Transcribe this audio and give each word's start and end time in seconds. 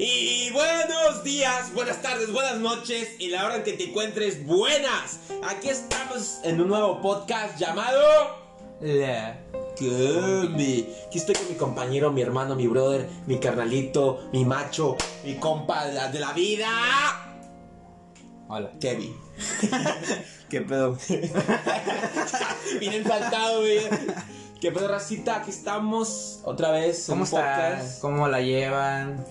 Y 0.00 0.50
buenos 0.52 1.24
días, 1.24 1.74
buenas 1.74 2.00
tardes, 2.00 2.32
buenas 2.32 2.58
noches 2.58 3.16
y 3.18 3.30
la 3.30 3.44
hora 3.44 3.56
en 3.56 3.64
que 3.64 3.72
te 3.72 3.88
encuentres 3.88 4.46
buenas. 4.46 5.18
Aquí 5.42 5.70
estamos 5.70 6.38
en 6.44 6.60
un 6.60 6.68
nuevo 6.68 7.02
podcast 7.02 7.58
llamado 7.58 8.00
La 8.80 9.40
Combi. 9.76 10.86
Aquí 11.04 11.18
estoy 11.18 11.34
con 11.34 11.48
mi 11.48 11.56
compañero, 11.56 12.12
mi 12.12 12.22
hermano, 12.22 12.54
mi 12.54 12.68
brother, 12.68 13.08
mi 13.26 13.40
carnalito, 13.40 14.28
mi 14.32 14.44
macho, 14.44 14.96
mi 15.24 15.34
compa 15.34 15.86
de 15.86 15.94
la, 15.94 16.06
de 16.12 16.20
la 16.20 16.32
vida. 16.32 16.68
Hola. 18.46 18.70
Kevin. 18.80 19.16
¿Qué 20.48 20.60
pedo? 20.60 20.96
Bien 22.78 23.04
saltado, 23.04 23.62
güey. 23.62 23.80
¿Qué 24.60 24.72
pedo, 24.72 24.88
racita? 24.88 25.36
Aquí 25.36 25.50
estamos 25.50 26.40
otra 26.42 26.72
vez. 26.72 27.08
en 27.08 27.12
¿Cómo 27.12 27.20
un 27.22 27.24
están? 27.26 27.80
¿Cómo 28.00 28.26
la 28.26 28.40
llevan? 28.40 29.24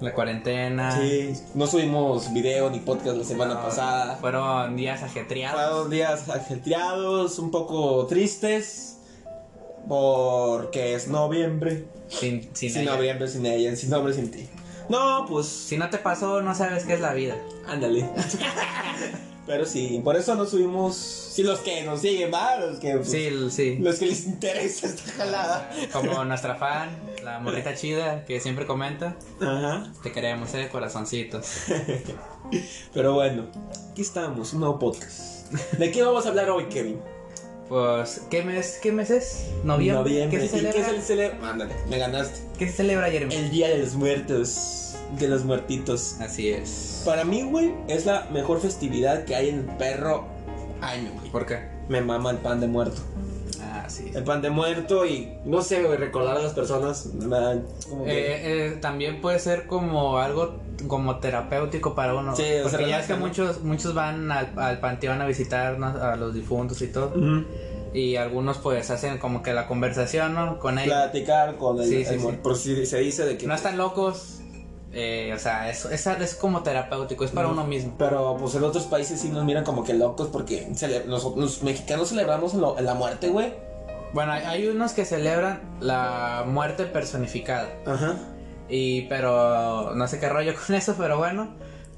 La 0.00 0.12
cuarentena. 0.12 1.00
Sí, 1.00 1.32
no 1.54 1.66
subimos 1.66 2.30
video 2.34 2.68
ni 2.68 2.80
podcast 2.80 3.16
la 3.16 3.24
semana 3.24 3.54
No, 3.54 3.62
pasada. 3.62 4.16
Fueron 4.16 4.76
días 4.76 5.02
ajetreados. 5.02 5.58
Fueron 5.58 5.90
días 5.90 6.28
ajetreados, 6.28 7.38
un 7.38 7.50
poco 7.50 8.06
tristes. 8.06 8.98
Porque 9.88 10.94
es 10.94 11.08
noviembre. 11.08 11.86
Sin, 12.08 12.42
sin 12.54 12.70
Sin, 12.70 12.82
ella. 12.82 12.94
noviembre 12.96 13.28
sin 13.28 13.46
ella, 13.46 13.74
sin 13.76 13.88
nombre 13.88 14.12
sin 14.12 14.30
ti. 14.30 14.48
No, 14.90 15.24
pues 15.26 15.46
Si 15.46 15.78
no 15.78 15.88
te 15.88 15.96
pasó, 15.96 16.42
no 16.42 16.54
sabes 16.54 16.84
qué 16.84 16.92
es 16.94 17.00
la 17.00 17.14
vida. 17.14 17.36
ándale. 17.66 18.06
Pero 19.46 19.66
sí, 19.66 20.00
por 20.02 20.16
eso 20.16 20.34
no 20.34 20.46
subimos. 20.46 20.96
Sí, 20.96 21.42
los 21.42 21.58
que 21.60 21.82
nos 21.82 22.00
siguen, 22.00 22.32
¿va? 22.32 22.56
Los 22.56 22.78
que, 22.78 22.94
pues, 22.96 23.10
Sí, 23.10 23.28
sí. 23.50 23.76
los 23.78 23.98
que 23.98 24.06
les 24.06 24.24
interesa 24.24 24.86
esta 24.86 25.12
jalada. 25.12 25.70
Como 25.92 26.24
nuestra 26.24 26.54
fan, 26.54 26.88
la 27.22 27.40
morrita 27.40 27.74
chida, 27.74 28.24
que 28.24 28.40
siempre 28.40 28.64
comenta. 28.66 29.16
Ajá. 29.40 29.92
Te 30.02 30.12
queremos, 30.12 30.54
eh, 30.54 30.68
corazoncitos. 30.72 31.46
Pero 32.94 33.14
bueno, 33.14 33.48
aquí 33.90 34.02
estamos, 34.02 34.54
un 34.54 34.60
nuevo 34.60 34.78
podcast. 34.78 35.52
¿De 35.78 35.90
qué 35.90 36.02
vamos 36.02 36.24
a 36.24 36.30
hablar 36.30 36.48
hoy, 36.50 36.64
Kevin? 36.66 36.98
Pues, 37.68 38.22
¿qué 38.30 38.42
mes, 38.42 38.78
qué 38.82 38.92
mes 38.92 39.10
es? 39.10 39.46
Noviembre. 39.62 40.28
¿Qué 40.30 40.38
se 40.38 40.46
¿Y 40.46 40.48
celebra? 40.48 40.72
¿Qué 40.72 40.84
se 40.84 41.02
celebra? 41.02 41.50
Ándale, 41.50 41.74
me 41.88 41.98
ganaste. 41.98 42.40
¿Qué 42.58 42.66
se 42.68 42.74
celebra, 42.76 43.10
Jeremy? 43.10 43.34
El 43.34 43.50
Día 43.50 43.68
de 43.68 43.78
los 43.78 43.94
Muertos. 43.94 44.83
De 45.18 45.28
los 45.28 45.44
Muertitos. 45.44 46.16
Así 46.20 46.50
es. 46.50 47.02
Para 47.04 47.24
mí, 47.24 47.42
güey, 47.42 47.72
es 47.88 48.06
la 48.06 48.26
mejor 48.32 48.60
festividad 48.60 49.24
que 49.24 49.34
hay 49.36 49.48
en 49.50 49.58
el 49.60 49.64
perro 49.76 50.24
año, 50.80 51.10
güey. 51.14 51.30
¿Por 51.30 51.46
qué? 51.46 51.60
Me 51.88 52.00
mama 52.00 52.30
el 52.30 52.38
pan 52.38 52.60
de 52.60 52.66
muerto. 52.66 53.00
Ah, 53.62 53.84
sí. 53.88 54.10
El 54.14 54.24
pan 54.24 54.40
de 54.42 54.50
muerto 54.50 55.04
y, 55.06 55.32
no 55.44 55.60
sé, 55.62 55.82
güey, 55.82 55.96
recordar 55.98 56.36
a 56.36 56.40
las 56.42 56.52
personas. 56.52 57.08
como 57.88 58.04
que- 58.04 58.10
Eh, 58.10 58.66
eh, 58.68 58.78
también 58.80 59.20
puede 59.20 59.38
ser 59.38 59.66
como 59.66 60.18
algo 60.18 60.60
como 60.88 61.18
terapéutico 61.18 61.94
para 61.94 62.14
uno. 62.14 62.34
Sí, 62.34 62.42
o 62.42 62.46
sea, 62.46 62.62
porque 62.62 62.88
ya 62.88 63.00
es 63.00 63.06
relaja, 63.08 63.14
que 63.14 63.20
¿no? 63.20 63.26
muchos 63.26 63.62
muchos 63.62 63.94
van 63.94 64.30
al, 64.32 64.52
al 64.56 64.80
panteón 64.80 65.20
a 65.22 65.26
visitar 65.26 65.78
¿no? 65.78 65.86
a 65.86 66.16
los 66.16 66.34
difuntos 66.34 66.80
y 66.82 66.88
todo. 66.88 67.12
Y 67.92 68.16
algunos 68.16 68.58
pues 68.58 68.90
hacen 68.90 69.18
como 69.18 69.40
que 69.42 69.52
la 69.54 69.68
conversación, 69.68 70.34
¿no? 70.34 70.58
Con 70.58 70.78
ellos. 70.80 70.92
Platicar 70.92 71.56
con 71.56 71.80
el, 71.80 71.88
Sí, 71.88 71.96
el 71.98 72.06
sí, 72.06 72.18
sí. 72.18 72.26
Por 72.42 72.56
si 72.56 72.86
se 72.86 72.98
dice 72.98 73.24
de 73.24 73.38
que. 73.38 73.46
No 73.46 73.54
están 73.54 73.76
locos. 73.78 74.40
Eh, 74.94 75.32
o 75.34 75.38
sea, 75.38 75.68
es, 75.70 75.84
es, 75.86 76.06
es 76.06 76.34
como 76.34 76.62
terapéutico, 76.62 77.24
es 77.24 77.30
para 77.32 77.48
uno 77.48 77.64
mismo. 77.64 77.94
Pero 77.98 78.36
pues 78.38 78.54
en 78.54 78.64
otros 78.64 78.84
países 78.84 79.20
sí 79.20 79.28
nos 79.28 79.44
miran 79.44 79.64
como 79.64 79.84
que 79.84 79.94
locos 79.94 80.28
porque 80.28 80.68
los, 81.06 81.36
los 81.36 81.62
mexicanos 81.62 82.08
celebramos 82.10 82.54
lo- 82.54 82.80
la 82.80 82.94
muerte, 82.94 83.28
güey. 83.28 83.54
Bueno, 84.12 84.32
hay, 84.32 84.42
hay 84.44 84.66
unos 84.68 84.92
que 84.92 85.04
celebran 85.04 85.60
la 85.80 86.44
muerte 86.46 86.84
personificada. 86.84 87.68
Ajá. 87.86 88.14
Y 88.68 89.02
pero 89.08 89.94
no 89.94 90.06
sé 90.08 90.20
qué 90.20 90.28
rollo 90.28 90.52
con 90.66 90.74
eso, 90.76 90.94
pero 90.96 91.18
bueno, 91.18 91.48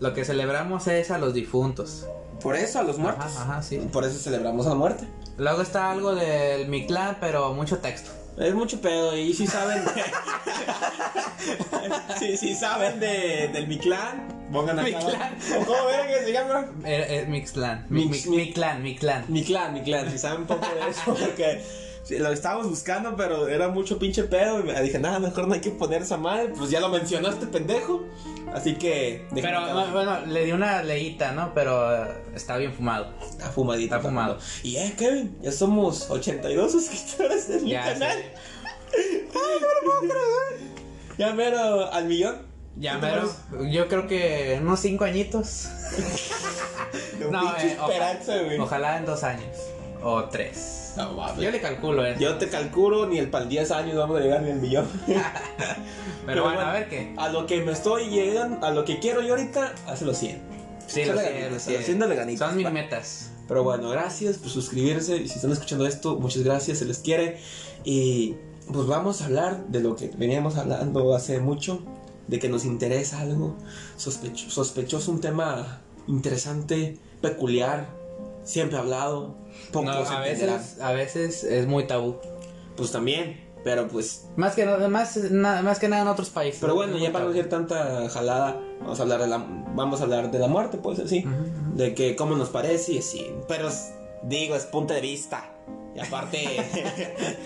lo 0.00 0.14
que 0.14 0.24
celebramos 0.24 0.86
es 0.88 1.10
a 1.10 1.18
los 1.18 1.34
difuntos. 1.34 2.06
Por 2.42 2.56
eso, 2.56 2.78
a 2.78 2.82
los 2.82 2.98
muertos. 2.98 3.24
Ajá, 3.36 3.42
ajá, 3.54 3.62
sí. 3.62 3.78
Por 3.92 4.04
eso 4.04 4.18
celebramos 4.18 4.66
a 4.66 4.70
la 4.70 4.74
muerte. 4.74 5.06
Luego 5.38 5.62
está 5.62 5.90
algo 5.90 6.14
del 6.14 6.68
mi 6.68 6.86
clan, 6.86 7.16
pero 7.20 7.52
mucho 7.54 7.78
texto. 7.78 8.10
Es 8.38 8.54
mucho 8.54 8.80
pedo 8.82 9.16
y 9.16 9.32
si 9.32 9.46
saben 9.46 9.82
de... 9.84 9.90
si, 12.18 12.36
si 12.36 12.54
saben 12.54 13.00
de, 13.00 13.48
del 13.52 13.66
mi 13.66 13.78
clan, 13.78 14.28
pongan 14.52 14.78
acá. 14.78 14.88
Mi 14.88 14.94
clan. 14.94 15.36
¿O 15.60 15.64
¿Cómo 15.64 15.86
ven 15.86 16.06
que 16.08 16.24
se 16.24 16.32
llama? 16.32 16.66
Eh, 16.84 17.06
eh, 17.08 17.26
mi 17.28 17.42
clan. 17.44 17.86
Mi, 17.88 18.06
Mix- 18.08 18.26
mi- 18.28 18.36
mi 18.36 18.52
clan, 18.52 18.82
mi 18.82 18.96
clan. 18.96 19.24
Mi 19.28 19.44
clan, 19.44 19.74
mi 19.74 19.82
clan, 19.82 20.10
si 20.10 20.18
saben 20.18 20.42
un 20.42 20.46
poco 20.46 20.66
de 20.66 20.90
eso, 20.90 21.02
porque 21.14 21.62
lo 22.10 22.30
estábamos 22.30 22.68
buscando, 22.68 23.16
pero 23.16 23.48
era 23.48 23.68
mucho 23.68 23.98
pinche 23.98 24.24
pedo. 24.24 24.60
Y 24.60 24.62
me 24.64 24.80
dije, 24.82 24.98
nada, 24.98 25.18
mejor 25.18 25.48
no 25.48 25.54
hay 25.54 25.60
que 25.60 25.70
poner 25.70 26.02
esa 26.02 26.16
madre. 26.16 26.52
Pues 26.56 26.70
ya 26.70 26.80
lo 26.80 26.88
mencionó 26.88 27.28
este 27.28 27.46
pendejo. 27.46 28.04
Así 28.54 28.74
que. 28.76 29.26
Pero 29.34 29.60
bueno, 29.92 30.20
le 30.26 30.44
di 30.44 30.52
una 30.52 30.82
leíta, 30.82 31.32
¿no? 31.32 31.52
Pero 31.54 31.94
eh, 31.94 32.08
está 32.34 32.56
bien 32.56 32.72
fumado. 32.72 33.12
Está 33.20 33.50
fumadito. 33.50 33.94
Está 33.96 34.08
fumado. 34.08 34.38
Y 34.62 34.76
eh, 34.76 34.94
Kevin, 34.96 35.36
ya 35.42 35.52
somos 35.52 36.08
82 36.10 36.72
suscriptores 36.72 37.50
en 37.50 37.64
mi 37.64 37.70
Ya, 37.70 37.92
canal. 37.92 38.18
sí. 38.18 38.24
Ay, 39.34 39.60
no 39.60 39.66
lo 39.66 39.84
puedo 39.84 40.00
creer. 40.00 40.76
Ya 41.18 41.32
mero 41.34 41.92
al 41.92 42.04
millón. 42.06 42.46
Ya 42.78 42.94
¿Qué 43.00 43.00
te 43.00 43.06
mero. 43.06 43.30
Yo 43.70 43.88
creo 43.88 44.06
que 44.06 44.58
unos 44.60 44.80
cinco 44.80 45.04
añitos. 45.04 45.66
De 47.18 47.26
un 47.26 47.32
No, 47.32 47.42
eh, 47.56 47.76
oja- 47.80 47.92
esperanza, 47.92 48.42
güey. 48.42 48.58
Ojalá 48.58 48.98
en 48.98 49.06
dos 49.06 49.22
años. 49.24 49.56
O 50.02 50.24
tres. 50.24 50.85
No, 50.96 51.12
mames. 51.12 51.42
Yo 51.44 51.50
le 51.50 51.60
calculo 51.60 52.04
eso. 52.06 52.20
Yo 52.20 52.36
te 52.36 52.48
calculo 52.48 53.06
ni 53.06 53.18
el 53.18 53.28
pal 53.30 53.48
10 53.48 53.70
años 53.70 53.96
vamos 53.96 54.18
a 54.18 54.22
llegar 54.22 54.42
ni 54.42 54.50
al 54.50 54.60
millón. 54.60 54.86
Pero 56.26 56.44
bueno, 56.44 56.60
a 56.60 56.72
ver 56.72 56.88
qué. 56.88 57.14
A 57.16 57.28
lo 57.28 57.46
que 57.46 57.62
me 57.62 57.72
estoy 57.72 58.08
llegando, 58.08 58.64
a 58.66 58.70
lo 58.70 58.84
que 58.84 58.98
quiero 58.98 59.22
yo 59.22 59.34
ahorita, 59.34 59.74
hace 59.86 60.04
los 60.04 60.16
100. 60.18 60.40
Sí, 60.86 61.00
Échale 61.00 61.14
lo 61.14 61.20
sé, 61.20 61.32
ganitas, 61.32 61.52
lo 61.52 61.58
sé. 61.60 61.78
haciéndole 61.78 62.14
ganitas, 62.16 62.48
Son 62.48 62.56
mis 62.56 62.70
metas. 62.70 63.30
Pero 63.48 63.62
bueno, 63.62 63.88
gracias 63.90 64.38
por 64.38 64.50
suscribirse. 64.50 65.16
Y 65.18 65.28
si 65.28 65.34
están 65.36 65.52
escuchando 65.52 65.86
esto, 65.86 66.18
muchas 66.18 66.42
gracias, 66.42 66.78
se 66.78 66.84
les 66.84 66.98
quiere. 66.98 67.38
Y 67.84 68.34
pues 68.72 68.86
vamos 68.86 69.22
a 69.22 69.26
hablar 69.26 69.66
de 69.68 69.80
lo 69.80 69.94
que 69.94 70.10
veníamos 70.16 70.56
hablando 70.56 71.14
hace 71.14 71.38
mucho, 71.38 71.82
de 72.26 72.38
que 72.40 72.48
nos 72.48 72.64
interesa 72.64 73.20
algo 73.20 73.54
sospecho- 73.96 74.50
sospechoso, 74.50 75.12
un 75.12 75.20
tema 75.20 75.80
interesante, 76.08 76.98
peculiar, 77.20 77.88
siempre 78.46 78.78
hablado. 78.78 79.36
Poco 79.72 79.84
No, 79.86 79.92
a 79.92 80.20
veces, 80.20 80.80
a 80.80 80.92
veces 80.92 81.44
es 81.44 81.66
muy 81.66 81.86
tabú. 81.86 82.16
Pues 82.76 82.92
también, 82.92 83.40
pero 83.64 83.88
pues 83.88 84.26
Más 84.36 84.54
que, 84.54 84.64
no- 84.64 84.88
más, 84.88 85.16
na- 85.30 85.60
más 85.62 85.78
que 85.78 85.88
nada 85.88 86.02
en 86.02 86.08
otros 86.08 86.30
países. 86.30 86.60
Pero 86.60 86.74
bueno, 86.74 86.96
ya 86.98 87.12
para 87.12 87.24
no 87.24 87.30
hacer 87.32 87.48
tanta 87.48 88.08
jalada, 88.08 88.60
vamos 88.80 88.98
a 88.98 89.02
hablar 89.02 89.20
de 89.20 89.26
la, 89.26 89.38
vamos 89.74 90.00
a 90.00 90.04
hablar 90.04 90.30
de 90.30 90.38
la 90.38 90.48
muerte, 90.48 90.78
pues 90.78 90.98
así. 90.98 91.24
De 91.74 91.94
que 91.94 92.16
cómo 92.16 92.36
nos 92.36 92.48
parece 92.50 92.92
y 92.92 92.98
así. 92.98 93.30
Pero 93.48 93.68
digo, 94.22 94.54
es 94.56 94.64
punto 94.64 94.94
de 94.94 95.00
vista. 95.00 95.50
Y 95.94 96.00
aparte, 96.00 96.38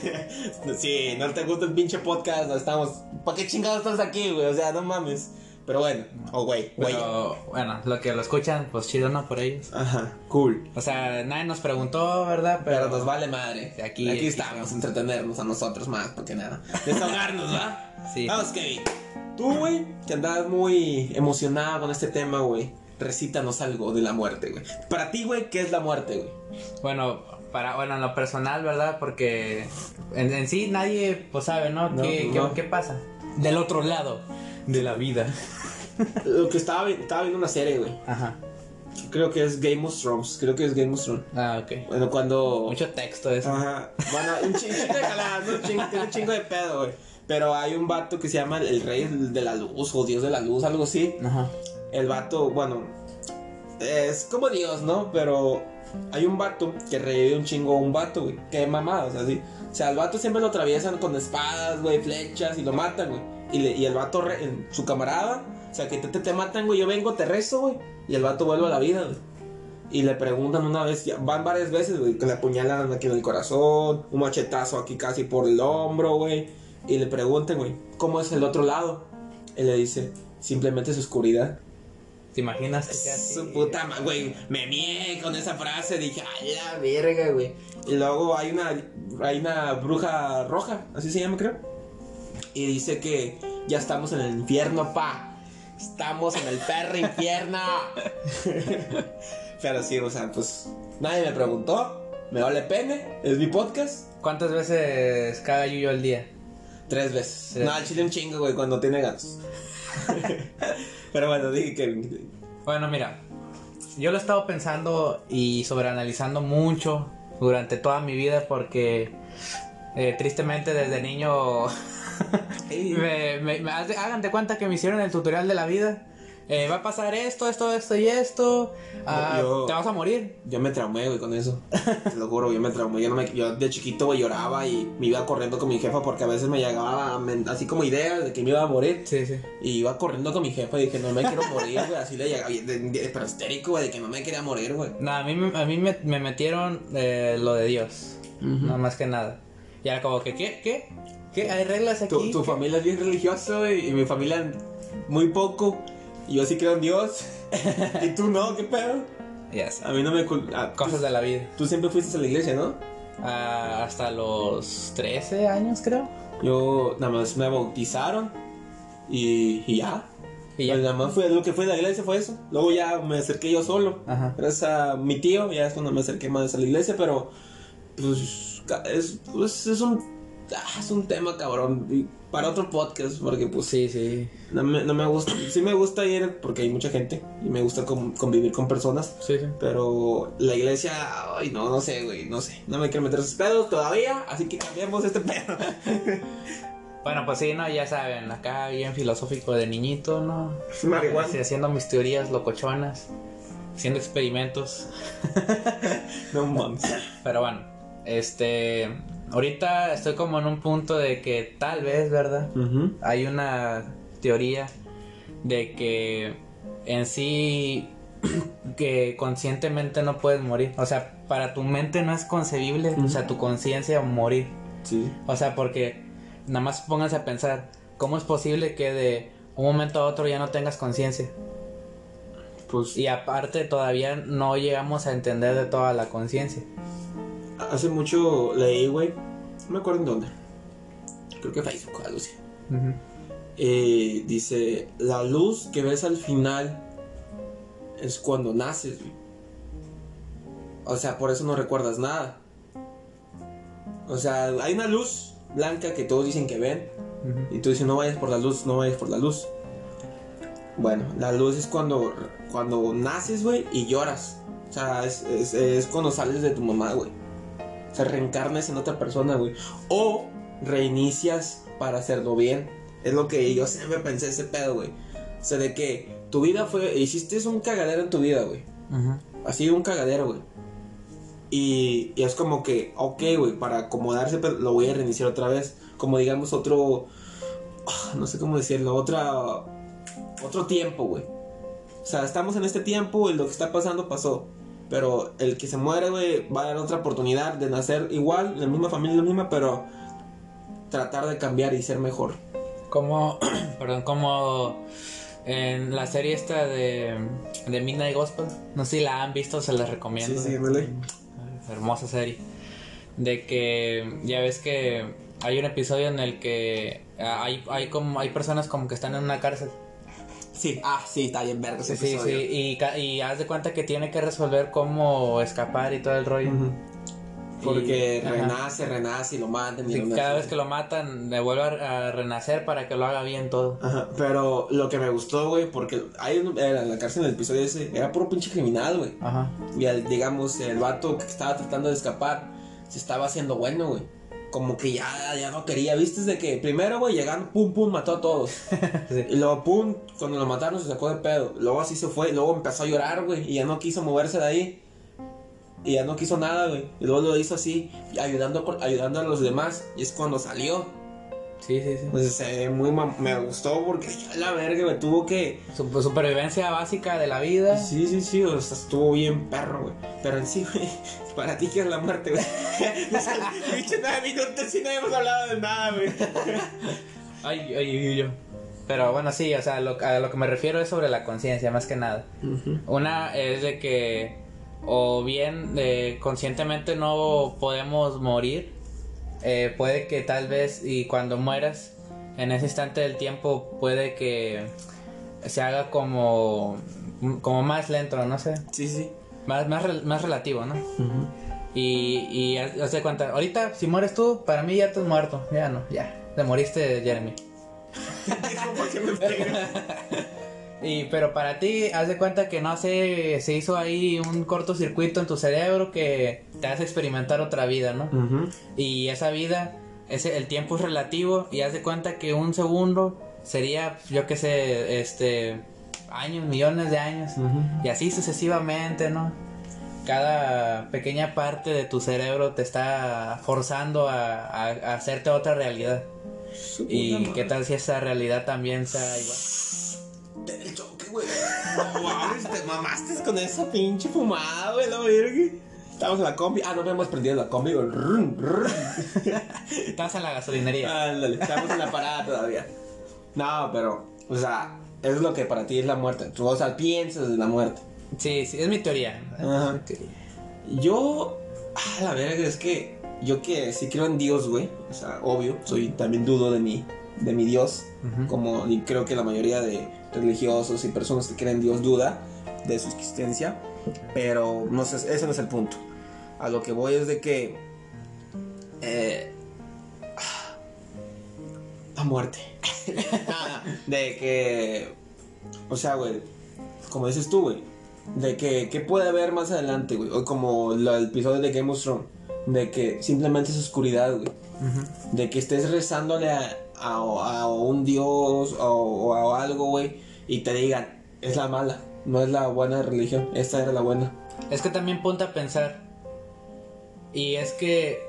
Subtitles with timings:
[0.76, 2.90] si no te gusta el pinche podcast, no estamos.
[3.24, 4.46] ¿Para qué chingados estás aquí, güey?
[4.46, 5.30] O sea, no mames.
[5.70, 6.92] Pero bueno, oh, güey, güey.
[6.94, 9.28] Pero bueno, lo que lo escuchan, pues chido, ¿no?
[9.28, 9.72] Por ellos.
[9.72, 10.68] Ajá, cool.
[10.74, 12.62] O sea, nadie nos preguntó, ¿verdad?
[12.64, 13.72] Pero nos vale madre.
[13.76, 16.60] Sí, Aquí, aquí- aquí estamos, entretenernos a nosotros más, porque nada.
[16.84, 17.86] Desahogarnos, ¿va?
[18.14, 18.26] Sí.
[18.26, 18.80] Vamos, Kevin.
[19.36, 22.72] Tú, güey, que andabas muy emocionado con este tema, güey.
[22.98, 24.64] Recítanos algo de la muerte, güey.
[24.88, 26.60] Para ti, güey, ¿qué es la muerte, güey?
[26.82, 28.96] Bueno, para, bueno, en lo personal, ¿verdad?
[28.98, 29.68] Porque
[30.16, 31.90] en, en sí nadie pues sabe, ¿no?
[31.90, 32.48] No, ¿Qué, no.
[32.54, 32.98] qué- qué pasa?
[33.36, 34.20] Del otro lado
[34.66, 35.26] de la vida.
[36.24, 37.92] Lo que estaba, estaba viendo una serie, güey.
[38.06, 38.36] Ajá.
[39.10, 40.36] Creo que es Game of Thrones.
[40.40, 41.24] Creo que es Game of Thrones.
[41.34, 41.88] Ah, ok.
[41.88, 42.66] Bueno, cuando.
[42.68, 43.50] Mucho texto eso.
[43.50, 43.90] Ajá.
[44.12, 45.54] Bueno, un chingo de jaladas, ¿no?
[45.54, 46.92] Un chingo, tiene un chingo de pedo, güey.
[47.26, 50.30] Pero hay un vato que se llama el rey de la luz o dios de
[50.30, 51.14] la luz, algo así.
[51.24, 51.48] Ajá.
[51.92, 52.82] El vato, bueno,
[53.80, 55.10] es como Dios, ¿no?
[55.12, 55.62] Pero
[56.12, 58.38] hay un vato que revive un chingo a un vato, güey.
[58.50, 59.40] Qué mamadas, así.
[59.70, 63.20] O sea, al vato siempre lo atraviesan con espadas, güey, flechas y lo matan, güey.
[63.52, 66.32] Y, le- y el vato, re- en- su camarada, o sea, que te, te, te
[66.32, 66.78] matan, güey.
[66.78, 67.74] Yo vengo, te rezo, güey.
[68.08, 69.16] Y el vato vuelve a la vida, güey.
[69.92, 73.22] Y le preguntan una vez, van varias veces, güey, que le apuñalan aquí en el
[73.22, 76.48] corazón, un machetazo aquí casi por el hombro, güey.
[76.86, 79.04] Y le preguntan, güey, ¿cómo es el otro lado?
[79.56, 81.58] Él le dice, simplemente es oscuridad.
[82.32, 83.34] ¿Te imaginas que sea así?
[83.34, 84.34] Su puta madre, güey.
[84.48, 85.98] Me mié con esa frase.
[85.98, 87.52] Dije, ay, la verga, güey.
[87.88, 88.80] Y luego hay una,
[89.22, 91.58] hay una bruja roja, así se llama, creo.
[92.54, 93.38] Y dice que
[93.68, 95.36] ya estamos en el infierno, pa.
[95.78, 97.58] Estamos en el perro infierno.
[99.62, 100.68] Pero sí, o sea, pues
[101.00, 102.00] nadie me preguntó.
[102.30, 103.20] Me vale pene.
[103.22, 104.10] Es mi podcast.
[104.20, 106.26] ¿Cuántas veces caga Yuyo al día?
[106.88, 107.50] Tres veces.
[107.54, 109.38] Tres No, al chile un chingo, güey, cuando tiene ganas.
[111.12, 112.20] Pero bueno, dije que.
[112.64, 113.20] Bueno, mira,
[113.96, 117.10] yo lo he estado pensando y sobreanalizando mucho
[117.40, 119.10] durante toda mi vida porque
[119.96, 121.66] eh, tristemente desde niño
[122.70, 126.06] me, me- hagan de cuenta que me hicieron el tutorial de la vida.
[126.52, 128.74] Eh, va a pasar esto, esto, esto y esto.
[129.06, 130.34] Ah, Yo- Te vas a morir.
[130.46, 131.62] Yo me traumé, güey, con eso.
[131.70, 133.00] Te lo juro, yo me traumé.
[133.00, 136.02] Yo, no me- yo de chiquito, güey, lloraba y me iba corriendo con mi jefa
[136.02, 139.02] porque a veces me llegaba así como ideas de que me iba a morir.
[139.04, 139.36] Sí, sí.
[139.62, 141.94] Y iba corriendo con mi jefa y dije, no me quiero morir, güey.
[142.00, 144.90] Así le llegaba, de- de- pero histérico, güey, de que no me quería morir, güey.
[144.98, 148.16] No, a mí, a mí me, me metieron eh, lo de Dios.
[148.40, 149.38] No más que nada.
[149.84, 150.60] Y era como que, ¿qué?
[150.64, 150.88] ¿Qué?
[151.34, 151.50] ¿Qué?
[151.50, 152.08] ¿Hay reglas aquí?
[152.08, 154.52] Tu, tu familia es bien religiosa, güey, y mi familia
[155.08, 155.78] muy poco.
[156.28, 157.24] Y yo sí creo en Dios.
[158.02, 159.04] y tú no, ¿qué pedo?
[159.52, 159.84] Ya sé.
[159.84, 160.26] A mí no me...
[160.26, 161.48] cul- ah, Cosas tú, de la vida.
[161.58, 162.74] tú siempre fuiste a la iglesia, ¿no?
[163.22, 166.08] Ah, hasta los 13 años, creo.
[166.42, 168.30] Yo nada más me bautizaron
[169.08, 170.06] y, y ya.
[170.56, 170.74] Y ya.
[170.74, 172.38] Pues nada más fue lo que fue de la iglesia fue eso.
[172.50, 174.00] Luego ya me acerqué yo solo.
[174.06, 174.34] Ajá.
[174.38, 177.30] Gracias a mi tío, ya es cuando me acerqué más a la iglesia, pero
[177.96, 178.62] pues
[178.92, 180.19] es, pues, es un
[180.56, 184.28] ah, es un tema cabrón para otro podcast porque pues Sí, sí.
[184.52, 187.60] no me, no me gusta, sí me gusta ir porque hay mucha gente y me
[187.62, 189.46] gusta con- convivir con personas, Sí, sí.
[189.58, 190.92] pero la iglesia,
[191.36, 194.48] ay no, no sé, güey, no sé, no me quiero meter esos pedos todavía, así
[194.48, 195.56] que cambiemos este pedo.
[197.02, 200.52] Bueno, pues sí, no, ya saben, acá bien filosófico de niñito, ¿no?
[200.82, 201.28] Marihuana.
[201.40, 203.08] Haciendo mis teorías locochonas,
[203.74, 204.86] haciendo experimentos.
[206.34, 206.82] No mames.
[207.24, 207.60] Pero bueno,
[208.04, 208.90] este.
[209.32, 212.50] Ahorita estoy como en un punto de que tal vez, ¿verdad?
[213.00, 214.66] Hay una teoría
[215.44, 216.34] de que
[216.86, 217.88] en sí
[218.76, 220.72] que conscientemente no puedes morir.
[220.76, 224.48] O sea, para tu mente no es concebible, o sea, tu conciencia morir.
[224.82, 225.10] Sí.
[225.26, 226.02] O sea, porque
[226.46, 230.38] nada más pónganse a pensar, ¿cómo es posible que de un momento a otro ya
[230.38, 231.30] no tengas conciencia?
[232.70, 236.62] Pues Y aparte todavía no llegamos a entender de toda la conciencia.
[237.70, 239.14] Hace mucho leí, güey,
[239.66, 240.26] no me acuerdo en dónde.
[241.40, 242.30] Creo que Facebook, algo así.
[243.56, 246.82] Eh, dice, la luz que ves al final
[248.00, 249.12] es cuando naces, güey.
[250.84, 252.38] O sea, por eso no recuerdas nada.
[254.08, 256.88] O sea, hay una luz blanca que todos dicen que ven.
[257.50, 259.46] Y tú dices, no vayas por la luz, no vayas por la luz.
[260.78, 262.14] Bueno, la luz es cuando,
[262.50, 264.40] cuando naces, güey, y lloras.
[264.70, 267.19] O sea, es, es, es cuando sales de tu mamá, güey.
[267.90, 269.54] O sea, reencarnas en otra persona, güey.
[269.88, 270.26] O
[270.62, 272.68] reinicias para hacerlo bien.
[273.04, 274.88] Es lo que yo siempre pensé ese pedo, güey.
[275.40, 276.98] O sea, de que tu vida fue.
[276.98, 278.62] Hiciste un cagadero en tu vida, güey.
[278.90, 279.18] Ujú.
[279.46, 280.40] Así un cagadero, güey.
[281.50, 285.48] Y, y es como que, ok, güey, para acomodarse, pero lo voy a reiniciar otra
[285.48, 285.78] vez.
[285.96, 287.06] Como digamos otro.
[287.86, 289.64] ah, No sé cómo decirlo, otra.
[290.44, 291.24] Otro tiempo, güey.
[291.24, 294.46] O sea, estamos en este tiempo y lo que está pasando pasó.
[294.90, 298.60] Pero el que se muere, güey, va a dar otra oportunidad de nacer igual, en
[298.60, 299.84] la misma familia, la misma, pero
[300.90, 302.34] tratar de cambiar y ser mejor.
[302.90, 303.38] Como,
[303.78, 304.84] perdón, como
[305.46, 307.18] en la serie esta de,
[307.68, 310.40] de Midnight Gospel, no sé si la han visto, se les recomiendo.
[310.42, 310.88] Sí, sí, leí.
[311.70, 312.38] Hermosa serie.
[313.16, 315.04] De que ya ves que
[315.42, 319.22] hay un episodio en el que hay, hay como hay personas como que están en
[319.22, 319.70] una cárcel.
[320.60, 322.38] Sí, ah, sí, está bien verga ese Sí, sí, episodio.
[322.40, 326.26] y, ca- y haz de cuenta que tiene que resolver cómo escapar y todo el
[326.26, 326.50] rollo.
[327.62, 328.36] Porque Y- ajá.
[328.36, 329.88] renace, renace y lo matan.
[329.90, 332.96] y Sí, lo cada vez que lo matan, le vuelve a, a renacer para que
[332.96, 333.78] lo haga bien todo.
[333.82, 337.28] Ajá, pero lo que me gustó, güey, porque hay un, era en la cárcel en
[337.30, 339.12] el episodio ese, era puro pinche criminal, güey.
[339.20, 339.50] Ajá.
[339.78, 342.50] Y al, digamos, el vato que estaba tratando de escapar,
[342.88, 344.02] se estaba haciendo bueno, güey.
[344.50, 346.22] Como que ya, ya no quería, ¿viste?
[346.22, 348.50] De que primero, güey, llegando, pum, pum, mató a todos.
[349.08, 349.26] Sí.
[349.30, 351.54] Y luego, pum, cuando lo mataron se sacó de pedo.
[351.58, 354.38] Luego así se fue, y luego empezó a llorar, güey, y ya no quiso moverse
[354.38, 354.82] de ahí.
[355.84, 356.86] Y ya no quiso nada, güey.
[357.00, 357.90] Y luego lo hizo así,
[358.20, 359.84] ayudando, ayudando a los demás.
[359.96, 360.99] Y es cuando salió.
[361.60, 362.08] Sí, sí, sí.
[362.10, 365.60] Pues eh, muy mam- me gustó porque ya la verga, me tuvo que.
[365.76, 367.76] Su- supervivencia básica de la vida.
[367.78, 369.94] Sí, sí, sí, o sea, estuvo bien perro, güey.
[370.22, 370.88] Pero en sí, güey,
[371.36, 372.42] para ti que es la muerte, güey.
[373.16, 373.34] O sea,
[373.76, 376.08] Dicho nueve minutos y no hemos hablado de nada, güey.
[377.42, 378.26] Ay, ay, ay, yo.
[378.86, 381.70] Pero bueno, sí, o sea, lo, a lo que me refiero es sobre la conciencia,
[381.70, 382.24] más que nada.
[382.88, 384.36] Una es de que
[384.84, 388.72] o bien eh, conscientemente no podemos morir,
[389.42, 391.92] eh, puede que tal vez y cuando mueras,
[392.36, 394.66] en ese instante del tiempo puede que
[395.44, 396.78] se haga como,
[397.42, 398.54] como más lento, no sé.
[398.72, 399.10] Sí, sí.
[399.46, 400.74] Más, más, más relativo, ¿no?
[401.74, 405.68] Y, y haz de cuenta, ahorita si mueres tú, para mí ya estás muerto, ya
[405.68, 407.34] no, ya, te moriste Jeremy.
[410.82, 415.20] y pero para ti, haz de cuenta que no sé, se hizo ahí un cortocircuito
[415.20, 418.08] en tu cerebro que te hace experimentar otra vida, ¿no?
[418.76, 419.76] Y esa vida,
[420.08, 424.36] ese, el tiempo es relativo y haz de cuenta que un segundo sería, yo qué
[424.36, 425.60] sé, este,
[426.10, 427.32] años, millones de años.
[427.84, 429.32] Y así sucesivamente, ¿no?
[430.06, 436.04] Cada pequeña parte de tu cerebro te está forzando a, a hacerte otra realidad.
[436.88, 439.36] ¿Y qué tal si esa realidad también sea igual?
[440.46, 441.26] El choque, güey.
[441.76, 445.52] No mames, te mamaste con esa pinche fumada, güey, la verga.
[445.92, 446.62] Estamos en la combi.
[446.64, 447.88] Ah, no hemos prendido la combi, güey.
[449.86, 451.10] Estás en la gasolinería.
[451.10, 452.66] Ándale, estamos en la parada todavía.
[453.34, 456.30] No, pero, o sea, es lo que para ti es la muerte.
[456.30, 457.82] Tú, o sea, piensas de la muerte.
[458.16, 459.22] Sí, sí, es mi teoría.
[459.38, 459.80] Ajá.
[460.80, 461.38] Yo,
[461.74, 464.68] ah, la verga, es que yo que sí creo en Dios, güey.
[464.90, 466.84] O sea, obvio, soy también dudo de mi,
[467.20, 467.84] de mi Dios.
[468.28, 472.20] Como y creo que la mayoría de religiosos y personas que creen en Dios duda
[472.66, 473.58] de su existencia.
[474.14, 475.76] Pero no sé, ese no es el punto.
[476.38, 477.56] A lo que voy es de que.
[478.82, 479.32] eh,
[481.96, 482.38] la muerte.
[483.86, 484.94] de que.
[485.68, 486.20] O sea, güey.
[486.90, 487.62] Como dices tú, güey.
[488.16, 488.68] De que.
[488.70, 490.10] ¿Qué puede haber más adelante, güey?
[490.10, 492.06] O como la- el episodio de Game of Thrones.
[492.46, 494.30] De que simplemente es oscuridad, güey.
[495.12, 500.40] De que estés rezándole a, a- a un dios o, o a algo, güey, y
[500.40, 504.12] te digan, es la mala, no es la buena religión, esta era la buena.
[504.50, 505.78] Es que también ponte a pensar.
[507.12, 508.00] Y es que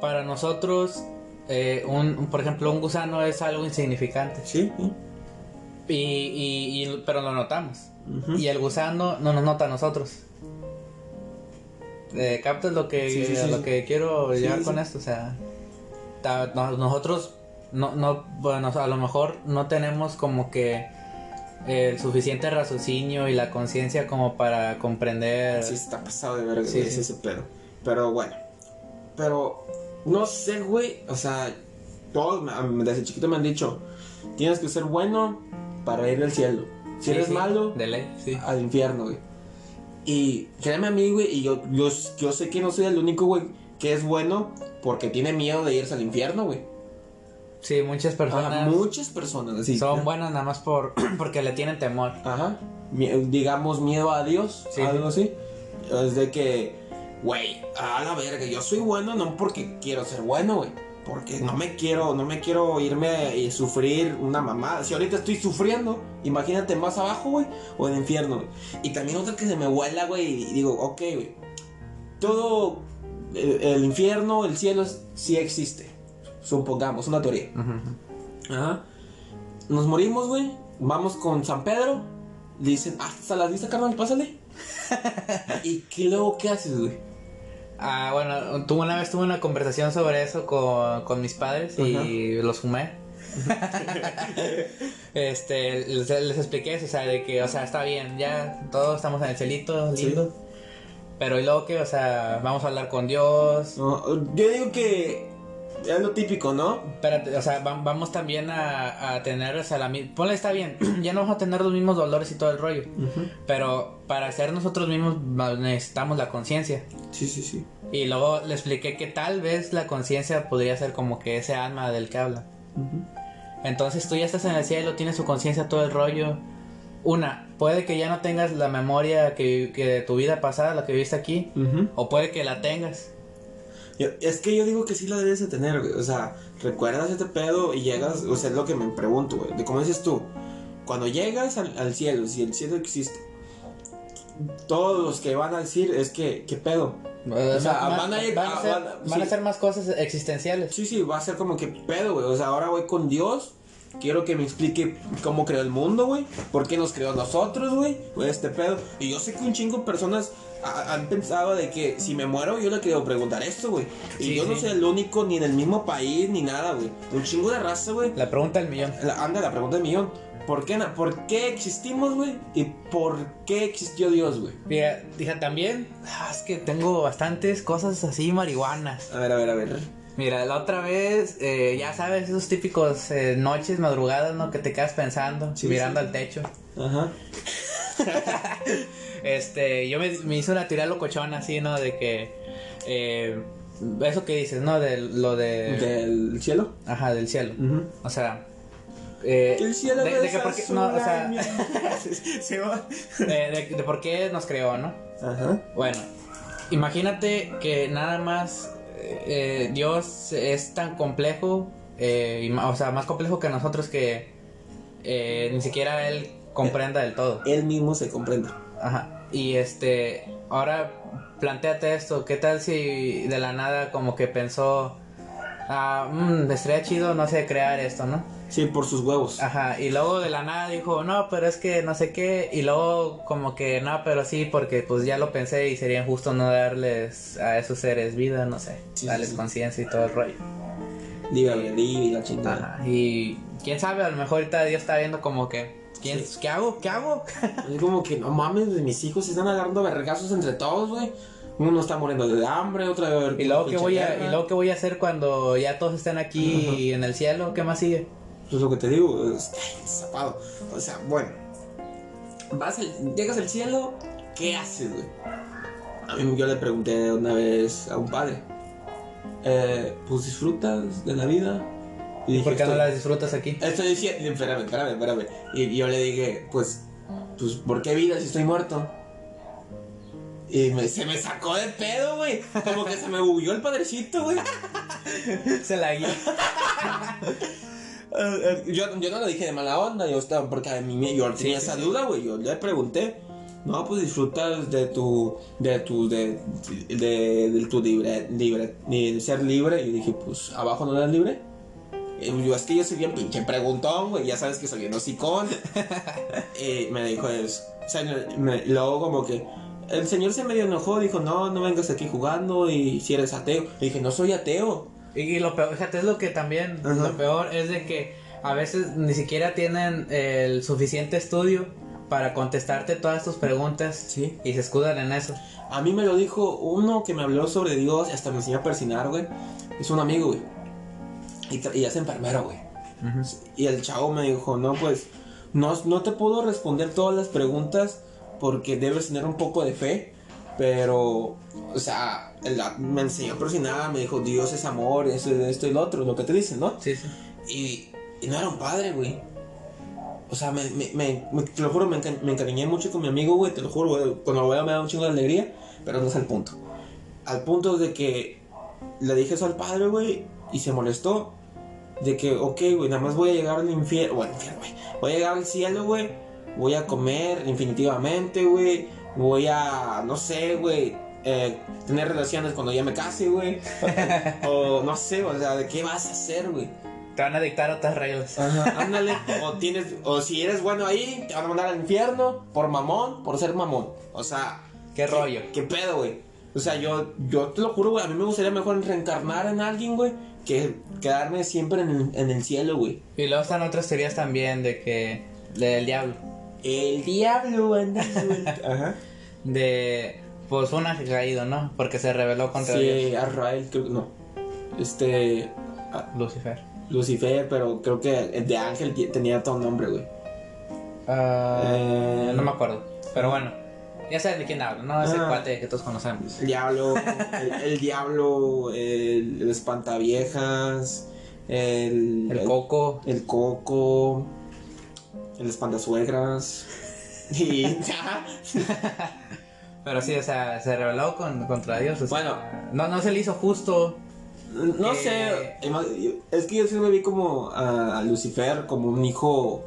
[0.00, 1.02] para nosotros,
[1.48, 4.40] eh, un, un- por ejemplo, un gusano es algo insignificante.
[4.44, 4.72] Sí,
[5.86, 7.78] Y, y- y- pero lo notamos.
[8.38, 10.20] Y el gusano no nos nota a nosotros.
[12.14, 13.50] Eh, ¿Captas lo que, Sí, sí, a sí.
[13.50, 14.46] lo que quiero sí.
[14.64, 14.98] con esto?
[14.98, 15.36] O sea,
[16.22, 17.34] ta- no- nosotros,
[17.74, 20.86] no, no, bueno, a lo mejor no tenemos como que
[21.66, 25.62] el suficiente raciocinio y la conciencia como para comprender.
[25.62, 27.00] Sí, está pasado de verga, Sí, sí.
[27.00, 27.42] ese pedo.
[27.84, 28.34] Pero bueno,
[29.16, 29.66] pero
[30.04, 31.54] no sé, güey, o sea,
[32.12, 33.80] todos me- desde chiquito me han dicho,
[34.36, 35.40] tienes que ser bueno
[35.84, 36.64] para ir al cielo.
[37.00, 38.06] Si Sí, eres malo, De ley,
[38.46, 39.18] al infierno, güey.
[40.06, 41.88] Y créeme a mí, güey, y yo, yo,
[42.18, 43.42] yo sé que no soy el único, güey,
[43.78, 44.50] que es bueno
[44.82, 46.60] porque tiene miedo de irse al infierno, güey.
[47.64, 49.78] Sí, muchas personas muchas personas, así.
[49.78, 52.12] son buenas nada más por porque le tienen temor.
[52.24, 52.58] Ajá.
[52.92, 54.82] Digamos, miedo a Dios, Sí.
[54.82, 55.32] algo así.
[55.90, 56.76] Es de que,
[57.22, 60.70] güey, a la verga, yo soy bueno no porque quiero ser bueno, güey.
[61.04, 64.84] Porque no me quiero, no me quiero irme y sufrir una mamada.
[64.84, 68.48] Si ahorita estoy sufriendo, imagínate más abajo, güey, o en el infierno, güey.
[68.82, 71.34] Y también otra que se me vuela, güey, y digo, ok, güey.
[72.20, 72.78] Todo
[73.34, 75.90] el, el infierno, el cielo sí existe.
[76.44, 77.50] Supongamos, una teoría.
[78.50, 78.82] Ajá.
[79.68, 80.52] Nos morimos, güey.
[80.78, 82.02] Vamos con San Pedro.
[82.60, 84.36] Dicen, hasta la vista, carnal, pásale.
[85.64, 86.98] ¿Y qué luego qué haces, güey?
[87.78, 92.34] Ah, bueno, tuve una vez tuve una conversación sobre eso con, con mis padres y
[92.40, 92.92] los fumé.
[95.14, 98.96] este, les, les expliqué eso, o sea, de que, o sea, está bien, ya todos
[98.96, 100.06] estamos en el celito, Sí.
[100.06, 100.32] lindo.
[101.18, 103.76] Pero y luego que, o sea, vamos a hablar con Dios.
[103.78, 105.28] No, yo digo que
[105.86, 106.82] es lo típico, ¿no?
[106.94, 110.52] Espérate, o sea, va- vamos también a, a tener, o sea, la mi- Ponle, está
[110.52, 112.82] bien, ya no vamos a tener los mismos dolores y todo el rollo.
[113.46, 115.20] Pero para ser nosotros mismos
[115.58, 116.84] necesitamos la conciencia.
[117.10, 117.64] Sí, sí, sí.
[117.92, 121.90] Y luego le expliqué que tal vez la conciencia podría ser como que ese alma
[121.90, 122.44] del que habla.
[123.62, 126.38] Entonces tú ya estás en el cielo, tienes su conciencia, todo el rollo.
[127.02, 130.86] Una, puede que ya no tengas la memoria que, que de tu vida pasada, la
[130.86, 131.52] que viviste aquí,
[131.94, 133.10] o puede que la tengas.
[133.98, 135.92] Yo- es que yo digo que sí la debes de tener, güey.
[135.92, 139.56] O sea, recuerdas este pedo y llegas, o sea, es lo que me pregunto, güey.
[139.56, 140.22] De cómo dices tú,
[140.84, 143.18] cuando llegas al, al cielo, si el cielo existe,
[144.66, 146.94] todos los que van a decir es que, ¿qué pedo?
[147.30, 150.74] O sea, Más- van a ir- van a ser, van a- ser más cosas existenciales.
[150.74, 152.26] Sí, sí, va a ser como que pedo, güey.
[152.26, 153.54] O sea, ahora voy con Dios
[154.00, 156.24] quiero que me explique cómo creó el mundo, güey.
[156.52, 157.96] ¿Por qué nos creó a nosotros, güey?
[158.14, 158.78] Güey, este pedo.
[158.98, 160.32] Y yo sé que un chingo de personas
[160.62, 163.86] ha- han pensado de que si me muero yo le quiero preguntar esto, güey.
[164.18, 164.62] Y Sí, yo no sí.
[164.62, 166.90] soy el único ni en el mismo país ni nada, güey.
[167.12, 168.12] Un chingo de raza, güey.
[168.16, 168.92] La pregunta del millón.
[169.02, 170.10] La- anda, la pregunta del millón.
[170.46, 172.36] ¿Por qué, ¿Por qué existimos, güey?
[172.54, 174.52] ¿Y por qué existió Dios, güey?
[174.66, 179.10] Mira, dije también, ah, es que tengo bastantes cosas así marihuanas.
[179.14, 179.78] A ver, a ver, a ver.
[180.16, 184.50] Mira, la otra vez, eh, ya sabes, esos típicos eh, noches, madrugadas, ¿no?
[184.50, 186.06] Que te quedas pensando, Sí, mirando sí.
[186.06, 186.42] al techo.
[186.78, 187.08] Ajá.
[189.22, 191.78] Este, yo me, me hice una teoría locochona así, ¿no?
[191.80, 192.30] De que,
[192.86, 193.38] eh,
[194.02, 194.78] eso que dices, ¿no?
[194.80, 195.78] De lo de...
[195.78, 196.74] ¿Del cielo?
[196.86, 197.54] Ajá, del cielo.
[198.02, 198.44] O sea...
[199.22, 201.28] Eh, Que el cielo de, de que por qué, azul, no, o sea,
[203.18, 204.92] de- de por qué nos creó, ¿no?
[205.22, 205.62] Ajá.
[205.74, 205.96] Bueno,
[206.70, 208.73] imagínate que nada más
[209.26, 211.68] eh, Dios es tan complejo,
[211.98, 214.28] eh, y o sea, más complejo que nosotros que
[215.04, 217.42] eh, ni siquiera Él comprenda del todo.
[217.46, 218.48] Él mismo se comprende.
[218.80, 219.26] Ajá.
[219.32, 220.92] Y este, ahora
[221.40, 224.96] planteate esto, ¿qué tal si de la nada como que pensó,
[225.68, 228.22] ah, mmm, estaría chido, no sé, crear esto, ¿no?
[228.48, 229.40] Sí, por sus huevos.
[229.42, 232.62] Ajá, y luego de la nada dijo, no, pero es que no sé qué, y
[232.62, 236.50] luego como que, no, pero sí, porque pues ya lo pensé y sería injusto no
[236.50, 240.34] darles a esos seres vida, no sé, Sí, darles sí, conciencia y todo el rollo.
[241.32, 242.74] Libre albedrío y la chingada.
[242.74, 246.38] Ajá, y quién sabe, a lo mejor ahorita Dios está viendo como que, ¿quién, Sí.
[246.40, 246.78] ¿qué hago?
[246.80, 247.24] ¿Qué hago?
[247.74, 251.10] Es como que no mames, mis hijos se están agarrando vergazos entre todos, güey.
[251.58, 254.70] Uno está muriendo de hambre, otro de y luego voy a, y luego qué voy
[254.70, 258.08] a hacer cuando ya todos estén aquí en el cielo, ¿qué más sigue?
[258.50, 260.40] Pues lo que te digo, es ay, zapado.
[260.74, 261.28] O sea, bueno.
[262.52, 263.94] Vas al- llegas al cielo,
[264.36, 265.04] ¿qué haces, güey?
[266.08, 268.42] A mí yo le pregunté una vez a un padre.
[269.46, 271.62] eh, pues disfrutas de la vida.
[272.26, 273.58] Y ¿Y dije, por qué no "Estoy- las disfrutas aquí?
[273.60, 275.26] Estoy diciendo, espérame, espérame, espérame.
[275.52, 276.84] Y yo le dije, pues,
[277.38, 278.86] pues, ¿por qué vida si estoy muerto?
[280.48, 282.40] Y me- se me sacó de pedo, güey.
[282.64, 284.38] Como que se me bugueó el padrecito, güey.
[285.64, 286.08] Se la guía.
[288.16, 291.16] Eh, eh, yo, yo no lo dije de mala onda, yo estaba, porque a mí
[291.16, 291.80] yo tenía sí, esa sí.
[291.80, 292.24] duda, güey.
[292.24, 293.16] Yo le pregunté,
[293.64, 296.38] no, pues disfrutas de tu, de tu, de,
[296.88, 299.82] de, de tu libre, libre, de ser libre.
[299.84, 301.40] Y dije, pues, ¿abajo no eres libre?
[302.20, 304.94] Y yo, es que yo soy bien pinche preguntón, güey, ya sabes que soy bien
[304.94, 305.48] hocicón.
[306.60, 307.62] y me dijo eso.
[307.84, 308.02] O sea,
[308.38, 309.44] me- luego como que
[309.90, 313.64] el señor se medio enojó, dijo, no, no vengas aquí jugando y si eres ateo.
[313.80, 314.93] Le dije, no soy ateo.
[315.14, 316.94] Y lo peor, fíjate, es lo que también, Ajá.
[316.94, 321.66] lo peor es de que a veces ni siquiera tienen el suficiente estudio
[322.08, 324.38] para contestarte todas tus preguntas Sí.
[324.44, 325.34] y se escudan en eso.
[325.70, 328.58] A mí me lo dijo uno que me habló sobre Dios y hasta me enseñó
[328.58, 329.26] a persinar, güey.
[329.80, 330.40] Es un amigo, güey.
[331.50, 332.58] Y, y es enfermero, güey.
[333.56, 335.08] Y el chavo me dijo, no, pues,
[335.52, 338.02] no, no te puedo responder todas las preguntas
[338.40, 340.13] porque debes tener un poco de fe.
[340.56, 341.36] Pero,
[341.74, 345.72] o sea, la- me enseñó a persinar, me dijo, Dios es amor, eso, esto y
[345.72, 346.74] lo otro, lo que te dicen, ¿no?
[346.80, 347.08] Sí, sí.
[347.48, 349.20] Y, y no era un padre, güey.
[350.30, 353.02] O sea, me, me, me- me- te lo juro, me, enca- me encariñé mucho con
[353.02, 353.52] mi amigo, güey.
[353.52, 354.14] Te lo juro, güey.
[354.24, 355.52] Cuando lo veo me da un chingo de alegría.
[355.84, 356.52] Pero no es al punto.
[357.26, 358.38] Al punto de que
[359.00, 360.24] le dije eso al padre, güey.
[360.52, 361.34] Y se molestó.
[362.00, 364.14] De que, ok, güey, nada más voy a llegar al infierno.
[364.16, 364.74] Bueno, infierno, güey.
[365.00, 366.08] Voy a llegar al cielo, güey.
[366.56, 368.88] Voy a comer infinitivamente, güey.
[369.16, 370.96] Voy a, no sé, güey.
[371.24, 373.60] eh, tener relaciones cuando ya me case, güey.
[374.46, 376.68] o no sé, o sea, ¿de qué vas a hacer, güey?
[377.16, 378.38] Te van a dictar otras reglas.
[378.38, 379.16] Ajá, ándale.
[379.42, 383.22] O tienes, o si eres bueno ahí, te van a mandar al infierno por mamón,
[383.22, 383.90] por ser mamón.
[384.12, 384.60] O sea,
[384.94, 385.40] ¿Qué rollo?
[385.52, 386.20] ¿Qué pedo, güey?
[386.54, 389.60] O sea, yo, yo te lo juro, güey, a mí me gustaría mejor reencarnar en
[389.60, 390.12] alguien, güey,
[390.46, 393.02] que quedarme siempre en el, en el cielo, güey.
[393.16, 395.24] Y luego están otras teorías también de que,
[395.56, 396.14] del diablo.
[396.64, 398.50] El diablo anda suelto.
[398.66, 398.94] Ajá.
[399.44, 401.72] De, pues un ángel caído, ¿no?
[401.76, 402.96] Porque se rebeló contra Dios.
[403.10, 404.08] Sí, Arrael, creo que no.
[404.78, 405.50] Este.
[405.92, 406.60] a- Lucifer.
[406.90, 410.04] Lucifer, pero creo que el de Ángel tenía todo nombre, güey.
[411.06, 412.32] Ah, Eh.
[412.34, 412.82] No me acuerdo.
[413.14, 413.52] Pero bueno,
[414.10, 415.02] ya sabes de quién hablo, ¿no?
[415.02, 415.26] Ese Ah.
[415.28, 416.40] cuate que todos conocemos.
[416.40, 421.08] El diablo, el, el diablo, el, el espantaviejas,
[421.48, 423.00] el, El coco.
[423.06, 424.26] el coco,
[425.38, 426.66] el espantasuegras.
[427.30, 428.26] Y ya.
[429.84, 432.00] Pero sí, o sea, se rebeló con, contra Dios.
[432.02, 432.36] o sea, Bueno.
[432.72, 433.96] no, no se le hizo justo.
[434.52, 434.94] No Eh.
[434.94, 435.58] sé,
[436.30, 439.64] es que yo sí me vi como a, a Lucifer como un hijo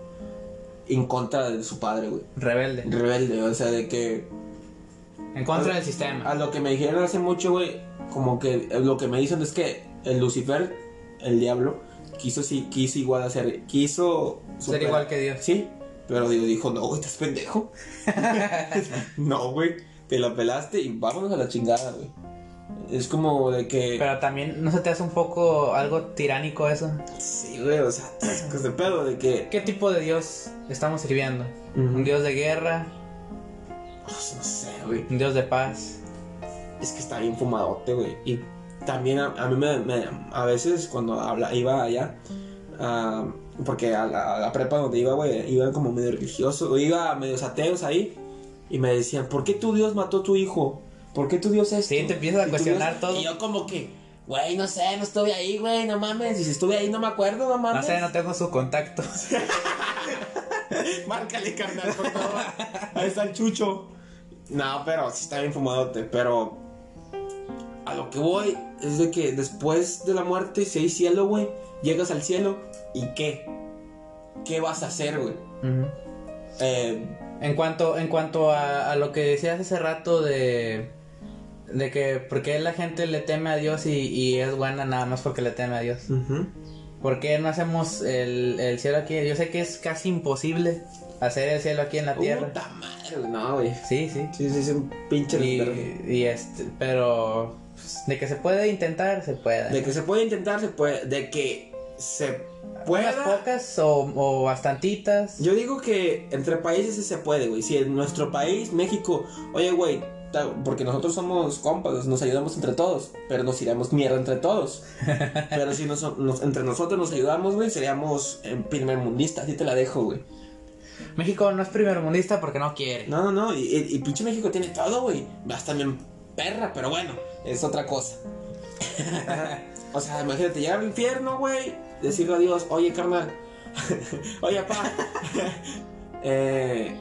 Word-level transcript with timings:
en 0.87 1.07
contra 1.07 1.49
de 1.49 1.63
su 1.63 1.79
padre, 1.79 2.09
güey. 2.09 2.21
Rebelde. 2.35 2.83
Rebelde, 2.83 3.41
o 3.41 3.53
sea, 3.53 3.67
de 3.71 3.87
que 3.87 4.27
En 5.35 5.43
contra 5.43 5.73
del 5.75 5.83
sistema. 5.83 6.29
A 6.29 6.35
lo 6.35 6.51
que 6.51 6.59
me 6.61 6.69
dijeron 6.71 7.03
hace 7.03 7.19
mucho, 7.19 7.51
güey, 7.51 7.81
como 8.13 8.37
que 8.39 8.69
lo 8.81 8.97
que 8.97 9.07
me 9.07 9.19
dicen 9.19 9.41
es 9.41 9.51
que 9.51 9.83
el 10.05 10.19
Lucifer, 10.19 10.75
el 11.21 11.39
diablo, 11.39 11.77
quiso, 12.19 12.43
sí, 12.43 12.67
quiso 12.69 12.99
igual 12.99 13.23
hacer, 13.23 13.63
quiso... 13.63 14.41
Ser 14.59 14.81
igual 14.83 15.07
que 15.07 15.17
Dios. 15.19 15.37
Sí, 15.41 15.67
pero 16.07 16.27
Dios 16.29 16.45
dijo, 16.45 16.71
no, 16.71 16.81
güey, 16.87 16.99
estás 17.01 17.15
pendejo. 17.17 17.71
no, 19.17 19.51
güey, 19.51 19.75
te 20.07 20.19
lo 20.19 20.35
pelaste 20.35 20.79
y 20.81 20.97
vámonos 20.97 21.31
a 21.31 21.37
la 21.37 21.47
chingada, 21.47 21.91
güey. 21.91 22.09
Es 22.91 23.07
como 23.07 23.51
de 23.51 23.67
que... 23.67 23.95
Pero 23.99 24.19
también, 24.19 24.63
¿no 24.63 24.71
se 24.71 24.79
te 24.79 24.89
hace 24.89 25.03
un 25.03 25.09
poco 25.09 25.73
algo 25.75 26.03
tiránico 26.07 26.69
eso? 26.69 26.91
Sí, 27.17 27.59
güey, 27.61 27.79
o 27.79 27.91
sea, 27.91 28.05
es 28.21 28.63
de 28.63 28.71
pedo 28.71 29.03
de 29.03 29.17
que... 29.17 29.47
¿Qué 29.49 29.61
tipo 29.61 29.91
de 29.91 29.99
Dios 30.01 30.49
estamos 30.69 31.01
sirviendo? 31.01 31.45
¿Un 31.75 32.03
Dios 32.03 32.23
de 32.23 32.33
guerra? 32.33 32.87
Pues, 34.03 34.33
no 34.37 34.43
sé, 34.43 34.69
güey. 34.85 35.05
¿Un 35.09 35.17
Dios 35.17 35.33
de 35.33 35.43
paz? 35.43 35.99
Es 36.81 36.91
que 36.93 36.99
está 36.99 37.19
bien 37.19 37.35
fumadote, 37.35 37.93
güey. 37.93 38.15
Y 38.23 38.39
también 38.85 39.19
a, 39.19 39.33
a 39.37 39.47
mí 39.49 39.55
me, 39.57 39.79
me- 39.79 40.05
A 40.31 40.45
veces 40.45 40.87
cuando 40.87 41.19
habla, 41.19 41.53
iba 41.53 41.83
allá. 41.83 42.15
ah, 42.79 43.25
porque 43.65 43.95
a 43.95 44.05
la, 44.05 44.35
a 44.35 44.39
la 44.39 44.51
prepa 44.51 44.77
donde 44.77 44.99
iba, 44.99 45.13
güey, 45.13 45.49
iban 45.51 45.73
como 45.73 45.91
medio 45.91 46.11
religiosos. 46.11 46.69
O 46.69 46.77
iba 46.77 47.13
medio 47.15 47.35
ateos 47.43 47.83
ahí. 47.83 48.15
Y 48.69 48.79
me 48.79 48.93
decían, 48.93 49.27
¿por 49.29 49.43
qué 49.43 49.53
tu 49.53 49.73
Dios 49.73 49.95
mató 49.95 50.17
a 50.19 50.23
tu 50.23 50.35
hijo? 50.35 50.81
¿Por 51.13 51.27
qué 51.27 51.37
tu 51.39 51.49
Dios 51.49 51.71
esto? 51.71 51.89
Sí, 51.95 52.03
te 52.05 52.13
empiezas 52.13 52.41
a 52.41 52.43
¿Y 52.43 52.45
tu 52.45 52.49
cuestionar 52.51 52.99
Dios-?" 52.99 53.01
todo. 53.01 53.19
Y 53.19 53.23
yo 53.23 53.37
como 53.37 53.65
que, 53.65 53.89
güey, 54.27 54.57
no 54.57 54.67
sé, 54.67 54.97
no 54.97 55.03
estuve 55.03 55.33
ahí, 55.33 55.57
güey, 55.57 55.85
no 55.85 55.99
mames. 55.99 56.39
Y 56.39 56.43
si 56.43 56.51
estuve 56.51 56.77
ahí, 56.77 56.89
no 56.89 56.99
me 56.99 57.07
acuerdo, 57.07 57.45
no 57.45 57.49
No 57.55 57.59
mames. 57.59 57.85
sé, 57.85 57.99
no 57.99 58.11
tengo 58.11 58.33
su 58.33 58.49
contacto. 58.49 59.03
Márcale, 61.07 61.55
carnal, 61.55 61.93
por 61.95 62.11
favor. 62.11 62.41
Ahí 62.93 63.07
está 63.07 63.23
el 63.23 63.33
chucho. 63.33 63.87
No, 64.49 64.83
pero 64.85 65.09
sí 65.11 65.23
está 65.23 65.39
bien 65.39 65.53
fumadote. 65.53 66.03
Pero 66.03 66.57
a 67.85 67.95
lo 67.95 68.09
que 68.09 68.19
voy 68.19 68.57
es 68.81 68.97
de 68.97 69.11
que 69.11 69.31
después 69.31 70.05
de 70.05 70.13
la 70.13 70.23
muerte, 70.23 70.65
si 70.65 70.79
hay 70.79 70.89
cielo, 70.89 71.27
güey, 71.27 71.49
llegas 71.83 72.11
al 72.11 72.21
cielo 72.21 72.57
y 72.93 73.07
¿qué? 73.15 73.45
¿Qué 74.45 74.59
vas 74.61 74.83
a 74.83 74.87
hacer, 74.87 75.19
güey? 75.19 75.33
Eh, 76.59 77.05
En 77.41 77.55
cuanto, 77.55 77.97
en 77.97 78.07
cuanto 78.07 78.51
a, 78.51 78.91
a 78.91 78.95
lo 78.95 79.11
que 79.11 79.21
decías 79.21 79.59
hace 79.59 79.77
rato 79.77 80.21
de, 80.21 80.89
de 81.71 81.91
que 81.91 82.15
por 82.15 82.41
qué 82.41 82.59
la 82.59 82.73
gente 82.73 83.05
le 83.05 83.19
teme 83.19 83.49
a 83.51 83.55
Dios 83.57 83.85
y, 83.85 83.91
y 84.07 84.39
es 84.39 84.55
buena 84.55 84.85
nada 84.85 85.05
más 85.05 85.21
porque 85.21 85.41
le 85.41 85.51
teme 85.51 85.75
a 85.75 85.81
Dios. 85.81 86.09
ujú. 86.09 86.47
¿Por 87.01 87.19
qué 87.19 87.37
no 87.37 87.47
hacemos 87.47 88.01
el, 88.01 88.59
el 88.59 88.79
cielo 88.79 88.97
aquí? 88.97 89.23
Yo 89.27 89.35
sé 89.35 89.49
que 89.49 89.61
es 89.61 89.77
casi 89.77 90.09
imposible 90.09 90.81
hacer 91.19 91.49
el 91.49 91.61
cielo 91.61 91.83
aquí 91.83 91.99
en 91.99 92.07
la 92.07 92.15
tierra. 92.15 92.47
Puta 92.47 92.67
madre, 92.69 93.27
no, 93.29 93.53
güey. 93.53 93.71
Sí, 93.87 94.09
sí. 94.11 94.27
Sí, 94.35 94.49
sí, 94.49 94.63
sí, 94.63 94.71
un 94.71 94.89
pinche 95.07 95.37
y 96.07 96.23
este, 96.23 96.65
pero 96.79 97.55
pues, 97.75 98.01
de 98.07 98.17
que 98.17 98.27
se 98.27 98.35
puede 98.37 98.67
intentar, 98.69 99.23
se 99.23 99.33
puede. 99.33 99.69
De 99.69 99.83
que 99.83 99.91
se 99.93 100.01
puede 100.01 100.23
intentar, 100.23 100.59
se 100.59 100.69
puede. 100.69 101.05
De 101.05 101.29
que 101.29 101.66
se 101.97 102.45
Unas 102.85 103.15
pocas 103.15 103.79
o, 103.79 104.11
o 104.15 104.43
bastantitas. 104.43 105.39
Yo 105.39 105.53
digo 105.55 105.81
que 105.81 106.27
entre 106.31 106.57
países 106.57 106.95
sí 106.95 107.03
se 107.03 107.17
puede, 107.17 107.47
güey. 107.47 107.61
Si 107.61 107.77
en 107.77 107.95
nuestro 107.95 108.31
país, 108.31 108.71
México, 108.71 109.25
oye, 109.53 109.71
güey, 109.71 110.01
porque 110.63 110.83
nosotros 110.83 111.15
somos 111.15 111.57
compas, 111.59 112.05
nos 112.05 112.21
ayudamos 112.21 112.55
entre 112.55 112.73
todos, 112.73 113.11
pero 113.29 113.43
nos 113.43 113.61
iremos 113.61 113.91
mierda 113.93 114.17
entre 114.17 114.35
todos. 114.35 114.83
pero 115.49 115.73
si 115.73 115.85
nos- 115.85 116.17
nos- 116.17 116.41
entre 116.43 116.63
nosotros 116.63 116.99
nos 116.99 117.11
ayudamos, 117.11 117.55
güey, 117.55 117.69
seríamos 117.71 118.39
en 118.43 118.63
primer 118.63 118.97
mundista, 118.97 119.41
así 119.41 119.53
te 119.53 119.63
la 119.63 119.73
dejo, 119.75 120.03
güey. 120.03 120.19
México 121.15 121.51
no 121.51 121.61
es 121.63 121.69
primermundista 121.69 122.39
porque 122.39 122.59
no 122.59 122.73
quiere. 122.75 123.07
No, 123.07 123.23
no, 123.23 123.31
no, 123.31 123.53
y, 123.55 123.59
y- 123.61 123.95
y 123.95 123.99
pinche 123.99 124.23
México 124.23 124.51
tiene 124.51 124.67
todo, 124.69 125.01
güey. 125.01 125.25
Vas 125.45 125.65
también 125.65 125.97
perra, 126.35 126.71
pero 126.73 126.89
bueno, 126.89 127.13
es 127.45 127.63
otra 127.63 127.85
cosa. 127.87 128.17
o 129.93 129.99
sea, 130.01 130.21
imagínate, 130.21 130.59
llegar 130.59 130.79
al 130.79 130.85
infierno, 130.87 131.37
güey, 131.39 131.73
decirle 132.01 132.35
a 132.35 132.39
Dios, 132.39 132.65
oye, 132.69 132.93
carnal, 132.93 133.31
oye, 134.41 134.61
papá, 134.63 134.91
eh, 136.23 136.95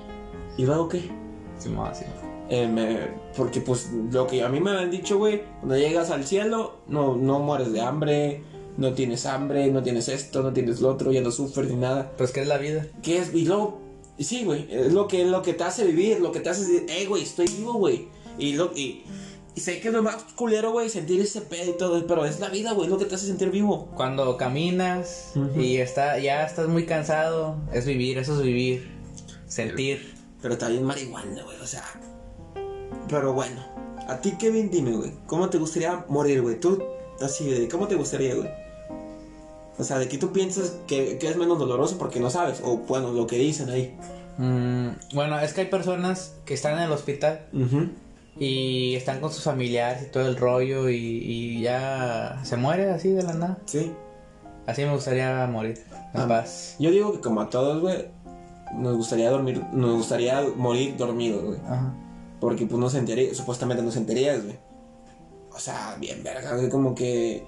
¿y 0.57 0.65
luego 0.65 0.89
qué? 0.89 1.11
Sí, 1.59 1.69
ma, 1.69 1.95
sí. 1.95 2.05
Eh, 2.49 2.69
me- 2.69 3.09
porque 3.37 3.61
pues 3.61 3.91
lo 4.13 4.27
que 4.27 4.43
a 4.43 4.49
mí 4.49 4.61
me 4.61 4.71
han 4.71 4.91
dicho, 4.91 5.19
güey, 5.19 5.43
cuando 5.61 5.77
llegas 5.77 6.11
al 6.11 6.25
cielo, 6.25 6.77
no, 6.87 7.17
no 7.17 7.41
mueres 7.41 7.73
de 7.73 7.81
hambre, 7.81 8.43
no 8.77 8.93
tienes 8.93 9.27
hambre, 9.27 9.69
no 9.71 9.83
tienes 9.83 10.09
esto, 10.09 10.43
no 10.43 10.53
tienes 10.53 10.81
lo 10.81 10.91
otro, 10.91 11.11
ya 11.11 11.23
no 11.23 11.31
sufres 11.33 11.69
ni 11.71 11.77
nada. 11.77 12.13
Pues 12.17 12.31
que 12.31 12.43
es 12.43 12.47
la 12.47 12.59
vida. 12.59 12.87
¿Qué 13.03 13.19
es? 13.19 13.35
Y 13.35 13.47
luego, 13.47 13.81
sí, 14.19 14.45
güey, 14.45 14.69
es 14.71 14.93
lo 14.93 15.09
que, 15.09 15.25
lo 15.25 15.43
que 15.43 15.55
te 15.55 15.65
hace 15.65 15.85
vivir, 15.87 16.21
lo 16.21 16.31
que 16.31 16.41
te 16.41 16.51
hace 16.51 16.61
decir, 16.63 16.87
eh, 16.89 17.07
güey, 17.07 17.23
estoy 17.25 17.47
vivo, 17.49 17.75
güey. 17.75 18.09
Y, 18.39 18.53
lo, 18.53 18.71
y, 18.77 19.03
y 19.57 19.61
sé 19.61 19.81
que 19.81 19.89
es 19.89 19.95
lo 19.95 20.03
más 20.03 20.17
culero, 20.35 20.71
güey, 20.71 20.91
sentir 20.91 21.19
ese 21.19 21.41
pedo 21.41 21.71
y 21.71 21.79
todo, 21.79 22.07
pero 22.07 22.27
es 22.27 22.41
la 22.41 22.51
vida, 22.51 22.73
güey, 22.73 22.91
lo 22.91 22.99
que 22.99 23.07
te 23.07 23.15
hace 23.15 23.27
sentir 23.27 23.51
vivo. 23.51 23.89
Cuando 23.95 24.37
caminas 24.37 25.33
y 25.57 25.79
está, 25.79 26.19
ya 26.19 26.45
estás 26.45 26.69
muy 26.69 26.85
cansado, 26.85 27.57
es 27.73 27.87
vivir, 27.87 28.19
eso 28.19 28.37
es 28.37 28.43
vivir. 28.43 28.87
Sentir. 29.47 30.15
Pero 30.43 30.59
también 30.59 30.85
marihuana, 30.85 31.43
güey, 31.43 31.59
o 31.59 31.67
sea. 31.67 31.85
Pero 33.09 33.33
bueno, 33.33 33.65
a 34.07 34.21
ti, 34.21 34.33
Kevin, 34.39 34.71
dime, 34.71 34.93
güey, 34.93 35.13
¿cómo 35.27 35.49
te 35.49 35.57
gustaría 35.57 36.05
morir, 36.11 36.43
güey? 36.43 36.61
Tú, 36.61 36.85
así, 37.23 37.49
de 37.49 37.67
¿cómo 37.67 37.89
te 37.89 37.95
gustaría, 37.95 38.35
güey? 38.35 38.51
O 39.79 39.85
sea, 39.85 39.99
de 39.99 40.07
que 40.07 40.19
tú 40.19 40.33
piensas 40.33 40.77
que, 40.87 41.17
que 41.17 41.29
es 41.31 41.37
menos 41.39 41.59
doloroso 41.59 41.97
porque 41.97 42.21
no 42.21 42.29
sabes, 42.29 42.61
o 42.63 42.77
bueno, 42.77 43.11
lo 43.13 43.27
que 43.27 43.39
dicen 43.39 43.71
ahí. 43.71 43.97
Mm, 44.37 45.15
bueno, 45.15 45.41
es 45.41 45.55
que 45.55 45.63
hay 45.63 45.69
personas 45.69 46.35
que 46.45 46.53
están 46.53 46.75
en 46.75 46.85
el 46.85 46.93
hospital 46.93 47.47
Ujú. 47.55 47.89
Y 48.39 48.95
están 48.95 49.21
con 49.21 49.33
sus 49.33 49.43
familiares 49.45 50.05
y 50.07 50.11
todo 50.11 50.27
el 50.27 50.37
rollo 50.37 50.89
y, 50.91 50.97
y 50.97 51.61
ya 51.63 52.39
se 52.45 52.57
muere 52.57 52.91
así 52.91 53.11
de 53.11 53.23
la 53.23 53.35
nada. 53.35 53.59
Sí. 53.67 53.93
Así 54.67 54.85
me 54.85 54.93
gustaría 54.93 55.47
morir, 55.47 55.83
en 56.13 56.21
Ah. 56.23 56.29
paz. 56.29 56.77
Yo 56.79 56.91
digo 56.91 57.13
que 57.13 57.21
como 57.21 57.41
a 57.41 57.49
todos, 57.51 57.81
güey, 57.81 58.09
nos 58.75 58.97
gustaría 58.97 59.31
dormir, 59.31 59.63
nos 59.73 59.97
gustaría 59.97 60.43
morir 60.57 60.97
dormidos, 60.97 61.45
güey. 61.45 61.59
Ajá. 61.67 61.95
Porque 62.41 62.67
pues 62.67 62.79
no 62.79 62.91
sentiría, 62.91 63.33
supuestamente 63.35 63.83
no 63.83 63.91
sentirías, 63.91 64.45
güey. 64.45 64.57
O 65.53 65.59
sea, 65.59 65.97
bien 65.99 66.23
verga, 66.23 66.57
güey, 66.57 66.69
como 66.69 66.95
que... 66.95 67.45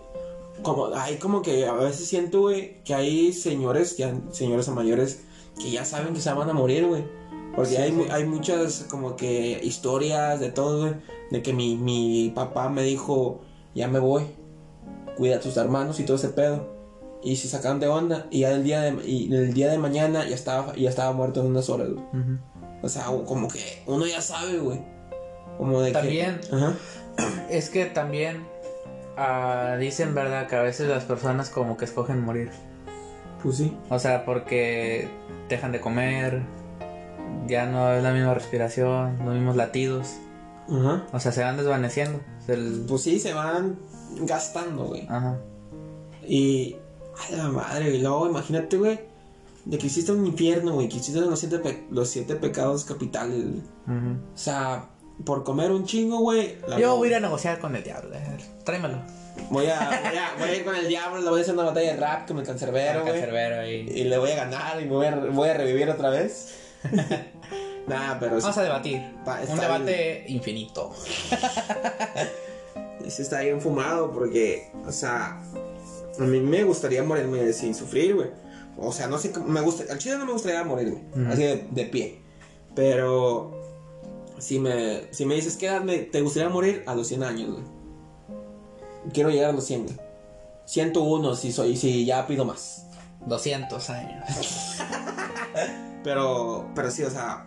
Como, 0.62 0.86
hay 0.94 1.16
como 1.18 1.42
que 1.42 1.66
a 1.66 1.72
veces 1.74 2.08
siento, 2.08 2.40
güey, 2.40 2.82
que 2.82 2.92
hay 2.94 3.32
señores, 3.32 3.96
ya, 3.96 4.12
señores 4.32 4.66
o 4.68 4.72
mayores, 4.74 5.20
que 5.58 5.70
ya 5.70 5.84
saben 5.84 6.14
que 6.14 6.20
se 6.20 6.32
van 6.32 6.48
a 6.48 6.52
morir, 6.52 6.86
güey. 6.86 7.04
Porque 7.54 7.70
Sí, 7.70 7.76
hay, 7.76 7.90
sí. 7.92 8.06
hay 8.10 8.24
muchas 8.24 8.86
como 8.88 9.16
que 9.16 9.60
historias 9.62 10.38
de 10.40 10.50
todo, 10.50 10.80
güey. 10.82 10.94
De 11.30 11.42
que 11.42 11.52
mi, 11.52 11.76
mi 11.76 12.32
papá 12.34 12.68
me 12.68 12.82
dijo, 12.82 13.40
ya 13.74 13.88
me 13.88 13.98
voy, 13.98 14.24
cuida 15.16 15.36
a 15.36 15.40
tus 15.40 15.56
hermanos 15.56 15.98
y 16.00 16.04
todo 16.04 16.16
ese 16.16 16.28
pedo. 16.28 16.76
Y 17.22 17.36
se 17.36 17.48
sacaron 17.48 17.80
de 17.80 17.88
onda. 17.88 18.26
Y 18.30 18.40
ya 18.40 18.52
el 18.52 18.62
día 18.64 18.80
de, 18.82 19.04
y 19.04 19.32
el 19.34 19.52
día 19.54 19.70
de 19.70 19.78
mañana 19.78 20.26
ya 20.28 20.34
estaba, 20.36 20.74
ya 20.76 20.88
estaba 20.88 21.12
muerto 21.12 21.40
en 21.40 21.46
unas 21.46 21.68
horas, 21.68 21.88
güey. 21.90 22.04
O 22.82 22.88
sea, 22.88 23.06
como 23.26 23.48
que 23.48 23.82
uno 23.86 24.06
ya 24.06 24.20
sabe, 24.20 24.58
güey. 24.58 24.80
Como 25.56 25.80
de 25.80 25.90
También. 25.90 26.40
que. 26.48 26.54
Ajá. 26.54 26.76
Es 27.50 27.68
que 27.70 27.86
también 27.86 28.46
ah, 29.16 29.76
dicen, 29.80 30.14
¿verdad? 30.14 30.46
Que 30.46 30.54
a 30.54 30.62
veces 30.62 30.88
las 30.88 31.02
personas 31.02 31.50
como 31.50 31.76
que 31.76 31.84
escogen 31.86 32.20
morir. 32.24 32.52
Pues 33.42 33.56
sí. 33.56 33.76
O 33.90 33.98
sea, 33.98 34.24
porque 34.24 35.08
dejan 35.48 35.72
de 35.72 35.80
comer, 35.80 36.42
ya 37.46 37.66
no 37.66 37.92
es 37.92 38.02
la 38.02 38.12
misma 38.12 38.34
respiración, 38.34 39.18
los 39.24 39.34
mismos 39.34 39.56
latidos. 39.56 40.16
Ajá. 40.68 41.06
O 41.12 41.20
sea, 41.20 41.32
se 41.32 41.42
van 41.42 41.56
desvaneciendo. 41.56 42.20
El- 42.46 42.84
Pues 42.88 43.02
sí, 43.02 43.18
se 43.20 43.32
van 43.34 43.78
gastando, 44.22 44.84
güey. 44.86 45.06
Ajá. 45.08 45.38
Y. 46.26 46.76
A 47.32 47.36
la 47.36 47.48
madre, 47.48 47.88
güey. 47.90 48.00
Luego, 48.02 48.28
imagínate, 48.28 48.76
güey. 48.76 49.00
De 49.64 49.76
que 49.78 49.86
existe 49.86 50.12
un 50.12 50.24
infierno, 50.26 50.72
güey. 50.74 50.88
Que 50.88 50.98
existen 50.98 51.28
los 51.28 51.38
siete, 51.40 51.58
pe- 51.58 51.84
los 51.90 52.08
siete 52.08 52.36
pecados 52.36 52.84
capitales, 52.84 53.44
güey. 53.44 53.62
O 54.34 54.36
sea, 54.38 54.88
por 55.24 55.42
comer 55.42 55.72
un 55.72 55.84
chingo, 55.84 56.18
güey. 56.20 56.56
Yo 56.78 56.96
voy 56.96 57.08
a 57.08 57.10
ir 57.10 57.16
a 57.16 57.20
negociar 57.20 57.58
con 57.58 57.74
el 57.74 57.82
diablo. 57.82 58.14
eh, 58.14 58.36
Tráemelo. 58.64 58.98
Voy 59.50 59.66
a, 59.66 59.78
voy, 59.78 60.18
a, 60.18 60.34
voy 60.38 60.48
a 60.50 60.54
ir 60.56 60.64
con 60.64 60.74
el 60.76 60.88
diablo, 60.88 61.20
le 61.22 61.30
voy 61.30 61.40
a 61.40 61.42
hacer 61.42 61.54
una 61.54 61.64
batalla 61.64 61.92
de 61.92 61.96
rap 61.96 62.28
con 62.28 62.38
el 62.38 62.46
cancerbero, 62.46 63.02
güey. 63.04 63.22
Ahí. 63.22 63.88
Y 63.94 64.04
le 64.04 64.18
voy 64.18 64.30
a 64.32 64.36
ganar 64.36 64.80
y 64.80 64.84
me 64.84 64.90
voy 64.92 65.06
a, 65.06 65.14
voy 65.16 65.48
a 65.48 65.54
revivir 65.54 65.88
otra 65.88 66.10
vez. 66.10 66.54
nah, 67.86 68.18
pero 68.20 68.36
sí, 68.36 68.42
Vamos 68.42 68.58
a 68.58 68.62
debatir. 68.62 69.00
Pa- 69.24 69.40
Un 69.48 69.58
debate 69.58 70.24
infinito. 70.28 70.92
sí 73.08 73.22
está 73.22 73.40
bien 73.40 73.60
fumado 73.60 74.12
porque, 74.12 74.70
o 74.86 74.92
sea, 74.92 75.40
a 76.18 76.22
mí 76.22 76.40
me 76.40 76.64
gustaría 76.64 77.02
morirme 77.02 77.52
sin 77.52 77.74
sufrir, 77.74 78.14
güey. 78.16 78.28
O 78.76 78.92
sea, 78.92 79.08
no 79.08 79.18
sé, 79.18 79.32
cómo- 79.32 79.46
me 79.46 79.60
gusta, 79.60 79.90
al 79.92 79.98
chile 79.98 80.18
no 80.18 80.26
me 80.26 80.32
gustaría 80.32 80.62
morirme, 80.62 81.02
Ujú. 81.12 81.32
así 81.32 81.42
de, 81.42 81.66
de 81.70 81.84
pie. 81.86 82.20
Pero, 82.74 83.50
si 84.38 84.60
me, 84.60 85.12
si 85.12 85.26
me 85.26 85.34
dices, 85.34 85.56
¿qué 85.56 85.66
edad 85.66 85.80
me- 85.82 85.98
te 85.98 86.20
gustaría 86.20 86.48
morir? 86.48 86.84
A 86.86 86.94
los 86.94 87.08
100 87.08 87.24
años, 87.24 87.50
güey. 87.52 87.64
Quiero 89.12 89.30
llegar 89.30 89.50
a 89.50 89.52
los 89.52 89.64
100, 89.64 89.84
güey. 89.84 89.96
101 90.66 91.34
si 91.34 91.52
soy, 91.52 91.76
si 91.76 92.04
ya 92.04 92.26
pido 92.26 92.44
más. 92.44 92.86
200 93.26 93.90
años. 93.90 94.24
Pero, 96.04 96.70
pero 96.76 96.90
sí, 96.92 97.02
o 97.02 97.10
sea, 97.10 97.44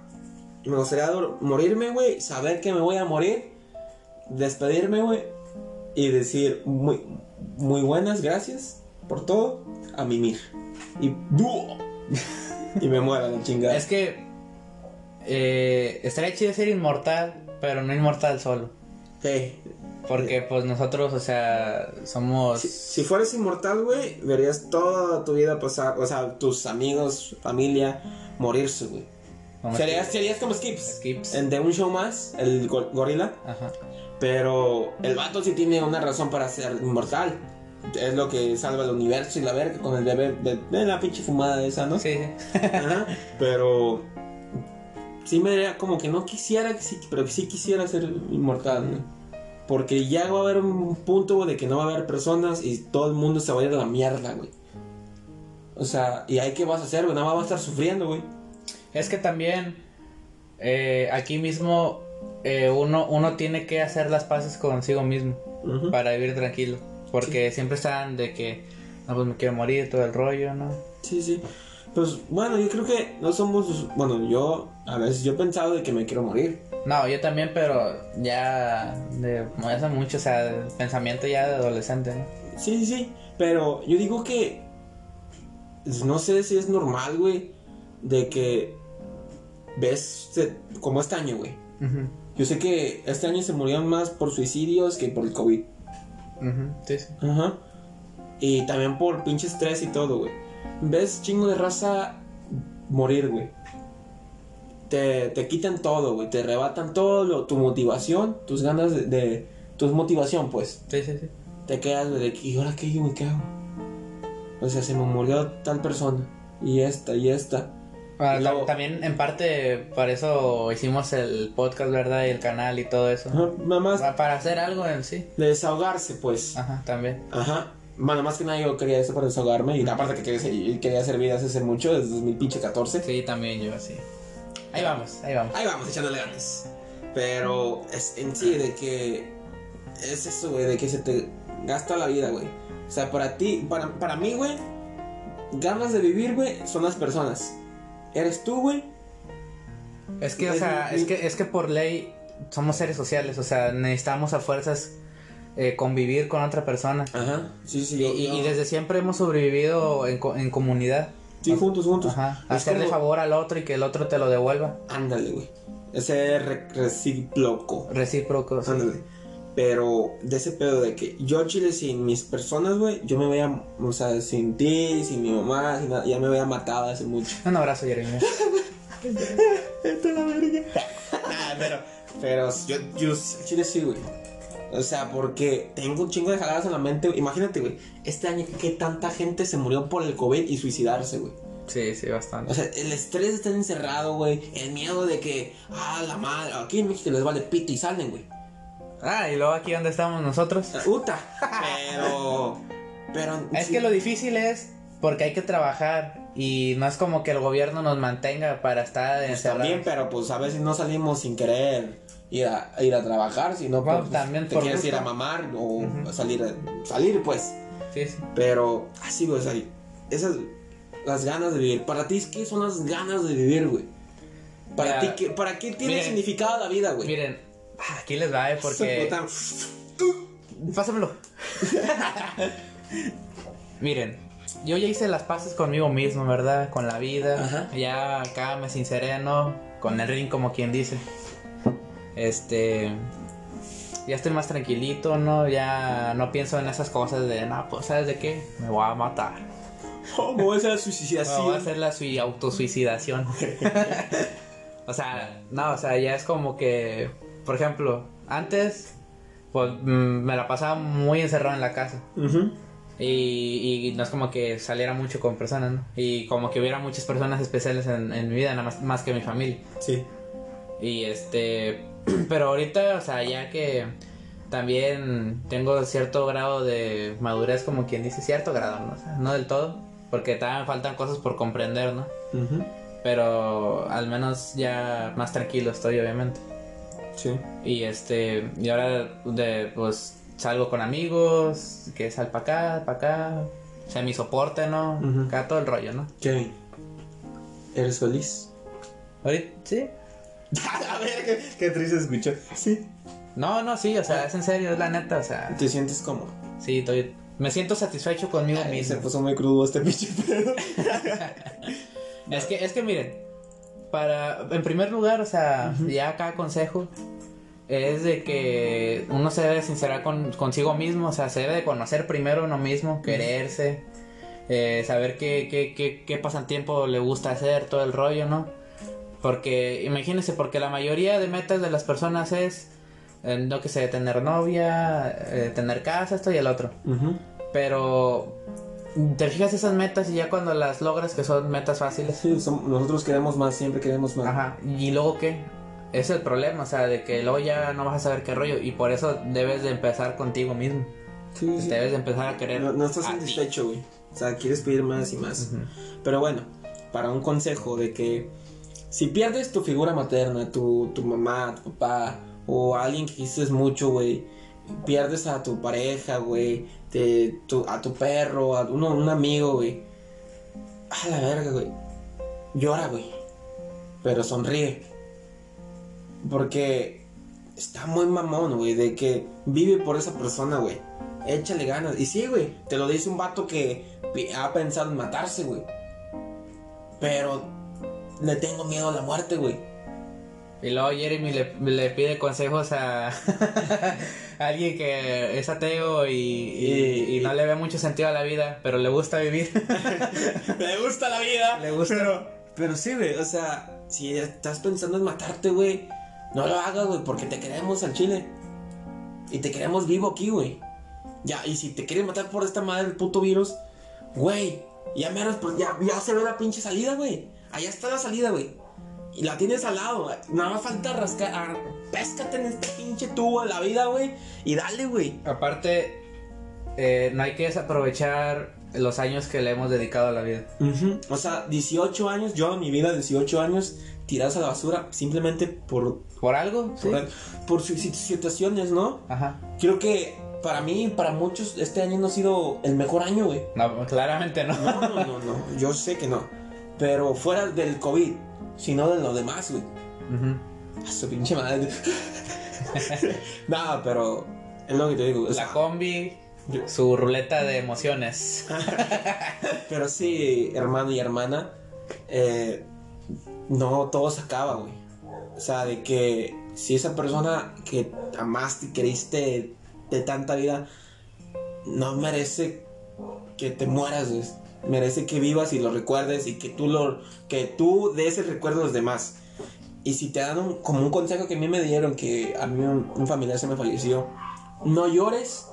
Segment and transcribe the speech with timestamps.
[0.65, 1.09] me gustaría
[1.39, 3.53] morirme, güey, saber que me voy a morir,
[4.29, 5.23] despedirme, güey,
[5.95, 7.01] y decir muy,
[7.57, 9.63] muy buenas, gracias, por todo,
[9.97, 10.37] a mimir.
[10.99, 11.07] Y
[12.81, 13.75] y me muera la chingada.
[13.75, 14.23] Es que
[15.25, 18.69] eh, estaría chido ser inmortal, pero no inmortal solo.
[19.21, 19.55] Sí.
[20.07, 22.59] Porque pues nosotros, o sea, somos...
[22.61, 28.01] Si, si fueras inmortal, güey, verías toda tu vida pasar, o sea, tus amigos, familia,
[28.39, 29.05] morirse, güey.
[29.77, 30.97] Serías, serías como Skips.
[30.97, 31.35] Skips.
[31.35, 33.31] En de un show más, el go- gorila.
[33.45, 33.71] Ajá.
[34.19, 37.37] Pero el vato sí tiene una razón para ser inmortal.
[37.99, 40.33] Es lo que salva el universo y la verga con el bebé.
[40.43, 41.99] De, la pinche fumada esa, ¿no?
[41.99, 42.17] Sí.
[42.55, 43.05] Ajá.
[43.37, 44.01] Pero
[45.25, 46.75] sí me como que no quisiera,
[47.09, 49.20] pero sí quisiera ser inmortal, ¿no?
[49.71, 52.61] Porque ya va a haber un punto güey, de que no va a haber personas
[52.61, 54.49] y todo el mundo se va a ir a la mierda, güey.
[55.77, 57.15] O sea, ¿y ahí qué vas a hacer, güey?
[57.15, 58.21] Nada más vas a estar sufriendo, güey.
[58.93, 59.77] Es que también
[60.59, 62.01] eh, aquí mismo
[62.43, 65.37] eh, uno, uno tiene que hacer las paces consigo mismo
[65.89, 66.77] para vivir tranquilo.
[67.09, 68.65] Porque siempre están de que,
[69.07, 70.69] no, pues me quiero morir, todo el rollo, ¿no?
[71.01, 71.41] Sí, sí.
[71.95, 73.87] Pues bueno, yo creo que no somos.
[73.95, 76.59] Bueno, yo a veces yo he pensado de que me quiero morir.
[76.85, 82.25] No, yo también, pero ya de hace mucho, o sea, pensamiento ya de adolescente, ¿no?
[82.59, 83.13] Sí, sí, sí.
[83.37, 84.61] Pero yo digo que.
[86.05, 87.51] No sé si es normal, güey.
[88.01, 88.75] De que.
[89.77, 90.31] Ves.
[90.79, 91.55] Como este año, güey.
[91.81, 95.61] Ujú, Yo sé que este año se murieron más por suicidios que por el COVID.
[96.37, 97.07] ujú, sí, sí.
[97.21, 97.57] Ajá.
[98.39, 100.31] Y también por pinche estrés y todo, güey.
[100.81, 102.15] Ves chingo de raza
[102.89, 103.49] morir, güey.
[104.91, 106.29] Te, te quitan todo, güey.
[106.29, 110.83] Te arrebatan todo, lo- tu motivación, tus ganas de, de- Tu motivación, pues.
[110.89, 111.27] Sí, sí, sí.
[111.65, 113.13] Te quedas güey, de ¿y ahora qué, güey?
[113.15, 113.41] ¿Qué hago?
[114.61, 116.19] O sea, se me murió tal persona.
[116.63, 117.71] Y esta, y esta.
[118.19, 122.25] Ah, Y luego- También en parte para eso hicimos el podcast, ¿verdad?
[122.25, 123.29] Y el canal y todo eso.
[123.29, 125.25] Ajá, nada más Pa- Para hacer algo en sí.
[125.37, 126.55] de desahogarse, pues.
[126.57, 127.23] Ajá, también.
[127.31, 127.71] Ajá.
[127.97, 129.79] Bueno, más que nada yo quería eso para desahogarme.
[129.79, 133.01] Y aparte que quería, quería hacer vida hace mucho, desde 2014.
[133.01, 133.95] Sí, también yo, sí.
[134.73, 135.55] Ahí vamos, ahí vamos.
[135.55, 136.65] Ahí vamos, echándole ganas.
[137.13, 139.29] Pero es en sí de que.
[140.01, 141.27] Es eso, güey, de que se te
[141.65, 142.45] gasta la vida, güey.
[142.87, 144.57] O sea, para ti, para, para mí, güey,
[145.53, 147.53] ganas de vivir, güey, son las personas.
[148.13, 148.83] Eres tú, güey.
[150.21, 152.13] Es que, o sea, mi- es que, es que por ley
[152.49, 154.91] somos seres sociales, o sea, necesitamos a fuerzas
[155.57, 157.05] eh, convivir con otra persona.
[157.13, 157.49] Ajá.
[157.65, 157.95] Sí, sí.
[157.95, 161.09] Y, yo- y- yo- y desde siempre hemos sobrevivido en, en comunidad.
[161.41, 162.11] Sí, juntos, juntos.
[162.11, 162.43] Ajá.
[162.49, 164.77] Hacerle como- favor al otro y que el otro te lo devuelva.
[164.89, 165.49] Ándale, güey.
[165.93, 167.89] Ese re- recíproco.
[167.91, 168.61] Recíproco.
[168.61, 168.71] sí.
[168.71, 169.03] Ándale.
[169.55, 173.61] Pero de ese pedo de que yo, Chile, sin mis personas, güey, yo me veía,
[173.81, 177.35] o sea, sin ti, sin mi mamá, sin nada, ya me había matado hace mucho.
[177.43, 178.17] Un abrazo, Jeremy.
[179.03, 180.61] Esta es la verga.
[181.11, 181.79] Nah, pero,
[182.21, 183.13] pero yo, yo
[183.45, 183.97] Chile sí, güey.
[184.73, 187.07] O sea, porque tengo un chingo de jaladas en la mente.
[187.09, 187.19] güey.
[187.19, 191.33] Imagínate, güey, este año que tanta gente se murió por el COVID y suicidarse, güey.
[191.67, 192.51] Sí, sí, bastante.
[192.51, 194.41] O sea, el estrés de estar encerrado, güey.
[194.55, 198.09] El miedo de que, ah, la madre, aquí en México les vale pito y salen,
[198.11, 198.25] güey.
[199.01, 200.67] Ah, y luego aquí donde estamos nosotros.
[200.85, 201.17] Puta.
[201.89, 202.57] Pero,
[203.13, 203.47] pero.
[203.53, 203.73] Es sí.
[203.73, 204.69] que lo difícil es
[205.01, 209.17] porque hay que trabajar y no es como que el gobierno nos mantenga para estar
[209.19, 209.61] Pues encerrados.
[209.63, 211.99] también, pero pues a veces no salimos sin querer
[212.31, 214.87] ir a, ir a trabajar, sino Bueno, pues, también te quieres gusto.
[214.87, 217.53] ir a mamar o salir, salir, pues.
[217.93, 218.17] Sí, sí.
[218.33, 219.53] Pero así, güey, o sea,
[220.09, 220.37] esas,
[221.05, 221.83] las ganas de vivir.
[221.83, 223.85] Para ti, ¿qué son las ganas de vivir, güey?
[224.75, 227.07] Para ti, ¿qué, ¿para qué tiene miren, significado la vida, güey?
[227.07, 227.37] Miren,
[228.01, 229.11] aquí les va, eh, porque...
[230.73, 231.11] Pásamelo.
[233.81, 234.17] Miren,
[234.63, 236.69] yo ya hice las paces conmigo mismo, ¿verdad?
[236.69, 237.43] Con la vida.
[237.43, 237.69] Ajá.
[237.75, 239.55] Ya acá me sinceré, ¿no?
[239.79, 240.97] Con el ring, como quien dice.
[242.15, 242.91] Este.
[244.07, 245.47] Ya estoy más tranquilito, ¿no?
[245.47, 248.43] Ya no pienso en esas cosas de, no, pues, ¿sabes de qué?
[248.59, 249.33] Me voy a matar.
[250.15, 251.43] ¿Cómo es la Me suicidación?
[251.43, 253.27] voy a hacer la sui autosuicidación.
[254.87, 257.11] o sea, no, o sea, ya es como que,
[257.45, 258.95] por ejemplo, antes,
[259.51, 262.01] pues mm, me la pasaba muy encerrado en la casa.
[262.97, 265.85] Y, y no es como que saliera mucho con personas, ¿no?
[265.95, 269.13] Y como que hubiera muchas personas especiales en, en mi vida, nada más, más que
[269.13, 269.57] mi familia.
[269.79, 270.03] Sí.
[270.81, 271.85] Y este,
[272.29, 273.85] pero ahorita, o sea, ya que
[274.49, 278.93] también tengo cierto grado de madurez, como quien dice, cierto grado, ¿no?
[278.93, 279.77] O sea, no del todo,
[280.09, 282.05] porque todavía me faltan cosas por comprender, ¿no?
[283.03, 286.39] Pero al menos ya más tranquilo estoy, obviamente.
[287.15, 287.39] Sí.
[287.63, 293.43] Y este, y ahora de, pues salgo con amigos, que sal para acá, para acá,
[293.87, 294.99] o sea, mi soporte, ¿no?
[294.99, 295.27] Ujú.
[295.27, 296.07] Acá todo el rollo, ¿no?
[296.19, 296.51] Kevin,
[297.75, 298.49] ¿eres feliz?
[299.23, 299.87] Ahorita, sí.
[300.89, 302.33] A ver, qué, qué triste escuchó.
[302.55, 302.85] Sí.
[303.35, 306.01] No, no, sí, o sea, es en serio, es la neta, o sea, ¿Te sientes
[306.01, 306.27] cómodo?
[306.59, 308.95] sí, estoy Me siento satisfecho conmigo Ay, mismo.
[308.95, 310.53] se puso muy crudo este pinche pedo.
[312.29, 313.13] Es que, es que miren,
[313.91, 316.87] para, en primer lugar, o sea, ya acá consejo
[317.67, 321.63] es de que uno se debe sincerar con, consigo mismo, o sea, se debe de
[321.65, 323.83] conocer primero uno mismo, quererse,
[324.47, 328.47] eh, saber qué, qué, qué, qué pasatiempo le gusta hacer, todo el rollo, ¿no?
[329.21, 332.69] Porque, imagínense, porque la mayoría de metas de las personas es,
[333.23, 336.71] eh, no que sé, tener novia, eh, tener casa, esto y el otro.
[336.85, 337.15] Ujú.
[337.53, 338.35] Pero
[339.17, 342.17] te fijas esas metas y ya cuando las logras que son metas fáciles.
[342.17, 344.27] Sí, som- nosotros queremos más, siempre queremos más.
[344.27, 344.57] Ajá.
[344.77, 345.43] Y luego qué?
[345.93, 348.57] Es el problema, o sea, de que luego ya no vas a saber qué rollo
[348.57, 350.85] y por eso debes de empezar contigo mismo.
[351.33, 351.67] Sí, sí.
[351.67, 352.61] Debes de empezar a querer.
[352.61, 353.83] No, no estás satisfecho, güey.
[354.13, 355.51] O sea, quieres pedir más y más.
[355.53, 355.61] Ujú.
[356.03, 356.41] Pero bueno,
[356.91, 358.29] para un consejo de que
[358.91, 363.89] si pierdes tu figura materna, tu, tu mamá, tu papá, o alguien que quisiste mucho,
[363.89, 364.23] güey,
[364.85, 366.67] pierdes a tu pareja, güey,
[367.47, 369.81] tu- a tu perro, a uno- un amigo, güey.
[370.89, 371.67] A la verga, güey.
[372.53, 373.05] Llora, güey.
[374.03, 374.83] Pero sonríe.
[376.29, 377.01] Porque
[377.57, 380.79] está muy mamón, güey, de que vive por esa persona, güey.
[381.27, 381.99] Échale ganas.
[381.99, 383.85] Y sí, güey, te lo dice un vato que
[384.37, 385.63] ha pensado en matarse, güey.
[386.99, 387.41] Pero
[388.21, 389.59] le tengo miedo a la muerte, güey.
[390.63, 393.07] Y luego Jeremy le, le pide consejos a,
[394.39, 398.21] a alguien que es ateo y, y- y no le ve mucho sentido a la
[398.23, 399.49] vida, pero le gusta vivir.
[400.59, 401.57] Le gusta la vida.
[401.59, 401.95] Le gusta.
[401.95, 405.87] Pero, pero sí, güey, o sea, si estás pensando en matarte, güey,
[406.35, 408.25] no lo hagas, güey, porque te queremos al chile.
[409.31, 410.59] Y te queremos vivo aquí, güey.
[411.23, 413.55] Ya, y si te quieres matar por esta madre del puto virus,
[414.15, 414.61] güey,
[414.95, 417.27] ya menos, pues ya, ya se ve la pinche salida, güey.
[417.51, 418.51] Allá está la salida, güey.
[419.13, 420.15] Y la tienes al lado, güey.
[420.29, 421.53] Nada más falta rascar, ah,
[421.91, 424.13] péscate en este pinche tubo de la vida, güey.
[424.45, 425.19] Y dale, güey.
[425.25, 425.93] Aparte,
[426.77, 430.45] eh, no hay que desaprovechar los años que le hemos dedicado a la vida.
[431.09, 435.47] O sea, 18 años, yo en mi vida, 18 años, tirados a la basura simplemente
[435.47, 436.73] por, ¿Por algo?
[436.77, 436.87] Sí.
[436.89, 437.07] por,
[437.47, 439.01] por su- si- situaciones, ¿no?
[439.09, 439.41] Ajá.
[439.59, 443.41] Creo que para mí, para muchos, este año no ha sido el mejor año, güey.
[443.57, 444.53] No, claramente no.
[444.57, 446.23] No, no, no, no, yo sé que no.
[446.77, 448.13] Pero fuera del COVID,
[448.57, 449.63] sino de lo demás, güey.
[450.13, 450.85] Ujú.
[450.87, 451.69] A su pinche madre.
[453.47, 454.25] Nada, pero
[454.67, 455.27] es lo que te digo.
[455.27, 456.13] o sea, La combi,
[456.65, 458.47] su ruleta de emociones.
[459.69, 461.51] Pero sí, hermano y hermana,
[462.07, 462.65] eh,
[463.49, 464.73] no todo se acaba, güey.
[465.35, 469.55] O sea, de que si esa persona que amaste y queriste
[469.89, 470.67] de tanta vida
[471.65, 472.65] no merece
[473.37, 474.23] que te mueras, güey.
[474.67, 478.61] Merece que vivas y lo recuerdes y que tú lo que tú des el recuerdo
[478.61, 479.15] a los demás.
[479.83, 482.45] Y si te dan un- como un consejo que a mí me dieron que a
[482.45, 484.07] mí un, un familiar se me falleció,
[484.63, 485.47] no llores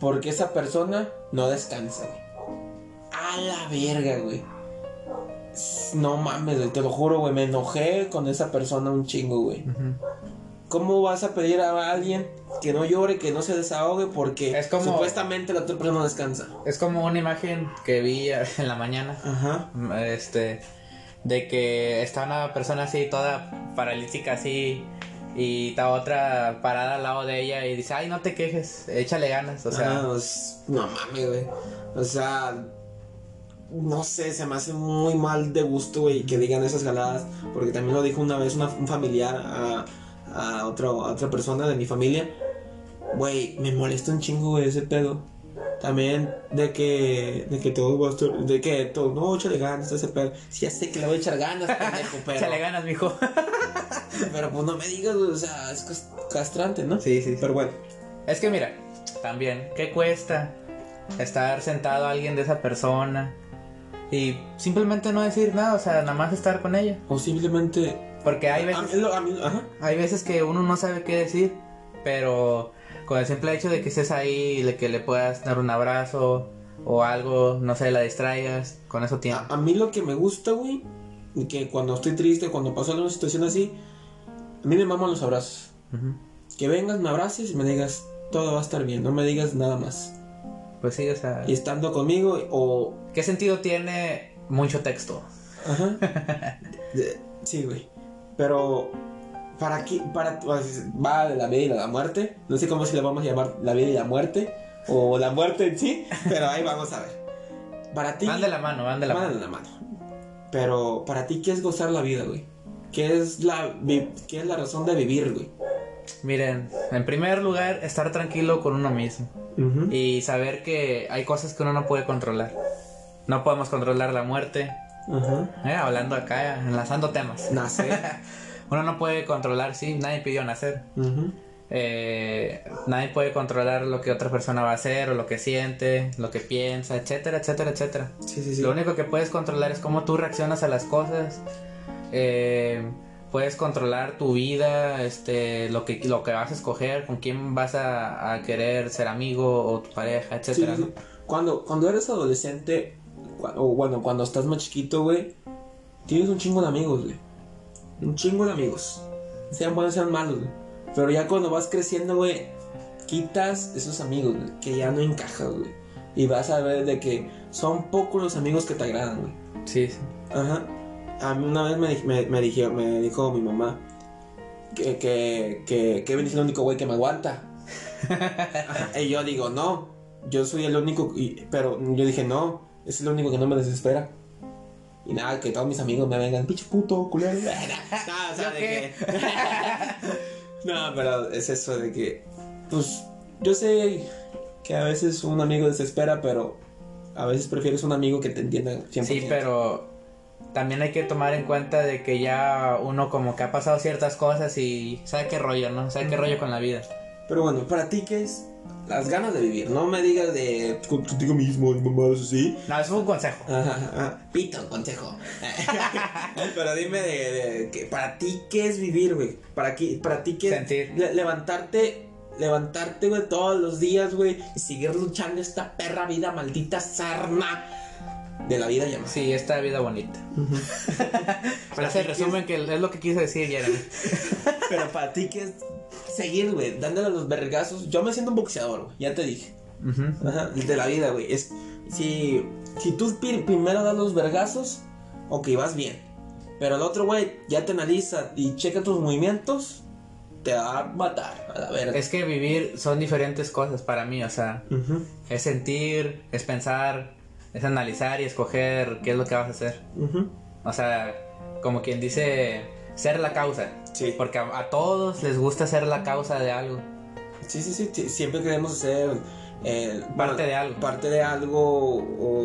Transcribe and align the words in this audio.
porque 0.00 0.28
esa 0.28 0.52
persona 0.52 1.08
no 1.32 1.48
descansa. 1.48 2.04
A 3.12 3.40
la 3.40 3.68
verga, 3.70 4.18
güey. 4.18 4.42
No 5.94 6.16
mames, 6.16 6.72
te 6.72 6.80
lo 6.82 6.90
juro, 6.90 7.20
güey. 7.20 7.32
Me 7.32 7.44
enojé 7.44 8.08
con 8.10 8.26
esa 8.28 8.50
persona 8.50 8.90
un 8.90 9.06
chingo, 9.06 9.40
güey. 9.40 9.62
Ujú. 9.62 9.94
¿Cómo 10.72 11.02
vas 11.02 11.22
a 11.22 11.34
pedir 11.34 11.60
a 11.60 11.90
alguien 11.92 12.26
que 12.62 12.72
no 12.72 12.84
llore, 12.86 13.18
que 13.18 13.30
no 13.30 13.42
se 13.42 13.54
desahogue 13.54 14.06
porque 14.06 14.58
Es 14.58 14.68
como- 14.68 14.84
supuestamente 14.84 15.52
la 15.52 15.60
otra 15.60 15.76
persona 15.76 15.98
no 15.98 16.04
descansa? 16.04 16.48
Es 16.64 16.78
como 16.78 17.04
una 17.04 17.18
imagen 17.18 17.68
que 17.84 18.00
vi 18.00 18.30
en 18.58 18.68
la 18.68 18.74
mañana. 18.74 19.18
Ajá. 19.22 19.70
Este. 20.06 20.62
De 21.24 21.46
que 21.46 22.02
está 22.02 22.24
una 22.24 22.54
persona 22.54 22.84
así, 22.84 23.06
toda 23.10 23.50
paralítica 23.76 24.32
así. 24.32 24.82
Y 25.36 25.70
está 25.70 25.90
otra 25.90 26.60
parada 26.62 26.96
al 26.96 27.02
lado 27.02 27.24
de 27.26 27.40
ella 27.42 27.64
y 27.66 27.76
dice, 27.76 27.92
ay, 27.94 28.08
no 28.08 28.20
te 28.20 28.34
quejes, 28.34 28.88
échale 28.88 29.28
ganas. 29.28 29.64
O 29.66 29.72
sea, 29.72 29.98
Ah, 30.00 30.02
pues, 30.06 30.62
no 30.68 30.86
mames, 30.86 31.28
güey. 31.28 31.46
O 31.94 32.04
sea, 32.04 32.64
no 33.70 34.04
sé, 34.04 34.32
se 34.32 34.44
me 34.46 34.56
hace 34.56 34.72
muy 34.74 35.14
mal 35.14 35.52
de 35.52 35.62
gusto, 35.62 36.02
güey, 36.02 36.24
que 36.24 36.36
digan 36.38 36.62
esas 36.64 36.82
galadas. 36.82 37.24
Porque 37.54 37.72
también 37.72 37.94
lo 37.94 38.02
dijo 38.02 38.20
una 38.20 38.36
vez 38.36 38.56
una- 38.56 38.68
un 38.68 38.86
familiar 38.88 39.36
a, 39.36 39.84
a, 40.34 40.66
otro- 40.66 41.04
a 41.06 41.12
otra 41.12 41.30
persona 41.30 41.66
de 41.68 41.74
mi 41.76 41.86
familia. 41.86 42.28
Güey, 43.16 43.56
me 43.58 43.72
molesta 43.72 44.12
un 44.12 44.20
chingo, 44.20 44.58
ese 44.58 44.82
pedo. 44.82 45.20
También 45.80 46.32
de 46.52 46.72
que, 46.72 47.46
de 47.50 47.58
que 47.58 47.72
todo 47.72 47.98
va 47.98 48.08
a 48.08 48.10
estar, 48.12 48.30
de 48.38 48.60
que 48.60 48.84
todo, 48.86 49.12
no, 49.12 49.34
échale 49.36 49.58
ganas, 49.58 49.90
ese 49.90 50.08
pedo. 50.08 50.32
Sí, 50.48 50.60
ya 50.66 50.70
sé 50.70 50.90
que 50.92 51.00
le 51.00 51.06
voy 51.06 51.16
a 51.16 51.18
echar 51.18 51.36
ganas, 51.38 51.68
pendejo, 51.78 52.18
pero, 52.24 52.38
échale 52.38 52.58
ganas, 52.60 52.84
mijo. 52.84 53.12
pero 54.32 54.50
pues 54.50 54.64
no 54.64 54.76
me 54.76 54.86
digas, 54.86 55.16
o 55.16 55.36
sea, 55.36 55.72
es 55.72 55.82
cas- 55.82 56.08
castrante, 56.32 56.84
¿no? 56.84 57.00
sí, 57.00 57.20
sí. 57.22 57.36
Pero 57.40 57.52
bueno. 57.54 57.72
Es 58.28 58.38
que 58.40 58.48
mira, 58.50 58.72
también, 59.22 59.70
¿qué 59.76 59.90
cuesta 59.90 60.54
estar 61.18 61.60
sentado 61.60 62.06
a 62.06 62.10
alguien 62.12 62.36
de 62.36 62.42
esa 62.42 62.62
persona? 62.62 63.34
Y 64.12 64.36
simplemente 64.58 65.12
no 65.12 65.22
decir 65.22 65.52
nada, 65.54 65.74
o 65.74 65.78
sea, 65.80 66.02
nada 66.02 66.14
más 66.14 66.32
estar 66.32 66.62
con 66.62 66.76
ella. 66.76 66.98
O 67.08 67.18
simplemente... 67.18 67.96
Porque 68.24 68.48
hay 68.50 68.64
veces, 68.66 68.94
mí 68.94 69.00
lo- 69.00 69.12
a 69.14 69.20
mí- 69.20 69.36
ajá. 69.42 69.62
hay 69.80 69.96
veces 69.96 70.22
que 70.22 70.42
uno 70.42 70.62
no 70.62 70.76
sabe 70.76 71.02
qué 71.04 71.16
decir, 71.16 71.54
pero 72.04 72.72
con 73.06 73.18
el 73.18 73.26
simple 73.26 73.54
hecho 73.54 73.68
de 73.68 73.80
que 73.82 73.88
estés 73.88 74.10
ahí, 74.10 74.62
de 74.62 74.76
que 74.76 74.88
le 74.88 75.00
puedas 75.00 75.44
dar 75.44 75.58
un 75.58 75.70
abrazo 75.70 76.50
o 76.84 77.02
algo, 77.02 77.58
no 77.60 77.74
sé, 77.74 77.90
la 77.90 78.00
distraigas, 78.00 78.78
con 78.88 79.02
eso 79.04 79.18
tiene. 79.20 79.38
A, 79.38 79.46
a 79.50 79.56
mí 79.56 79.74
lo 79.74 79.90
que 79.90 80.02
me 80.02 80.14
gusta, 80.14 80.52
güey, 80.52 80.82
que 81.48 81.68
cuando 81.68 81.94
estoy 81.94 82.12
triste, 82.16 82.48
cuando 82.48 82.74
paso 82.74 82.92
alguna 82.92 83.10
situación 83.10 83.44
así, 83.44 83.72
a 84.64 84.66
mí 84.66 84.76
me 84.76 84.84
maman 84.84 85.10
los 85.10 85.22
abrazos. 85.22 85.70
Ujú. 85.92 86.14
Que 86.58 86.68
vengas, 86.68 87.00
me 87.00 87.08
abraces 87.08 87.50
y 87.50 87.56
me 87.56 87.64
digas, 87.64 88.04
todo 88.30 88.52
va 88.52 88.58
a 88.58 88.62
estar 88.62 88.84
bien, 88.84 89.02
no 89.02 89.10
me 89.12 89.24
digas 89.24 89.54
nada 89.54 89.76
más. 89.76 90.14
Pues 90.80 90.94
sí, 90.96 91.08
o 91.08 91.16
sea, 91.16 91.44
Y 91.46 91.52
estando 91.52 91.92
conmigo, 91.92 92.38
o... 92.50 92.94
¿qué 93.14 93.22
sentido 93.22 93.60
tiene 93.60 94.34
mucho 94.48 94.80
texto? 94.80 95.22
Ajá. 95.68 95.96
Sí, 97.44 97.64
güey. 97.64 97.88
Pero... 98.36 98.90
¿Para 99.58 99.76
aquí 99.76 100.02
Para, 100.12 100.40
pues, 100.40 100.86
va 101.04 101.28
de 101.28 101.36
la 101.36 101.46
vida 101.46 101.60
y 101.60 101.68
la 101.68 101.86
muerte. 101.86 102.36
No 102.48 102.56
sé 102.56 102.66
cómo 102.68 102.84
si 102.86 102.96
le 102.96 103.02
vamos 103.02 103.22
a 103.22 103.26
llamar 103.26 103.56
la 103.62 103.74
vida 103.74 103.88
y 103.88 103.92
la 103.92 104.04
muerte. 104.04 104.54
O 104.88 105.18
la 105.18 105.30
muerte 105.30 105.68
en 105.68 105.78
sí. 105.78 106.06
Pero 106.28 106.48
ahí 106.48 106.62
vamos 106.64 106.92
a 106.92 107.00
ver. 107.00 107.22
Para 107.94 108.18
ti... 108.18 108.26
Van 108.26 108.40
de 108.40 108.48
la 108.48 108.58
mano, 108.58 108.84
van 108.84 108.98
de 109.00 109.06
la 109.06 109.14
Van 109.14 109.22
mano. 109.24 109.34
de 109.34 109.40
la 109.40 109.48
mano. 109.48 109.68
Pero 110.50 111.04
para 111.06 111.26
ti, 111.26 111.42
¿qué 111.42 111.52
es 111.52 111.62
gozar 111.62 111.90
la 111.90 112.02
vida, 112.02 112.24
güey? 112.24 112.44
¿Qué 112.90 113.18
es 113.18 113.40
la, 113.44 113.74
qué 114.28 114.38
es 114.40 114.46
la 114.46 114.56
razón 114.56 114.84
de 114.84 114.94
vivir, 114.94 115.32
güey? 115.32 115.48
Miren, 116.24 116.68
en 116.90 117.06
primer 117.06 117.42
lugar, 117.42 117.80
estar 117.82 118.10
tranquilo 118.12 118.60
con 118.60 118.74
uno 118.74 118.90
mismo. 118.90 119.28
Ujú. 119.58 119.92
y 119.92 120.22
saber 120.22 120.62
que 120.62 121.08
hay 121.10 121.24
cosas 121.26 121.52
que 121.52 121.62
uno 121.62 121.74
no 121.74 121.86
puede 121.86 122.06
controlar. 122.06 122.54
No 123.26 123.44
podemos 123.44 123.68
controlar 123.68 124.12
la 124.14 124.22
muerte. 124.22 124.74
Ajá. 125.10 125.48
Eh, 125.64 125.74
hablando 125.74 126.14
acá, 126.14 126.58
enlazando 126.58 127.10
temas. 127.10 127.50
Nacer. 127.52 127.98
Uno 128.70 128.82
no 128.82 128.98
puede 128.98 129.24
controlar, 129.24 129.74
sí, 129.74 129.94
nadie 129.94 130.20
pidió 130.20 130.44
nacer. 130.44 130.82
Ujú. 130.96 131.32
Eh, 131.74 132.64
nadie 132.86 133.08
puede 133.08 133.32
controlar 133.32 133.82
lo 133.82 134.00
que 134.02 134.10
otra 134.12 134.30
persona 134.30 134.62
va 134.62 134.72
a 134.72 134.74
hacer 134.74 135.08
o 135.10 135.14
lo 135.14 135.26
que 135.26 135.38
siente, 135.38 136.10
lo 136.18 136.30
que 136.30 136.40
piensa, 136.40 136.96
etcétera, 136.96 137.38
etcétera, 137.38 137.70
etcétera. 137.70 138.12
Sí, 138.20 138.42
sí, 138.42 138.54
sí. 138.56 138.62
Lo 138.62 138.70
único 138.70 138.94
que 138.94 139.04
puedes 139.04 139.30
controlar 139.30 139.72
es 139.72 139.78
cómo 139.78 140.04
tú 140.04 140.16
reaccionas 140.18 140.62
a 140.62 140.68
las 140.68 140.84
cosas. 140.84 141.40
Eh, 142.12 142.82
puedes 143.30 143.56
controlar 143.56 144.18
tu 144.18 144.34
vida, 144.34 145.02
este, 145.02 145.70
lo 145.70 145.86
que 145.86 146.00
lo 146.04 146.22
que 146.22 146.32
vas 146.32 146.50
a 146.50 146.54
escoger, 146.54 147.06
con 147.06 147.16
quién 147.16 147.54
vas 147.54 147.74
a, 147.74 148.34
a 148.34 148.42
querer 148.42 148.90
ser 148.90 149.08
amigo 149.08 149.64
o 149.64 149.80
tu 149.80 149.90
pareja, 149.90 150.36
etcétera. 150.36 150.76
sí. 150.76 150.92
Cuando, 151.24 151.64
cuando 151.64 151.88
eres 151.88 152.10
adolescente, 152.10 152.98
o 153.56 153.74
bueno, 153.74 154.02
cuando 154.02 154.24
estás 154.24 154.44
más 154.46 154.58
chiquito, 154.58 155.02
güey, 155.02 155.34
tienes 156.06 156.28
un 156.28 156.38
chingo 156.38 156.60
de 156.62 156.68
amigos, 156.68 157.04
güey. 157.04 157.16
Un 158.00 158.14
chingo 158.14 158.44
de 158.46 158.52
amigos. 158.52 159.02
Sean 159.50 159.74
buenos, 159.74 159.94
sean 159.94 160.10
malos, 160.10 160.38
güey. 160.38 160.50
Pero 160.94 161.10
ya 161.10 161.26
cuando 161.28 161.50
vas 161.50 161.68
creciendo, 161.68 162.16
güey, 162.16 162.46
quitas 163.06 163.74
esos 163.76 164.00
amigos, 164.00 164.34
güey, 164.36 164.60
que 164.60 164.76
ya 164.76 164.90
no 164.90 165.00
encajan, 165.00 165.58
güey. 165.60 165.70
Y 166.14 166.26
vas 166.26 166.50
a 166.50 166.60
ver 166.60 166.84
de 166.84 167.00
que 167.00 167.30
son 167.50 167.90
pocos 167.90 168.22
los 168.22 168.36
amigos 168.36 168.66
que 168.66 168.74
te 168.74 168.84
agradan, 168.84 169.20
güey. 169.20 169.32
Sí, 169.64 169.88
sí. 169.88 169.98
Ajá. 170.30 170.66
A 171.20 171.34
mí 171.34 171.46
una 171.46 171.62
vez 171.62 171.78
me, 171.78 171.96
me, 172.04 172.26
me, 172.26 172.40
dijo, 172.40 172.70
me 172.70 173.00
dijo 173.00 173.32
mi 173.32 173.40
mamá 173.40 173.78
que, 174.74 174.98
que, 174.98 175.62
que 175.66 176.02
Kevin 176.04 176.26
es 176.26 176.34
el 176.34 176.40
único 176.40 176.62
güey 176.62 176.76
que 176.76 176.84
me 176.86 176.94
aguanta. 176.94 177.42
Ajá, 178.08 178.90
y 179.00 179.08
yo 179.08 179.22
digo, 179.22 179.48
no, 179.48 179.88
yo 180.28 180.44
soy 180.44 180.64
el 180.64 180.76
único, 180.76 181.12
y- 181.16 181.46
pero 181.50 181.78
yo 181.94 182.04
dije, 182.04 182.24
no, 182.24 182.62
es 182.86 183.00
el 183.00 183.08
único 183.08 183.30
que 183.30 183.38
no 183.38 183.46
me 183.46 183.56
desespera. 183.56 184.10
Y 185.04 185.14
nada, 185.14 185.40
que 185.40 185.50
todos 185.50 185.66
mis 185.66 185.80
amigos 185.80 186.08
me 186.08 186.16
vengan, 186.18 186.46
pinche 186.46 186.64
puto, 186.70 187.10
culero. 187.10 187.32
no, 187.40 188.32
o 188.32 188.36
sea, 188.36 188.50
¿Yo 188.50 188.54
de 188.54 188.58
que... 188.58 188.92
no, 190.64 190.94
pero 190.94 191.30
es 191.30 191.48
eso 191.48 191.76
de 191.76 191.92
que, 191.92 192.24
pues, 192.70 193.02
yo 193.40 193.54
sé 193.54 194.08
que 194.62 194.76
a 194.76 194.84
veces 194.84 195.24
un 195.24 195.40
amigo 195.40 195.66
desespera, 195.66 196.20
pero 196.20 196.56
a 197.16 197.26
veces 197.26 197.48
prefieres 197.48 197.82
un 197.82 197.92
amigo 197.92 198.20
que 198.20 198.30
te 198.30 198.40
entienda 198.40 198.72
100%. 198.72 199.04
Sí, 199.04 199.26
pero 199.28 199.90
también 200.52 200.82
hay 200.82 200.92
que 200.92 201.02
tomar 201.02 201.34
en 201.34 201.44
cuenta 201.44 201.82
de 201.82 202.02
que 202.02 202.20
ya 202.20 202.78
uno 202.80 203.10
como 203.10 203.34
que 203.34 203.42
ha 203.42 203.52
pasado 203.52 203.78
ciertas 203.78 204.16
cosas 204.16 204.56
y 204.58 205.00
sabe 205.04 205.26
qué 205.28 205.38
rollo, 205.38 205.70
¿no? 205.70 205.90
Sabe 205.90 206.08
qué 206.08 206.16
rollo 206.16 206.38
con 206.38 206.50
la 206.50 206.60
vida. 206.60 206.82
Pero 207.28 207.42
bueno, 207.42 207.66
para 207.66 207.88
ti, 207.88 208.02
¿qué 208.02 208.22
es 208.22 208.46
las 208.88 209.08
ganas 209.08 209.32
de 209.34 209.40
vivir? 209.40 209.70
No 209.70 209.86
me 209.86 210.02
digas 210.02 210.34
de 210.34 210.80
contigo 210.88 211.34
mismo, 211.34 211.72
mamadas 211.72 212.20
así. 212.20 212.56
No, 212.68 212.78
eso 212.80 212.90
fue 212.90 212.98
un 212.98 213.06
consejo. 213.06 213.44
Ajá, 213.48 213.90
ajá. 213.94 214.18
Pito, 214.32 214.68
consejo. 214.68 215.16
Pero 216.54 216.74
dime 216.74 217.00
de, 217.00 217.32
de 217.32 217.70
que 217.70 217.86
para 217.86 218.18
ti, 218.18 218.40
¿qué 218.50 218.66
es 218.68 218.78
vivir, 218.78 219.14
güey? 219.14 219.38
Para, 219.54 219.74
qué- 219.74 219.98
para 220.02 220.22
ti, 220.22 220.34
¿qué 220.34 220.48
es 220.48 220.54
Sentir. 220.54 220.92
le- 220.96 221.14
levantarte, 221.14 222.06
levantarte, 222.38 223.08
güey, 223.08 223.28
todos 223.28 223.60
los 223.60 223.80
días, 223.80 224.14
güey, 224.14 224.38
y 224.54 224.58
seguir 224.58 224.94
luchando 224.94 225.40
esta 225.40 225.76
perra 225.76 226.06
vida, 226.06 226.32
maldita 226.32 226.80
sarna 226.80 227.64
de 228.52 228.58
la 228.58 228.66
vida 228.66 228.86
llamada. 228.86 229.10
Sí, 229.10 229.32
esta 229.32 229.60
vida 229.60 229.80
bonita. 229.80 230.20
Para 231.74 231.88
Ese 231.88 232.00
ti, 232.00 232.06
¿qué 232.06 232.14
resumen 232.14 232.46
que 232.46 232.54
es 232.54 232.80
lo 232.80 232.90
que 232.90 233.00
quise 233.00 233.20
decir, 233.20 233.48
Jeremy. 233.48 233.78
Pero 234.68 234.90
para 234.90 235.12
ti, 235.12 235.28
¿qué 235.28 235.42
es 235.42 235.52
seguir, 236.14 236.52
güey? 236.52 236.78
Dándole 236.78 237.10
los 237.10 237.28
vergazos. 237.28 237.90
Yo 237.90 238.02
me 238.02 238.12
siento 238.12 238.30
un 238.30 238.36
boxeador, 238.36 238.84
güey, 238.84 238.96
ya 238.98 239.14
te 239.14 239.22
dije. 239.24 239.54
Ajá, 240.24 240.46
de 240.48 240.76
la 240.76 240.86
vida, 240.86 241.10
güey. 241.10 241.32
Es, 241.32 241.50
si, 241.90 242.46
si 242.78 242.92
tú 242.92 243.18
primero 243.20 243.82
das 243.82 243.96
los 243.96 244.14
vergazos, 244.14 244.80
ok, 245.28 245.48
vas 245.56 245.74
bien. 245.74 246.00
Pero 246.58 246.76
el 246.76 246.82
otro, 246.82 247.04
güey, 247.04 247.40
ya 247.48 247.64
te 247.64 247.72
analiza 247.72 248.32
y 248.36 248.54
checa 248.54 248.82
tus 248.82 249.00
movimientos, 249.00 249.82
te 250.42 250.54
va 250.54 250.78
a 250.78 250.84
matar, 250.84 251.52
a 251.54 251.58
la 251.58 251.70
verga. 251.70 251.98
Es 251.98 252.08
que 252.08 252.24
vivir 252.24 252.74
son 252.78 252.98
diferentes 252.98 253.50
cosas 253.50 253.82
para 253.82 254.04
mí, 254.04 254.22
o 254.22 254.30
sea, 254.30 254.64
es 255.28 255.42
sentir, 255.42 256.22
es 256.30 256.44
pensar, 256.44 257.14
es 257.54 257.64
analizar 257.64 258.20
y 258.20 258.24
escoger 258.24 259.00
qué 259.02 259.10
es 259.12 259.16
lo 259.16 259.24
que 259.24 259.34
vas 259.34 259.46
a 259.48 259.50
hacer. 259.50 259.80
ujú. 259.96 260.28
O 260.64 260.72
sea, 260.72 261.14
como 261.62 261.82
quien 261.82 262.00
dice, 262.00 262.62
ser 262.94 263.18
la 263.20 263.32
causa. 263.32 263.68
Sí. 263.92 264.14
Porque 264.16 264.38
a, 264.38 264.56
a 264.58 264.70
todos 264.70 265.22
les 265.22 265.38
gusta 265.38 265.66
ser 265.66 265.86
la 265.86 266.02
causa 266.02 266.38
de 266.38 266.52
algo. 266.52 266.78
Sí, 267.46 267.60
sí, 267.60 267.72
sí, 267.74 267.90
sí, 267.92 268.08
Siempre 268.08 268.42
queremos 268.42 268.78
ser 268.78 269.10
eh, 269.64 270.02
Parte 270.16 270.44
de 270.44 270.54
algo. 270.54 270.78
Parte 270.80 271.10
de 271.10 271.22
algo 271.22 271.96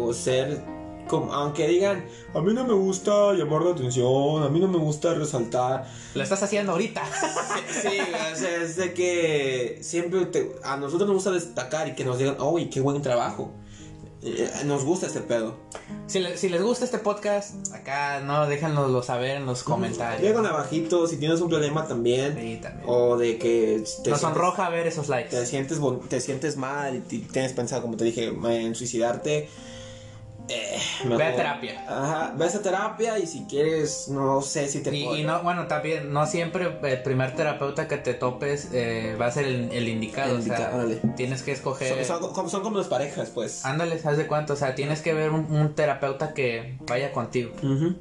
o 0.08 0.14
ser. 0.14 0.62
Como, 1.08 1.32
aunque 1.34 1.68
digan, 1.70 2.04
a 2.34 2.42
mí 2.42 2.54
no 2.54 2.66
me 2.66 2.74
gusta 2.74 3.32
llamar 3.32 3.62
la 3.62 3.72
atención, 3.72 4.44
a 4.44 4.50
mí 4.50 4.60
no 4.60 4.68
me 4.68 4.78
gusta 4.78 5.14
resaltar. 5.14 5.86
Lo 6.14 6.22
estás 6.22 6.44
haciendo 6.44 6.74
ahorita. 6.74 7.02
Sí, 7.82 7.98
o 8.34 8.36
sea, 8.36 8.56
es 8.62 8.76
de 8.76 8.94
que 8.94 9.78
siempre 9.82 10.26
te- 10.26 10.52
a 10.66 10.76
nosotros 10.76 11.08
nos 11.08 11.16
gusta 11.16 11.32
destacar 11.32 11.88
y 11.88 11.94
que 11.96 12.04
nos 12.04 12.18
digan, 12.18 12.36
uy, 12.42 12.70
qué 12.70 12.82
buen 12.82 13.02
trabajo. 13.02 13.52
Eh, 14.24 14.50
nos 14.66 14.84
gusta 14.84 15.06
este 15.08 15.20
pedo. 15.22 15.56
si, 16.08 16.20
le- 16.20 16.38
si 16.38 16.50
les 16.50 16.62
gusta 16.64 16.86
este 16.86 16.98
podcast, 16.98 17.54
acá 17.74 18.20
no 18.22 18.48
déjanoslo 18.48 19.04
saber 19.04 19.38
en 19.38 19.46
los 19.46 19.62
comentarios. 19.64 20.22
Llegan 20.22 20.46
abajito 20.46 21.08
si 21.08 21.18
tienes 21.18 21.40
un 21.40 21.50
problema 21.50 21.88
también. 21.88 22.36
Sí, 22.36 22.60
también. 22.62 22.84
O 22.88 23.16
de 23.18 23.38
que 23.38 23.84
te, 24.04 24.10
Nos 24.10 24.22
sonroja 24.22 24.70
ver 24.70 24.88
esos 24.88 25.08
likes. 25.08 25.30
te, 25.30 25.46
sientes, 25.46 25.80
te 26.10 26.20
sientes 26.20 26.58
mal 26.58 26.96
y 26.96 27.00
ti- 27.02 27.28
tienes 27.32 27.54
pensado, 27.54 27.84
como 27.84 27.96
te 27.96 28.06
dije, 28.06 28.28
en 28.50 28.74
suicidarte. 28.76 29.50
Eh, 30.50 30.80
Ve 31.04 31.24
a 31.24 31.36
terapia. 31.36 31.84
Ajá, 31.88 32.34
ve 32.38 32.46
a 32.46 32.48
esa 32.48 32.62
terapia 32.62 33.20
y 33.20 33.28
si 33.28 33.46
quieres, 33.46 34.08
no 34.08 34.42
sé 34.42 34.68
si 34.70 34.82
te 34.82 34.96
Y, 34.96 35.04
puedo- 35.04 35.18
y 35.18 35.24
no, 35.24 35.44
bueno, 35.44 35.68
también, 35.68 36.14
no 36.14 36.26
siempre 36.26 36.78
el 36.84 37.02
primer 37.04 37.36
terapeuta 37.36 37.88
que 37.90 37.98
te 37.98 38.14
topes 38.14 38.70
eh, 38.72 39.18
va 39.20 39.26
a 39.26 39.32
ser 39.32 39.46
el, 39.46 39.72
el 39.72 39.90
indicado. 39.90 40.32
El 40.36 40.40
o 40.40 40.42
sea, 40.42 40.72
indicado, 40.82 41.14
tienes 41.18 41.44
que 41.44 41.52
escoger. 41.52 42.06
Son, 42.06 42.22
son 42.22 42.34
como, 42.34 42.50
son 42.50 42.62
como 42.64 42.78
las 42.78 42.88
parejas, 42.88 43.30
pues. 43.34 43.66
Ándale, 43.66 44.00
¿sabes 44.00 44.18
de 44.18 44.28
cuánto? 44.28 44.54
O 44.54 44.56
sea, 44.56 44.74
tienes 44.74 45.02
que 45.02 45.14
ver 45.14 45.32
un, 45.32 45.52
un 45.52 45.76
terapeuta 45.76 46.34
que 46.34 46.78
vaya 46.88 47.12
contigo. 47.12 47.52
Ujú. 47.62 47.96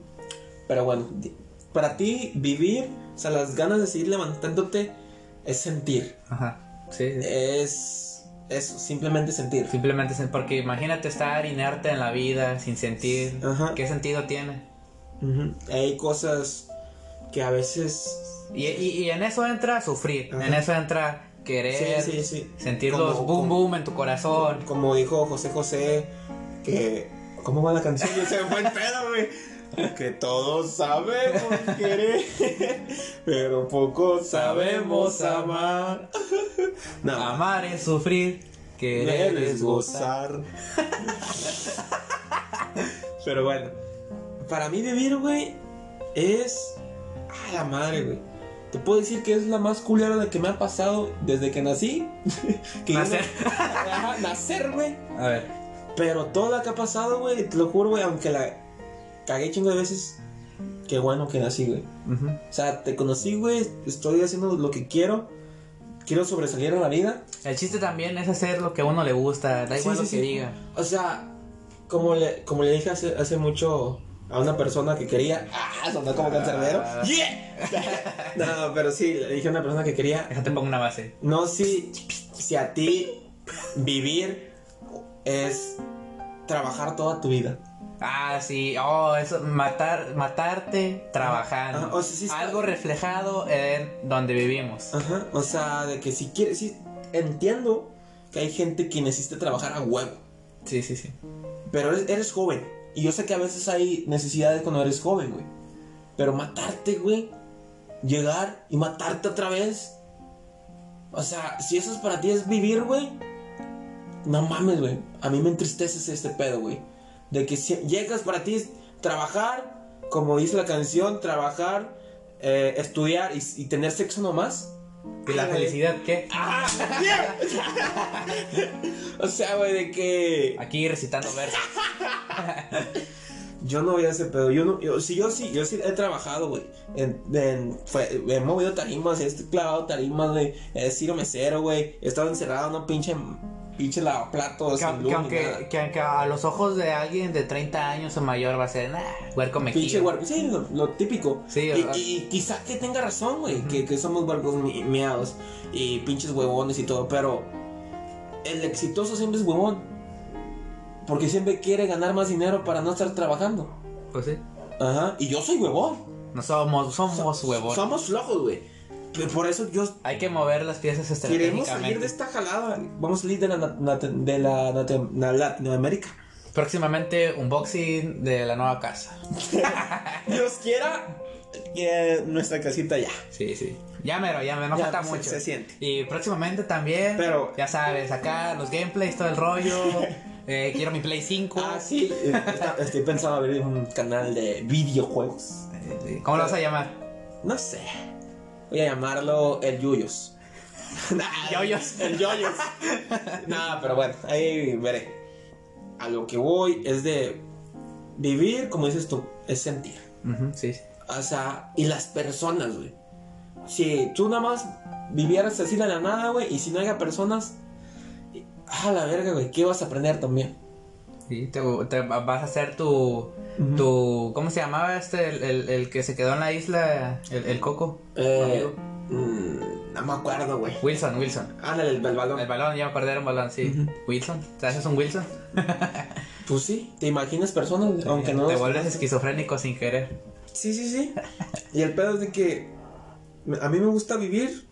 Pero 0.69 0.85
bueno, 0.85 1.09
para 1.73 1.97
ti 1.97 2.33
vivir, 2.37 2.89
o 3.15 3.19
sea, 3.19 3.31
las 3.33 3.57
ganas 3.57 3.81
de 3.81 3.87
seguir 3.89 4.09
levantándote 4.09 4.93
es 5.45 5.57
sentir. 5.59 6.17
Ajá. 6.29 6.61
Sí, 6.91 7.13
sí. 7.21 7.21
Es 7.29 8.16
eso, 8.49 8.79
simplemente 8.79 9.33
sentir. 9.33 9.67
Simplemente 9.69 10.15
es 10.15 10.21
porque 10.31 10.57
imagínate 10.57 11.09
estar 11.09 11.45
inerte 11.47 11.91
en 11.91 11.99
la 12.01 12.11
vida 12.13 12.59
sin 12.59 12.77
sentir. 12.77 13.41
Ajá. 13.45 13.73
¿Qué 13.75 13.87
sentido 13.89 14.25
tiene? 14.25 14.63
Ujú. 15.23 15.55
Hay 15.73 15.97
cosas 15.97 16.69
que 17.33 17.43
a 17.43 17.51
veces... 17.51 18.23
Y, 18.55 18.67
y- 18.67 19.03
y 19.05 19.11
en 19.11 19.23
eso 19.23 19.45
entra 19.47 19.81
sufrir. 19.81 20.33
Ajá. 20.35 20.47
En 20.47 20.55
eso 20.55 20.73
entra 20.73 21.31
querer. 21.45 22.03
Sí, 22.03 22.13
sí, 22.13 22.23
sí. 22.25 22.51
Sentir 22.59 22.93
Como- 22.93 23.05
los 23.05 23.17
boom 23.19 23.27
como- 23.27 23.59
boom 23.59 23.75
en 23.75 23.85
tu 23.85 23.95
corazón. 23.95 24.59
Como 24.67 24.95
dijo 24.95 25.27
José 25.27 25.51
José, 25.51 26.07
que... 26.65 27.09
¿Cómo 27.43 27.63
va 27.63 27.73
la 27.73 27.83
canción? 27.83 28.09
Se 28.29 28.43
me 28.43 28.49
fue 28.51 28.61
el 28.61 28.73
pedo, 28.73 29.09
güey. 29.09 29.29
Que 29.97 30.11
todos 30.11 30.72
sabemos 30.72 31.43
querer, 31.79 32.24
pero 33.24 33.68
poco 33.68 34.22
sabemos 34.24 35.20
amar. 35.22 36.11
No, 37.03 37.12
Amar 37.14 37.64
es 37.64 37.83
sufrir. 37.83 38.45
Querer 38.79 39.37
es 39.39 39.62
gozar. 39.62 40.43
Pero 43.24 43.45
bueno, 43.45 43.70
para 44.49 44.68
mí 44.68 44.83
vivir, 44.83 45.16
güey, 45.16 45.55
es. 46.14 46.74
A 47.49 47.53
la 47.53 47.64
madre, 47.64 48.03
güey. 48.03 48.18
Te 48.70 48.79
puedo 48.79 49.01
decir 49.01 49.22
que 49.22 49.35
es 49.35 49.47
la 49.47 49.59
más 49.59 49.81
culera 49.81 50.16
de 50.16 50.29
que 50.29 50.39
me 50.39 50.49
ha 50.49 50.59
pasado 50.59 51.11
desde 51.22 51.51
que 51.51 51.62
nací. 51.62 52.09
Que 52.85 52.93
no- 52.93 53.01
Nacer. 53.01 53.24
Ajá, 53.47 54.16
nacer, 54.20 54.70
güey. 54.70 54.97
A 55.18 55.29
ver. 55.29 55.47
Pero 55.97 56.27
todo 56.27 56.55
lo 56.57 56.62
que 56.62 56.68
ha 56.68 56.74
pasado, 56.74 57.20
güey, 57.20 57.49
te 57.49 57.57
lo 57.57 57.68
juro, 57.68 57.91
güey, 57.91 58.03
aunque 58.03 58.31
la 58.31 58.59
cagué 59.27 59.51
chingo 59.51 59.70
de 59.70 59.77
veces. 59.77 60.18
Qué 60.89 60.99
bueno 60.99 61.27
que 61.29 61.41
nací, 61.41 61.66
güey. 61.66 61.83
O 62.49 62.53
sea, 62.53 62.83
te 62.85 62.95
conocí, 62.97 63.35
güey, 63.35 63.66
estoy 63.87 64.20
haciendo 64.22 64.55
lo 64.57 64.70
que 64.70 64.87
quiero. 64.87 65.29
Quiero 66.07 66.24
sobresalir 66.24 66.72
en 66.72 66.81
la 66.81 66.89
vida. 66.89 67.24
El 67.43 67.57
chiste 67.57 67.79
también 67.79 68.16
es 68.18 68.29
hacer 68.29 68.62
lo 68.62 68.72
que 68.72 68.83
a 68.83 68.85
uno 68.85 69.03
le 69.03 69.12
gusta. 69.12 69.66
Da 69.66 69.74
Sí, 69.77 69.81
igual 69.83 69.97
sí, 69.97 70.03
lo 70.05 70.09
que 70.11 70.16
sí. 70.16 70.20
diga. 70.20 70.53
O 70.77 70.85
sea, 70.85 71.29
como 71.89 72.14
le, 72.14 72.45
como 72.45 72.62
le 72.62 72.70
dije 72.70 72.91
hace, 72.91 73.16
hace 73.16 73.37
mucho 73.37 74.01
a 74.31 74.39
una 74.39 74.57
persona 74.57 74.97
que 74.97 75.09
quería. 75.09 75.49
¡Ah! 75.53 75.91
Sonó 75.93 76.14
como 76.14 76.31
cancerbero. 76.31 76.81
Ah. 76.85 77.03
¡Yeah! 77.05 78.35
no, 78.37 78.72
pero 78.74 78.93
sí, 78.93 79.14
le 79.14 79.35
dije 79.35 79.49
a 79.49 79.51
una 79.51 79.62
persona 79.62 79.83
que 79.83 79.95
quería. 79.95 80.27
Déjate 80.29 80.53
pongo 80.53 80.68
una 80.68 80.79
base. 80.79 81.16
No 81.22 81.49
si, 81.49 81.91
si 82.33 82.55
a 82.55 82.72
ti 82.72 83.11
vivir 83.74 84.53
es 85.24 85.77
trabajar 86.47 86.95
toda 86.95 87.20
tu 87.20 87.29
vida. 87.29 87.59
Ah, 88.01 88.41
sí. 88.43 88.77
Oh, 88.83 89.17
eso. 89.17 89.41
Matar, 89.41 90.15
matarte 90.17 91.09
trabajando. 91.13 91.79
Ajá, 91.79 91.95
o 91.95 92.03
sea, 92.03 92.17
sí 92.17 92.25
está- 92.27 92.41
Algo 92.41 92.63
reflejado 92.63 93.49
en 93.49 93.91
donde 94.09 94.35
vivimos. 94.35 94.95
Ajá. 94.95 95.27
O 95.33 95.43
sea, 95.43 95.87
de 95.87 96.01
que 96.01 96.13
si 96.13 96.27
quieres. 96.29 96.59
Sí, 96.59 96.77
entiendo 97.13 97.91
que 98.33 98.41
hay 98.41 98.53
gente 98.53 98.89
que 98.89 99.01
necesita 99.01 99.39
trabajar 99.39 99.73
a 99.73 99.81
huevo. 99.81 100.13
Sí, 100.65 100.83
sí, 100.83 100.97
sí. 100.97 101.11
Pero 101.73 101.91
eres, 101.91 102.09
eres 102.09 102.33
joven. 102.33 102.67
Y 102.95 103.03
yo 103.03 103.13
sé 103.13 103.25
que 103.25 103.35
a 103.35 103.39
veces 103.39 103.69
hay 103.69 104.05
necesidades 104.09 104.63
cuando 104.63 104.83
eres 104.83 105.01
joven, 105.01 105.31
güey. 105.33 105.45
Pero 106.17 106.33
matarte, 106.33 106.95
güey. 106.97 107.31
Llegar 108.03 108.67
y 108.69 108.77
matarte 108.77 109.29
otra 109.29 109.49
vez. 109.49 109.95
O 111.13 111.23
sea, 111.23 111.59
si 111.61 111.77
eso 111.79 111.93
es 111.93 111.99
para 111.99 112.21
ti 112.21 112.31
es 112.31 112.47
vivir, 112.49 112.83
güey. 112.83 113.11
No 114.27 114.43
mames, 114.43 114.81
güey. 114.81 114.99
A 115.23 115.31
mí 115.31 115.41
me 115.41 115.49
entristece 115.51 116.13
este 116.13 116.31
pedo, 116.31 116.61
güey. 116.61 116.79
De 117.31 117.47
que 117.47 117.57
si 117.57 117.77
llegas 117.87 118.22
para 118.22 118.45
ti 118.45 118.55
es 118.55 118.68
trabajar, 119.01 120.01
como 120.11 120.37
dice 120.39 120.57
la 120.57 120.64
canción, 120.64 121.20
trabajar, 121.20 121.97
eh, 122.41 122.74
estudiar 122.77 123.33
y, 123.37 123.43
y 123.61 123.64
tener 123.66 123.91
sexo 123.91 124.20
nomás. 124.20 124.72
¿Y 125.29 125.33
la 125.35 125.47
felicidad 125.47 125.97
qué? 126.05 126.29
¡Ah! 126.33 126.66
o 129.18 129.29
sea, 129.29 129.57
güey, 129.57 129.72
de 129.72 129.91
que 129.91 130.57
Aquí 130.59 130.89
recitando 130.89 131.29
versos. 131.35 131.59
yo 133.64 133.83
no 133.83 133.93
voy 133.93 134.05
a 134.05 134.11
ese 134.11 134.27
pedo. 134.27 134.51
Yo 134.51 134.64
no, 134.64 134.81
yo, 134.81 135.01
sí, 135.01 135.14
yo 135.14 135.31
sí, 135.31 135.51
yo 135.53 135.64
sí 135.64 135.81
he 135.85 135.93
trabajado, 135.93 136.49
güey. 136.49 136.64
En, 136.97 137.20
en, 137.35 137.79
fue- 137.87 138.22
he 138.29 138.41
movido 138.41 138.72
tarimas, 138.74 139.20
he 139.20 139.49
clavado 139.49 139.87
tarimas, 139.87 140.31
güey. 140.31 140.55
He 140.74 140.91
sido 140.91 141.14
mesero, 141.14 141.62
güey. 141.62 141.99
He 142.01 142.09
estado 142.09 142.29
encerrado 142.29 142.68
en 142.70 142.77
un 142.77 142.87
pinche, 142.87 143.14
pinche 143.77 144.01
lavaplatos. 144.01 144.79
Que, 144.81 144.87
sin 144.87 144.97
que 144.99 145.03
ni 145.05 145.12
aunque, 145.12 145.43
nada. 145.45 145.68
que 145.68 145.81
aunque 145.81 146.01
a 146.01 146.27
los 146.27 146.45
ojos 146.45 146.77
de 146.77 146.93
alguien 146.93 147.33
de 147.33 147.43
30 147.43 147.91
años 147.91 148.16
o 148.16 148.20
mayor 148.20 148.59
va 148.59 148.64
a 148.64 148.68
ser, 148.68 148.91
nah, 148.91 149.01
huerco 149.37 149.61
me 149.61 149.72
Pinche 149.72 150.01
huerco, 150.01 150.24
sí, 150.24 150.49
lo, 150.51 150.66
lo 150.72 150.91
típico. 150.91 151.43
Sí, 151.49 151.70
y, 151.95 151.99
y 151.99 152.29
quizá 152.31 152.62
que 152.64 152.77
tenga 152.77 153.01
razón, 153.01 153.41
güey, 153.41 153.62
que, 153.68 153.85
que 153.85 153.97
somos 153.99 154.24
huercos 154.24 154.55
mi- 154.55 154.83
miados 154.85 155.35
y 155.72 155.99
pinches 156.01 156.31
huevones 156.33 156.79
y 156.79 156.85
todo, 156.85 157.09
pero 157.09 157.43
el 158.45 158.64
exitoso 158.64 159.16
siempre 159.16 159.41
es 159.41 159.47
huevón. 159.47 159.79
Porque 161.07 161.29
siempre 161.29 161.61
quiere 161.61 161.87
ganar 161.87 162.14
más 162.14 162.29
dinero 162.29 162.64
para 162.64 162.81
no 162.81 162.91
estar 162.93 163.14
trabajando. 163.14 163.68
Pues 164.12 164.24
sí. 164.24 164.39
Ajá, 164.81 165.14
y 165.18 165.29
yo 165.29 165.41
soy 165.41 165.57
huevón. 165.59 165.99
No 166.35 166.43
somos, 166.43 166.95
somos 166.95 167.45
huevones. 167.45 167.74
Somos 167.77 168.05
flojos, 168.07 168.43
güey. 168.43 168.62
Por 169.33 169.47
eso 169.47 169.71
yo 169.71 169.85
Hay 170.03 170.19
que 170.19 170.29
mover 170.29 170.64
las 170.64 170.79
piezas 170.79 171.07
queremos 171.21 171.67
salir 171.69 171.97
estratégicamente. 171.97 171.99
de 172.01 172.07
esta 172.07 172.27
jalada. 172.27 172.79
Vamos 173.01 173.21
a 173.21 173.23
salir 173.23 173.39
de 173.41 173.49
la, 173.49 173.57
de 173.59 174.39
la, 174.39 174.85
na- 175.12 175.33
Latinoamérica. 175.33 176.09
Próximamente 176.53 177.33
unboxing 177.35 178.25
de 178.25 178.47
la 178.47 178.57
nueva 178.57 178.81
casa. 178.81 179.19
Dios 180.27 180.55
quiera 180.62 181.19
que 181.75 182.23
nuestra 182.27 182.61
casita 182.61 182.99
ya. 182.99 183.09
Sí, 183.31 183.55
sí. 183.57 183.77
Ya 184.05 184.19
mero, 184.21 184.43
ya 184.43 184.57
mero, 184.57 184.69
no 184.69 184.79
Ya, 184.79 184.85
falta 184.85 185.03
se- 185.05 185.11
mucho. 185.11 185.23
se 185.25 185.41
siente. 185.41 185.75
Y 185.81 186.05
próximamente 186.05 186.62
también, 186.64 187.17
Pero- 187.17 187.53
ya 187.57 187.67
sabes, 187.67 188.11
acá 188.12 188.55
los 188.55 188.71
gameplays, 188.71 189.17
todo 189.17 189.29
el 189.29 189.37
rollo. 189.37 189.83
eh, 190.47 190.73
quiero 190.75 190.91
mi 190.93 191.01
Play 191.01 191.21
5. 191.23 191.61
Ah, 191.62 191.79
sí. 191.81 192.11
eh, 192.12 192.33
está- 192.47 192.77
estoy 192.79 193.03
pensando 193.03 193.37
abrir 193.37 193.61
un 193.62 193.85
canal 193.87 194.35
de 194.35 194.62
videojuegos. 194.64 195.64
Eh, 196.07 196.21
¿Cómo 196.23 196.37
lo 196.39 196.45
vas 196.45 196.53
a 196.53 196.61
llamar? 196.61 196.91
No 197.45 197.59
sé. 197.59 197.81
Voy 198.71 198.81
a 198.81 198.87
llamarlo 198.87 199.61
el 199.62 199.79
Yuyos. 199.79 200.37
Nah, 201.14 201.25
Yoyos. 201.53 202.01
El 202.01 202.19
Yoyos. 202.19 202.55
no, 203.47 203.57
pero 203.81 203.97
bueno, 203.97 204.14
ahí 204.29 204.77
veré. 204.77 205.14
A 205.99 206.09
lo 206.09 206.27
que 206.27 206.37
voy 206.37 206.83
es 206.85 207.03
de 207.03 207.41
vivir, 208.19 208.69
como 208.69 208.87
dices 208.87 209.09
tú, 209.09 209.25
es 209.47 209.61
sentir. 209.61 209.99
Sí, 210.55 210.73
sí. 210.75 210.81
O 211.09 211.23
sea, 211.23 211.73
y 211.77 211.85
las 211.85 212.07
personas, 212.07 212.77
güey. 212.77 212.93
Si 213.67 214.11
tú 214.14 214.29
nada 214.29 214.43
más 214.43 214.67
vivieras 215.11 215.59
así 215.61 215.77
de 215.77 215.87
la 215.87 216.01
nada, 216.01 216.31
güey, 216.31 216.53
y 216.53 216.59
si 216.59 216.71
no 216.71 216.81
haya 216.81 216.99
personas, 216.99 217.55
a 218.67 218.93
la 218.93 219.07
verga, 219.07 219.33
güey, 219.33 219.51
¿qué 219.51 219.64
vas 219.64 219.83
a 219.83 219.87
aprender 219.87 220.21
también? 220.21 220.57
Sí, 221.29 221.47
te, 221.49 221.61
te 221.89 222.01
vas 222.03 222.43
a 222.43 222.45
hacer 222.45 222.77
tu, 222.77 223.31
tu... 223.77 224.33
¿Cómo 224.35 224.51
se 224.51 224.61
llamaba 224.61 224.97
este? 224.97 225.29
El, 225.29 225.43
el- 225.43 225.68
el 225.68 225.91
que 225.91 226.03
se 226.03 226.14
quedó 226.14 226.35
en 226.35 226.41
la 226.41 226.53
isla, 226.53 227.20
el, 227.31 227.45
el 227.47 227.61
coco. 227.61 228.01
Eh, 228.14 228.66
mm, 229.09 229.93
no 229.95 230.03
me 230.03 230.12
acuerdo, 230.12 230.59
güey. 230.59 230.72
Wilson, 230.83 231.18
Wilson. 231.18 231.49
Ándale, 231.62 231.91
el, 231.91 232.05
el 232.07 232.16
balón. 232.16 232.39
El 232.39 232.47
balón, 232.47 232.77
ya 232.77 232.85
me 232.85 232.91
acordé, 232.91 233.11
era 233.11 233.20
un 233.20 233.27
balón, 233.27 233.51
sí. 233.51 233.87
Wilson, 234.07 234.41
¿te 234.61 234.66
haces 234.68 234.85
un 234.87 234.97
Wilson? 234.97 235.24
Pues 236.47 236.62
sí, 236.62 236.93
te 237.01 237.09
imaginas 237.09 237.51
personas, 237.51 238.07
aunque 238.07 238.33
no. 238.33 238.47
Te 238.47 238.55
vuelves 238.55 238.87
esquizofrénico 238.87 239.59
sin 239.59 239.77
querer. 239.77 240.20
Sí, 240.53 240.72
sí, 240.72 240.89
sí. 240.89 241.12
Y 241.72 241.83
el 241.83 241.93
pedo 241.95 242.14
es 242.14 242.20
de 242.20 242.29
que 242.31 242.68
a 243.61 243.68
mí 243.68 243.81
me 243.81 243.87
gusta 243.87 244.16
vivir, 244.16 244.68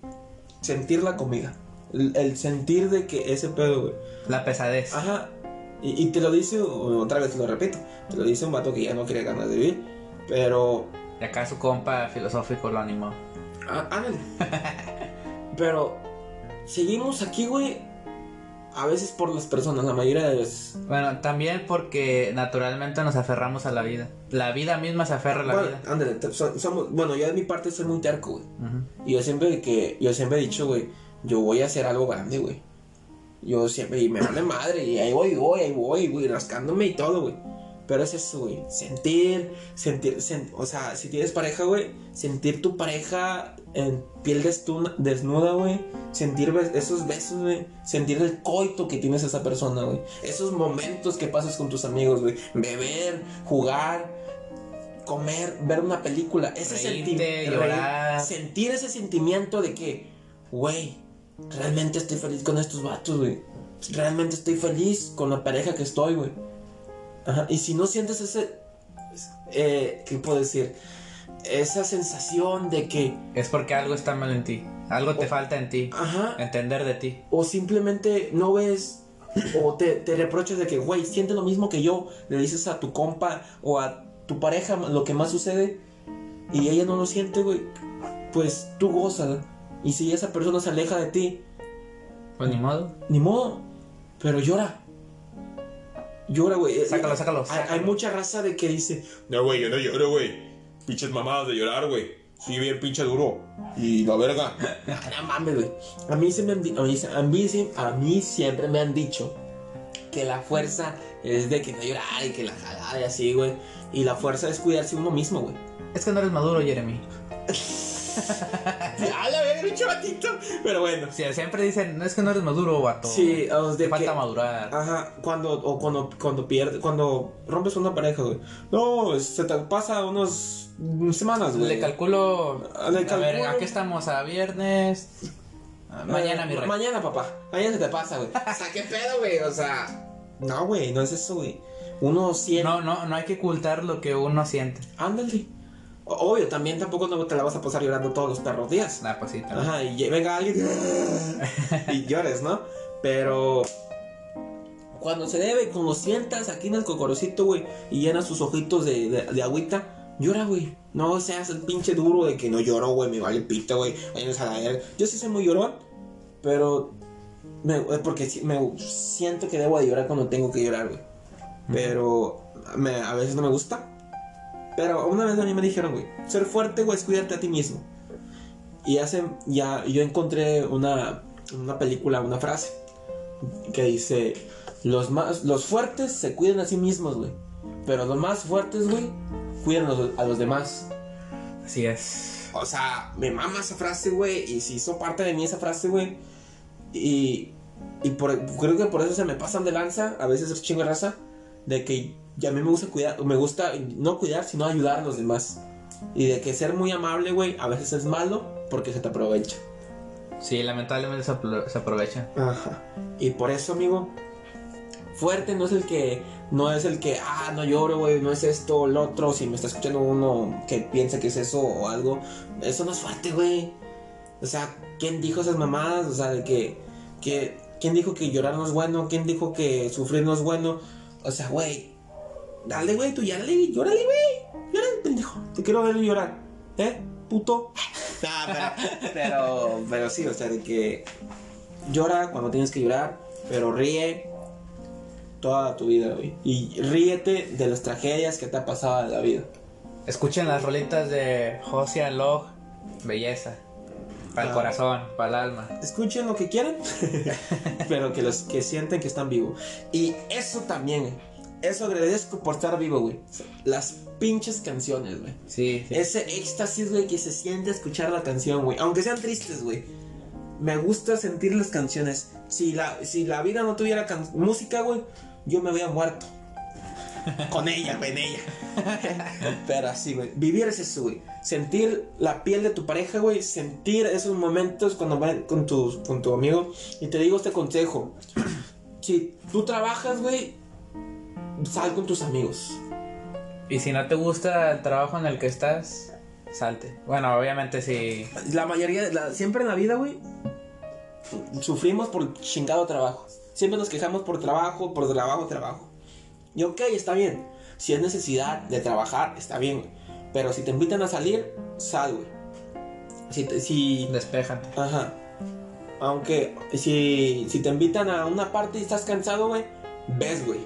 sentir 0.61 1.03
la 1.03 1.17
comida. 1.17 1.57
El, 1.93 2.15
el 2.17 2.37
sentir 2.37 2.91
de 2.91 3.09
que 3.09 3.33
ese 3.33 3.49
pedo, 3.49 3.81
güey. 3.83 3.95
La 4.29 4.45
pesadez. 4.45 4.95
Ajá. 4.95 5.31
Y, 5.85 6.03
y 6.03 6.07
te 6.07 6.21
lo 6.21 6.33
dice, 6.33 6.61
otra 6.61 7.21
vez 7.21 7.37
lo 7.37 7.47
repito, 7.47 7.79
te 8.11 8.17
lo 8.17 8.25
dice 8.25 8.47
un 8.47 8.53
vato 8.53 8.73
que 8.75 8.83
ya 8.85 8.95
no 8.95 9.05
quiere 9.05 9.23
ganas 9.23 9.49
de 9.49 9.55
vivir. 9.55 9.85
Pero, 10.27 10.87
Y 11.21 11.25
acá 11.25 11.45
su 11.47 11.59
compa 11.59 12.09
filosófico 12.09 12.71
lo 12.71 12.79
animó. 12.81 13.13
á- 13.69 13.87
ándale. 13.91 14.17
pero, 15.57 15.97
seguimos 16.65 17.23
aquí, 17.23 17.47
güey. 17.47 17.79
A 18.77 18.87
veces 18.87 19.13
por 19.13 19.33
las 19.33 19.47
personas, 19.47 19.85
la 19.85 19.93
mayoría 19.93 20.29
de 20.29 20.35
veces. 20.37 20.77
Bueno, 20.89 21.21
también 21.21 21.65
porque 21.69 22.33
naturalmente 22.35 23.05
nos 23.05 23.15
aferramos 23.15 23.67
a 23.67 23.71
la 23.71 23.83
vida. 23.83 24.09
La 24.31 24.51
vida 24.51 24.79
misma 24.79 25.07
se 25.07 25.15
aferra 25.15 25.43
a 25.43 25.45
la 25.45 25.53
Bueno, 25.55 25.69
vida. 25.69 25.81
ándale, 25.87 26.15
te- 26.15 26.33
so- 26.33 26.59
somos, 26.59 26.91
bueno, 26.91 27.15
yo 27.15 27.27
de 27.29 27.35
mi 27.35 27.43
parte 27.45 27.71
soy 27.71 27.85
muy 27.85 28.01
terco, 28.01 28.33
güey. 28.33 28.43
Ujú. 28.45 28.79
Y 29.07 29.13
yo 29.13 29.23
siempre 29.23 29.61
que, 29.61 29.97
yo 30.01 30.13
siempre 30.13 30.39
he 30.39 30.41
dicho, 30.41 30.67
güey, 30.67 30.89
yo 31.23 31.39
voy 31.41 31.63
a 31.63 31.67
hacer 31.67 31.87
algo 31.87 32.09
grande, 32.09 32.39
güey. 32.39 32.63
Yo 33.45 33.69
siempre, 33.69 34.01
y 34.01 34.09
me 34.09 34.21
vale 34.21 34.43
madre, 34.43 34.85
y 34.85 34.99
ahí 34.99 35.13
voy, 35.13 35.35
voy, 35.35 35.61
ahí 35.61 35.73
voy, 35.73 36.07
güey, 36.09 36.29
rascándome 36.29 36.87
y 36.87 36.95
todo, 36.95 37.21
güey. 37.23 37.35
Pero 37.87 38.03
es 38.03 38.15
eso, 38.15 38.41
güey, 38.41 38.61
sentir, 38.71 39.51
sentir, 39.75 40.17
sen- 40.17 40.49
o 40.57 40.65
sea, 40.65 40.97
si 40.97 41.09
tienes 41.09 41.33
pareja, 41.33 41.65
güey, 41.65 41.91
sentir 42.13 42.63
tu 42.63 42.79
pareja 42.79 43.57
en 43.75 44.03
piel 44.23 44.43
destu- 44.43 44.95
desnuda, 44.97 45.53
güey. 45.53 45.81
Sentir 46.13 46.55
esos 46.75 47.07
besos, 47.07 47.43
güey. 47.43 47.67
Sentir 47.85 48.23
el 48.23 48.41
coito 48.43 48.89
que 48.89 48.97
tienes 48.97 49.23
a 49.25 49.27
esa 49.27 49.43
persona, 49.43 49.83
güey. 49.83 50.01
Esos 50.23 50.53
momentos 50.53 51.19
que 51.19 51.27
pasas 51.27 51.57
con 51.57 51.69
tus 51.69 51.85
amigos, 51.85 52.23
güey. 52.23 52.37
Beber, 52.55 53.23
jugar, 53.45 54.11
comer, 55.05 55.59
ver 55.65 55.81
una 55.81 56.03
película. 56.03 56.55
Ese 56.57 56.77
Reírte, 56.89 57.11
senti- 57.19 57.51
llorar. 57.51 58.21
sentir 58.25 58.71
ese 58.71 58.89
sentimiento 58.89 59.61
de 59.61 59.75
que, 59.75 60.07
güey, 60.51 60.97
realmente 61.51 61.99
estoy 61.99 62.17
feliz 62.19 62.43
con 62.43 62.59
estos 62.59 62.83
vatos, 62.83 63.19
güey. 63.19 63.43
Realmente 63.91 64.35
estoy 64.35 64.57
feliz 64.57 65.13
con 65.15 65.31
la 65.31 65.45
pareja 65.45 65.75
que 65.75 65.83
estoy, 65.83 66.15
güey. 66.15 66.31
Ajá. 67.27 67.47
Y 67.49 67.59
si 67.59 67.75
no 67.75 67.87
sientes 67.87 68.21
ese, 68.21 68.59
eh, 69.53 70.05
¿qué 70.07 70.19
puedo 70.19 70.39
decir? 70.39 70.75
Esa 71.45 71.85
sensación 71.85 72.71
de 72.71 72.89
que, 72.89 73.17
Es 73.35 73.49
porque 73.49 73.75
algo 73.75 73.95
está 73.95 74.15
mal 74.15 74.31
en 74.31 74.45
ti. 74.45 74.63
Algo 74.89 75.17
te 75.17 75.27
falta 75.27 75.57
en 75.59 75.69
ti. 75.69 75.91
ajá, 75.93 76.37
Entender 76.39 76.85
de 76.85 76.95
ti. 76.95 77.23
o 77.31 77.45
simplemente 77.45 78.31
no 78.33 78.53
ves 78.53 79.01
o 79.63 79.75
te, 79.75 79.97
te 79.97 80.15
reprochas 80.15 80.59
de 80.59 80.67
que, 80.67 80.79
güey, 80.79 81.05
siente 81.05 81.35
lo 81.35 81.43
mismo 81.43 81.69
que 81.69 81.83
yo, 81.83 82.09
le 82.29 82.37
dices 82.39 82.69
a 82.69 82.79
tu 82.81 82.93
compa 82.93 83.43
o 83.63 83.81
a 83.81 84.05
tu 84.27 84.39
pareja 84.41 84.77
lo 84.77 85.05
que 85.05 85.13
más 85.13 85.31
sucede 85.31 85.81
y 86.53 86.69
ella 86.69 86.85
no 86.85 86.97
lo 86.97 87.05
siente, 87.07 87.43
güey, 87.43 87.63
pues 88.33 88.69
tú 88.79 88.91
gozas. 88.93 89.41
Y 89.85 89.93
si 89.93 90.13
esa 90.13 90.33
persona 90.33 90.61
se 90.61 90.71
aleja 90.71 90.97
de 90.99 91.07
ti, 91.11 91.41
Pues 92.39 92.51
ni 92.51 92.57
modo. 92.57 92.93
ni 93.09 93.21
modo, 93.21 93.61
pero 94.21 94.41
llora. 94.41 94.81
Llora, 96.29 96.57
güey. 96.57 96.87
Sácalo, 96.87 97.15
sácalo, 97.17 97.45
Hay, 97.69 97.81
mucha 97.81 98.11
raza 98.11 98.43
de 98.43 98.57
que 98.57 98.69
dice, 98.69 99.05
No, 99.29 99.45
güey, 99.45 99.61
yo 99.61 99.69
no 99.69 99.77
lloro, 99.77 100.11
güey. 100.11 100.33
Pinches 100.87 101.11
mamadas 101.11 101.49
de 101.49 101.55
llorar, 101.55 101.87
güey. 101.89 102.13
Sí, 102.39 102.59
bien 102.59 102.81
pinche 102.81 103.05
duro. 103.05 103.41
Y 103.77 104.05
la 104.05 104.17
verga. 104.17 104.57
No 104.87 105.27
mames, 105.27 105.55
güey. 105.55 105.71
A 106.09 106.17
mí, 106.17 106.33
se 106.33 106.43
me 106.43 106.53
han 106.53 106.59
a, 106.59 106.63
mí, 106.83 106.97
a, 107.15 107.91
mí, 107.93 108.19
a 108.19 108.23
siempre 108.23 108.69
me 108.69 108.81
han 108.81 108.95
dicho 108.95 109.35
que 110.11 110.25
la 110.25 110.41
fuerza 110.41 110.95
es 111.23 111.51
de 111.51 111.61
que 111.61 111.73
no 111.73 111.83
llorar 111.83 112.25
y 112.25 112.31
que 112.31 112.45
la 112.45 112.53
jalada 112.53 113.01
y 113.01 113.05
así, 113.05 113.33
güey. 113.35 113.53
Y 113.93 114.05
la 114.05 114.15
fuerza 114.15 114.49
es 114.49 114.61
cuidarse 114.61 114.97
uno 114.97 115.11
mismo, 115.11 115.41
güey. 115.41 115.55
Es 115.95 116.05
que 116.05 116.13
no 116.13 116.21
eres 116.21 116.33
maduro, 116.33 116.61
Jeremy. 116.63 117.01
Ya 118.99 119.29
la 119.29 119.43
Pero 120.63 120.81
bueno. 120.81 121.09
Sí, 121.11 121.25
siempre 121.33 121.63
dicen, 121.63 121.99
no 121.99 122.05
es 122.05 122.15
que 122.15 122.23
no 122.23 122.31
eres 122.31 122.43
maduro, 122.43 122.81
vato. 122.83 123.09
Sí, 123.09 123.47
de 123.47 123.77
Te 123.77 123.89
falta 123.89 124.13
que- 124.13 124.17
madurar. 124.19 124.75
Ajá, 124.75 125.15
cuando, 125.23 125.53
o 125.53 125.79
cuando, 125.79 126.11
cuando 126.21 126.47
pierdes, 126.49 126.81
cuando 126.81 127.33
rompes 127.47 127.77
una 127.77 127.95
pareja, 127.95 128.23
güey. 128.23 128.39
No, 128.71 129.19
se 129.21 129.45
te 129.45 129.55
pasa 129.59 130.05
unos 130.05 130.71
semanas, 131.13 131.57
güey. 131.57 131.69
Le 131.69 131.81
calculo. 131.81 132.69
Ah, 132.75 132.91
le 132.91 133.09
A 133.09 133.17
ver, 133.17 133.47
aquí 133.47 133.65
estamos 133.65 134.09
a 134.09 134.23
viernes. 134.23 135.31
Ah, 135.91 136.05
Mañana, 136.07 136.45
Eh, 136.45 136.47
mi 136.47 136.57
rey. 136.57 136.67
Mañana, 136.69 137.01
papá. 137.01 137.27
Mañana 137.53 137.73
se 137.75 137.79
te 137.79 137.89
pasa, 137.89 138.17
güey. 138.19 138.29
O 138.35 138.55
sea, 138.55 138.73
qué 138.73 138.83
pedo, 138.83 139.19
güey. 139.21 139.39
O 139.39 139.51
sea. 139.53 140.09
No, 140.41 140.67
güey, 140.67 140.93
no 140.93 141.01
es 141.03 141.13
eso, 141.13 141.37
güey. 141.37 141.61
Uno 142.01 142.35
siente. 142.35 142.65
No, 142.65 142.81
no, 142.81 143.07
no 143.07 143.15
hay 143.15 143.25
que 143.25 143.35
ocultar 143.35 143.85
lo 143.85 144.01
que 144.01 144.15
uno 144.17 144.45
siente. 144.45 144.81
Ándale. 144.97 145.47
Obvio, 146.07 146.49
también 146.49 146.79
tampoco 146.79 147.07
no 147.09 147.25
te 147.27 147.35
la 147.35 147.43
vas 147.45 147.57
a 147.57 147.63
pasar 147.63 147.83
llorando 147.83 148.13
todos 148.13 148.29
los 148.29 148.41
perros 148.41 148.69
días. 148.71 149.01
Ah, 149.05 149.17
pues 149.19 149.33
sí, 149.33 149.41
también. 149.41 149.61
Ajá, 149.61 149.83
y 149.83 150.09
venga 150.11 150.37
alguien 150.37 150.69
y 151.93 152.05
llores, 152.05 152.43
¿no? 152.43 152.61
Pero 153.03 153.63
cuando 155.01 155.27
se 155.27 155.39
debe, 155.39 155.69
cuando 155.71 155.95
sientas 155.95 156.49
aquí 156.49 156.69
en 156.69 156.75
el 156.77 156.85
cocorocito, 156.85 157.45
güey, 157.47 157.65
y 157.91 158.01
llenas 158.01 158.27
sus 158.27 158.41
ojitos 158.41 158.85
de, 158.85 159.09
de, 159.09 159.23
de 159.23 159.43
agüita, 159.43 160.15
llora, 160.19 160.45
güey. 160.45 160.77
No 160.93 161.21
seas 161.21 161.51
el 161.51 161.59
pinche 161.63 161.95
duro 161.95 162.25
de 162.27 162.37
que 162.37 162.49
no 162.51 162.61
lloro, 162.61 162.91
güey, 162.91 163.11
me 163.11 163.21
vale 163.21 163.41
pito, 163.41 163.79
güey. 163.79 163.95
A 164.15 164.21
la. 164.21 164.79
Yo 164.99 165.07
sí 165.07 165.19
soy 165.19 165.29
muy 165.31 165.45
llorón, 165.45 165.73
pero 166.43 166.93
me, 167.63 167.81
porque 167.81 168.31
me 168.45 168.79
siento 168.79 169.49
que 169.49 169.59
debo 169.59 169.79
de 169.79 169.89
llorar 169.89 170.07
cuando 170.07 170.29
tengo 170.29 170.53
que 170.53 170.63
llorar, 170.63 170.89
güey. 170.89 171.01
Pero 171.73 172.43
me- 172.77 173.01
a 173.01 173.15
veces 173.15 173.35
no 173.35 173.43
me 173.43 173.49
gusta. 173.49 173.91
Pero 174.77 175.09
una 175.09 175.25
vez 175.25 175.39
a 175.39 175.45
mí 175.45 175.55
me 175.55 175.63
dijeron, 175.63 175.93
güey, 175.93 176.07
ser 176.27 176.45
fuerte, 176.47 176.83
güey, 176.83 176.99
es 176.99 177.05
cuidarte 177.05 177.35
a 177.35 177.41
ti 177.41 177.49
mismo. 177.49 177.83
Y 178.87 178.99
hace, 178.99 179.25
ya, 179.47 179.85
yo 179.87 180.03
encontré 180.03 180.67
una, 180.67 181.23
una 181.57 181.79
película, 181.79 182.21
una 182.21 182.39
frase 182.39 182.71
que 183.73 183.85
dice, 183.85 184.35
los, 184.83 185.11
más, 185.11 185.45
los 185.45 185.65
fuertes 185.65 186.13
se 186.13 186.35
cuidan 186.35 186.61
a 186.61 186.65
sí 186.67 186.77
mismos, 186.77 187.17
güey. 187.17 187.31
Pero 187.87 188.05
los 188.05 188.17
más 188.19 188.41
fuertes, 188.41 188.89
güey, 188.89 189.11
cuidan 189.65 189.87
a 189.87 189.95
los, 189.95 190.19
a 190.19 190.25
los 190.25 190.39
demás. 190.39 190.89
Así 191.65 191.87
es. 191.87 192.51
O 192.53 192.67
sea, 192.67 193.13
me 193.17 193.31
mama 193.31 193.61
esa 193.61 193.75
frase, 193.75 194.11
güey. 194.11 194.45
Y 194.53 194.61
si 194.61 194.75
hizo 194.75 194.99
parte 194.99 195.23
de 195.23 195.33
mí 195.35 195.45
esa 195.45 195.57
frase, 195.59 195.89
güey. 195.89 196.17
Y, 196.93 197.53
y 198.03 198.11
por- 198.11 198.45
creo 198.57 198.77
que 198.77 198.87
por 198.87 199.01
eso 199.03 199.15
se 199.15 199.25
me 199.25 199.35
pasan 199.35 199.65
de 199.65 199.73
lanza. 199.73 200.17
A 200.21 200.27
veces 200.27 200.51
es 200.51 200.63
chingo 200.63 200.83
de 200.83 200.89
raza. 200.89 201.15
De 201.67 201.85
que 201.85 202.15
ya 202.37 202.51
a 202.51 202.53
mí 202.53 202.63
me 202.63 202.71
gusta 202.71 202.89
cuidar. 202.89 203.25
Me 203.25 203.37
gusta 203.37 203.73
no 203.97 204.19
cuidar, 204.19 204.45
sino 204.45 204.65
ayudar 204.65 205.01
a 205.01 205.03
los 205.03 205.17
demás. 205.17 205.61
Y 206.15 206.27
de 206.27 206.41
que 206.41 206.53
ser 206.53 206.75
muy 206.75 206.91
amable, 206.91 207.33
güey, 207.33 207.57
a 207.59 207.69
veces 207.69 207.93
es 207.93 208.05
malo 208.05 208.45
porque 208.71 208.93
se 208.93 209.01
te 209.01 209.09
aprovecha. 209.09 209.57
Sí, 210.41 210.63
lamentablemente 210.63 211.25
se 211.25 211.79
aprovecha. 211.79 212.29
Ajá. 212.37 212.83
Y 213.19 213.31
por 213.31 213.51
eso, 213.51 213.73
amigo, 213.73 214.11
fuerte 215.15 215.55
no 215.55 215.67
es 215.67 215.73
el 215.73 215.85
que, 215.85 216.23
no 216.51 216.73
es 216.73 216.85
el 216.85 216.99
que, 216.99 217.19
ah, 217.21 217.53
no 217.55 217.65
lloro, 217.65 217.99
güey, 217.99 218.21
no 218.21 218.33
es 218.33 218.45
esto 218.45 218.81
o 218.81 218.87
lo 218.87 219.03
otro. 219.03 219.33
Si 219.33 219.47
me 219.47 219.55
está 219.55 219.69
escuchando 219.69 220.01
uno 220.01 220.65
que 220.69 220.81
piensa 220.81 221.21
que 221.21 221.29
es 221.29 221.37
eso 221.37 221.61
o 221.61 221.89
algo, 221.89 222.21
eso 222.61 222.85
no 222.85 222.93
es 222.93 222.99
fuerte, 222.99 223.33
güey. 223.33 223.73
O 224.43 224.47
sea, 224.47 224.77
¿quién 224.99 225.21
dijo 225.21 225.41
esas 225.41 225.57
mamadas? 225.57 226.07
O 226.07 226.15
sea, 226.15 226.33
de 226.33 226.45
que, 226.45 226.79
que, 227.21 227.57
¿quién 227.81 227.95
dijo 227.95 228.13
que 228.13 228.31
llorar 228.31 228.57
no 228.57 228.67
es 228.67 228.73
bueno? 228.73 229.09
¿Quién 229.09 229.27
dijo 229.27 229.53
que 229.53 229.89
sufrir 229.91 230.25
no 230.25 230.35
es 230.35 230.41
bueno? 230.41 230.81
O 231.25 231.31
sea, 231.31 231.49
güey, 231.49 231.94
dale, 232.67 232.95
güey, 232.95 233.13
tú 233.15 233.23
llórale, 233.23 233.73
llórale, 233.73 234.05
güey. 234.05 234.65
Llórale, 234.73 234.97
pendejo. 235.03 235.41
Te 235.55 235.63
quiero 235.63 235.83
ver 235.83 235.97
llorar. 235.97 236.39
¿Eh? 236.79 237.01
Puto. 237.29 237.73
Nah, 238.23 238.47
pero, 238.47 239.11
pero, 239.13 239.81
pero 239.91 240.09
sí, 240.09 240.27
o 240.27 240.33
sea, 240.33 240.49
de 240.49 240.63
que 240.63 241.05
llora 241.93 242.31
cuando 242.31 242.51
tienes 242.51 242.71
que 242.71 242.81
llorar, 242.81 243.19
pero 243.51 243.71
ríe 243.71 244.31
toda 245.41 245.77
tu 245.77 245.87
vida, 245.89 246.15
güey. 246.15 246.35
Y 246.43 246.81
ríete 246.81 247.49
de 247.59 247.67
las 247.67 247.83
tragedias 247.83 248.39
que 248.39 248.47
te 248.47 248.57
ha 248.57 248.65
pasado 248.65 249.05
en 249.05 249.13
la 249.13 249.21
vida. 249.21 249.43
Escuchen 250.07 250.49
las 250.49 250.63
rolitas 250.63 251.11
de 251.11 251.61
Josian 251.65 252.17
Log. 252.17 252.47
Belleza. 253.03 253.57
Para 254.35 254.47
el 254.47 254.53
Ah. 254.53 254.55
corazón, 254.55 255.01
para 255.19 255.29
el 255.29 255.35
alma. 255.51 255.69
Escuchen 255.83 256.27
lo 256.27 256.35
que 256.35 256.49
quieran, 256.49 256.77
pero 257.91 258.15
que 258.15 258.23
los 258.23 258.43
que 258.43 258.63
sienten 258.63 259.01
que 259.01 259.09
están 259.09 259.29
vivos. 259.29 259.61
Y 259.93 260.15
eso 260.31 260.61
también, 260.61 261.03
güey. 261.03 261.15
Eso 261.65 261.87
agradezco 261.87 262.41
por 262.41 262.57
estar 262.57 262.79
vivo, 262.79 263.01
güey. 263.01 263.19
Las 263.65 263.97
pinches 264.19 264.61
canciones, 264.61 265.21
güey. 265.21 265.33
Sí, 265.47 265.87
sí. 265.89 265.95
Ese 265.95 266.21
éxtasis, 266.37 266.91
güey, 266.91 267.07
que 267.07 267.17
se 267.17 267.33
siente 267.33 267.71
escuchar 267.71 268.11
la 268.11 268.23
canción, 268.23 268.65
güey. 268.65 268.77
Aunque 268.79 269.03
sean 269.03 269.19
tristes, 269.19 269.63
güey. 269.63 269.85
Me 270.61 270.77
gusta 270.77 271.17
sentir 271.17 271.55
las 271.55 271.69
canciones. 271.69 272.33
Si 272.49 272.73
la, 272.73 273.03
si 273.05 273.25
la 273.25 273.43
vida 273.43 273.63
no 273.63 273.77
tuviera 273.77 274.07
música, 274.35 274.83
güey, 274.83 275.03
yo 275.47 275.63
me 275.63 275.71
había 275.71 275.89
muerto. 275.89 276.27
Con 277.51 277.67
ella, 277.69 277.97
güey, 277.97 278.11
en 278.13 278.19
ella. 278.19 278.39
Pero 279.67 279.89
así, 279.89 280.13
güey. 280.13 280.33
Vivir 280.37 280.69
es 280.69 280.79
eso, 280.79 281.05
güey. 281.05 281.23
Sentir 281.43 282.11
la 282.19 282.45
piel 282.45 282.63
de 282.63 282.71
tu 282.71 282.85
pareja, 282.85 283.21
güey. 283.21 283.43
Sentir 283.43 284.05
esos 284.05 284.37
momentos 284.37 284.95
cuando 284.97 285.19
van 285.19 285.45
con 285.45 285.65
tu, 285.65 286.03
con 286.07 286.21
tu 286.21 286.35
amigo. 286.35 286.73
Y 287.01 287.07
te 287.07 287.19
digo 287.19 287.39
este 287.39 287.53
consejo. 287.53 288.15
Si 289.01 289.35
tú 289.51 289.65
trabajas, 289.65 290.21
güey, 290.21 290.55
sal 291.65 291.95
con 291.95 292.07
tus 292.07 292.23
amigos. 292.23 292.73
Y 293.69 293.79
si 293.81 293.93
no 293.93 294.07
te 294.09 294.15
gusta 294.15 294.73
el 294.73 294.83
trabajo 294.83 295.19
en 295.19 295.27
el 295.27 295.39
que 295.39 295.47
estás, 295.47 296.13
salte. 296.53 296.99
Bueno, 297.07 297.37
obviamente 297.39 297.81
si... 297.83 298.27
La 298.53 298.67
mayoría, 298.67 299.03
de 299.05 299.13
la- 299.13 299.31
siempre 299.33 299.63
en 299.63 299.69
la 299.69 299.75
vida, 299.75 299.95
güey, 299.95 300.19
sufrimos 301.61 302.09
por 302.09 302.35
chingado 302.35 302.87
trabajo. 302.87 303.27
Siempre 303.55 303.79
nos 303.79 303.89
quejamos 303.89 304.23
por 304.23 304.41
trabajo, 304.41 304.93
por 304.95 305.11
trabajo, 305.13 305.47
trabajo. 305.47 305.89
Y 306.55 306.65
ok, 306.65 306.81
está 306.93 307.15
bien. 307.15 307.47
Si 307.77 307.93
es 307.95 308.01
necesidad 308.01 308.63
de 308.63 308.81
trabajar, 308.81 309.35
está 309.39 309.59
bien. 309.59 309.79
güey. 309.79 309.91
Pero 310.33 310.53
si 310.53 310.63
te 310.63 310.71
invitan 310.71 311.03
a 311.03 311.09
salir, 311.09 311.53
sal, 311.79 312.15
güey. 312.15 312.27
Si, 313.31 313.45
te- 313.45 313.61
si, 313.61 314.09
Despéjate. 314.13 314.69
Ajá. 314.79 315.13
Aunque 316.01 316.55
si, 316.75 317.47
si 317.49 317.61
te 317.63 317.69
invitan 317.69 318.11
a 318.11 318.27
una 318.27 318.53
parte 318.53 318.79
y 318.79 318.83
estás 318.83 319.03
cansado, 319.03 319.49
güey, 319.49 319.65
ves, 320.09 320.45
güey. 320.45 320.61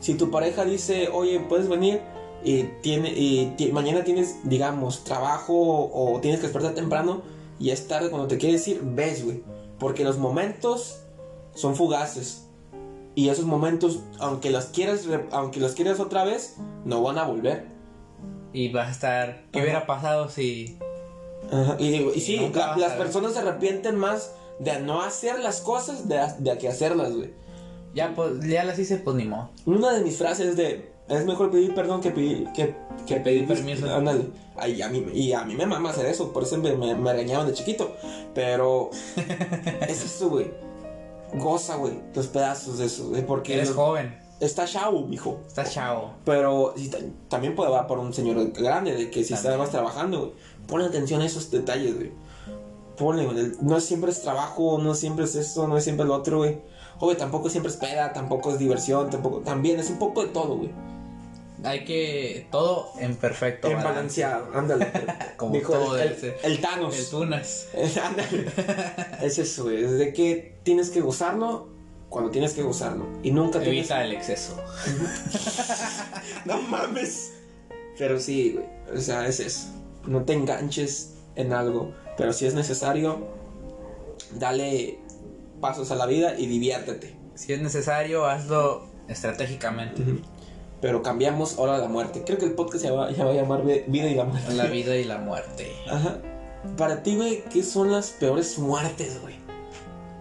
Si 0.00 0.14
tu 0.14 0.30
pareja 0.30 0.64
dice, 0.64 1.08
oye, 1.12 1.40
puedes 1.40 1.68
venir 1.68 2.00
y, 2.42 2.64
tiene, 2.82 3.08
y 3.10 3.70
mañana 3.72 4.04
tienes, 4.04 4.36
digamos, 4.44 5.04
trabajo 5.04 5.90
o 5.92 6.20
tienes 6.20 6.40
que 6.40 6.46
despertar 6.46 6.74
temprano 6.74 7.22
y 7.58 7.70
es 7.70 7.88
tarde 7.88 8.10
cuando 8.10 8.28
te 8.28 8.36
quieres 8.38 8.66
ir, 8.68 8.80
ves, 8.82 9.24
güey. 9.24 9.42
Porque 9.78 10.04
los 10.04 10.18
momentos 10.18 11.00
son 11.54 11.74
fugaces. 11.76 12.46
Y 13.14 13.28
esos 13.28 13.44
momentos, 13.44 14.00
aunque 14.18 14.50
los 14.50 14.66
quieras, 14.66 15.02
aunque 15.30 15.60
los 15.60 15.72
quieras 15.72 16.00
otra 16.00 16.24
vez, 16.24 16.56
no 16.84 17.00
van 17.02 17.16
a 17.18 17.24
volver. 17.24 17.66
Y 18.52 18.70
vas 18.72 18.88
a 18.88 18.90
estar... 18.90 19.44
¿Qué 19.52 19.58
Ajá. 19.58 19.64
hubiera 19.64 19.86
pasado 19.86 20.28
si... 20.28 20.78
Ajá, 21.50 21.76
Y, 21.78 21.94
y 21.94 22.20
sí, 22.20 22.50
la- 22.54 22.76
las 22.76 22.92
personas 22.94 23.32
se 23.34 23.38
arrepienten 23.40 23.96
más 23.96 24.32
de 24.58 24.80
no 24.80 25.02
hacer 25.02 25.38
las 25.40 25.60
cosas 25.60 26.08
de, 26.08 26.20
de 26.38 26.58
que 26.58 26.68
hacerlas, 26.68 27.14
güey. 27.14 27.32
Ya, 27.94 28.12
pues, 28.14 28.40
ya 28.46 28.64
las 28.64 28.78
hice, 28.78 28.96
pues 28.98 29.16
ni 29.16 29.24
modo. 29.24 29.50
Una 29.66 29.92
de 29.92 30.02
mis 30.02 30.16
frases 30.18 30.56
de 30.56 30.92
es 31.08 31.24
mejor 31.26 31.50
pedir 31.50 31.74
perdón 31.74 32.00
que 32.00 32.10
pedir 32.10 32.48
que, 32.52 32.74
Que 33.06 33.16
pedir 33.16 33.46
permiso. 33.46 33.92
Ándale. 33.94 34.30
Ay, 34.56 34.80
a 34.82 34.88
mí, 34.88 35.04
y 35.12 35.32
a 35.32 35.44
mí 35.44 35.54
me 35.54 35.66
mama 35.66 35.90
hacer 35.90 36.06
eso, 36.06 36.32
por 36.32 36.42
eso 36.44 36.56
me, 36.58 36.74
me, 36.76 36.94
me 36.94 37.12
regañaban 37.12 37.46
de 37.46 37.52
chiquito. 37.52 37.94
Pero 38.34 38.90
es 39.88 40.04
eso, 40.04 40.28
güey. 40.30 40.50
Goza, 41.34 41.76
güey, 41.76 41.94
los 42.14 42.26
pedazos 42.28 42.78
de 42.78 42.86
eso, 42.86 43.08
güey, 43.08 43.26
porque 43.26 43.54
Eres 43.54 43.68
los- 43.68 43.76
joven. 43.76 44.16
está 44.40 44.64
chavo, 44.66 45.00
mijo. 45.06 45.40
Estás 45.46 45.72
chavo. 45.72 46.12
Pero 46.24 46.74
ta- 46.90 46.98
también 47.28 47.54
puede 47.56 47.70
va 47.70 47.86
por 47.88 47.98
un 47.98 48.12
señor 48.14 48.52
grande, 48.52 48.92
de 48.94 49.10
que 49.10 49.24
si 49.24 49.34
También. 49.34 49.52
estabas 49.52 49.70
trabajando, 49.70 50.18
güey, 50.20 50.32
ponle 50.68 50.86
atención 50.86 51.20
a 51.22 51.26
esos 51.26 51.50
detalles, 51.50 51.96
güey. 51.96 52.12
Ponle, 52.96 53.24
güey, 53.26 53.52
no 53.60 53.80
siempre 53.80 54.12
es 54.12 54.22
trabajo, 54.22 54.78
no 54.78 54.94
siempre 54.94 55.24
es 55.24 55.34
esto, 55.34 55.66
no 55.66 55.76
es 55.76 55.82
siempre 55.82 56.06
lo 56.06 56.14
otro, 56.14 56.38
güey. 56.38 56.58
Joder, 56.98 57.16
tampoco 57.16 57.50
siempre 57.50 57.70
es 57.70 57.76
peda, 57.76 58.12
tampoco 58.12 58.52
es 58.52 58.58
diversión, 58.58 59.10
tampoco, 59.10 59.40
también 59.40 59.80
es 59.80 59.90
un 59.90 59.98
poco 59.98 60.22
de 60.22 60.28
todo, 60.28 60.56
güey. 60.56 60.70
Hay 61.64 61.84
que... 61.84 62.46
Todo 62.50 62.92
en 62.98 63.16
perfecto. 63.16 63.68
En 63.68 63.76
balance. 63.76 64.22
balanceado, 64.22 64.54
ándale. 64.54 64.92
Como 65.36 65.54
Dijo 65.54 65.72
todo 65.72 65.98
el, 65.98 66.12
el, 66.12 66.34
el 66.42 66.60
Thanos. 66.60 66.98
El 66.98 67.08
tunas. 67.08 67.68
Ándale. 68.02 68.46
es 69.22 69.38
eso, 69.38 69.64
güey, 69.64 69.82
es 69.82 69.98
de 69.98 70.12
que 70.12 70.58
tienes 70.62 70.90
que 70.90 71.00
gozarlo 71.00 71.74
cuando 72.14 72.30
tienes 72.30 72.52
que 72.52 72.62
gozarlo. 72.62 73.06
Y 73.22 73.32
nunca 73.32 73.58
tienes 73.60 73.90
Evita 73.90 74.04
el 74.04 74.12
exceso. 74.12 74.56
No 76.44 76.60
mames. 76.62 77.32
Pero 77.98 78.20
sí, 78.20 78.52
güey. 78.52 78.66
O 78.96 79.00
sea, 79.00 79.26
es 79.26 79.40
eso. 79.40 79.68
No 80.06 80.24
te 80.24 80.34
enganches 80.34 81.14
en 81.34 81.52
algo. 81.52 81.92
Pero 82.16 82.32
si 82.32 82.46
es 82.46 82.54
necesario, 82.54 83.26
dale 84.32 84.98
pasos 85.60 85.90
a 85.90 85.94
la 85.96 86.06
vida 86.06 86.38
y 86.38 86.46
diviértete. 86.46 87.16
Si 87.34 87.52
es 87.52 87.60
necesario, 87.60 88.26
hazlo 88.26 88.86
estratégicamente. 89.08 90.02
Pero 90.80 91.02
cambiamos 91.02 91.58
ahora 91.58 91.78
la 91.78 91.88
muerte. 91.88 92.22
Creo 92.26 92.38
que 92.38 92.44
el 92.44 92.52
podcast 92.52 92.84
se 92.84 92.90
va, 92.90 93.10
ya 93.10 93.24
va 93.24 93.30
a 93.30 93.34
llamar 93.34 93.64
Vi- 93.64 93.84
Vida 93.86 94.06
y 94.08 94.14
la 94.14 94.24
Muerte. 94.24 94.52
La 94.54 94.64
vida 94.70 94.96
y 94.96 95.04
la 95.04 95.18
muerte. 95.18 95.72
Ajá. 95.88 96.18
Para 96.76 97.02
ti, 97.02 97.16
güey, 97.16 97.44
¿qué 97.44 97.62
son 97.62 97.90
las 97.92 98.10
peores 98.10 98.58
muertes, 98.58 99.20
güey? 99.22 99.34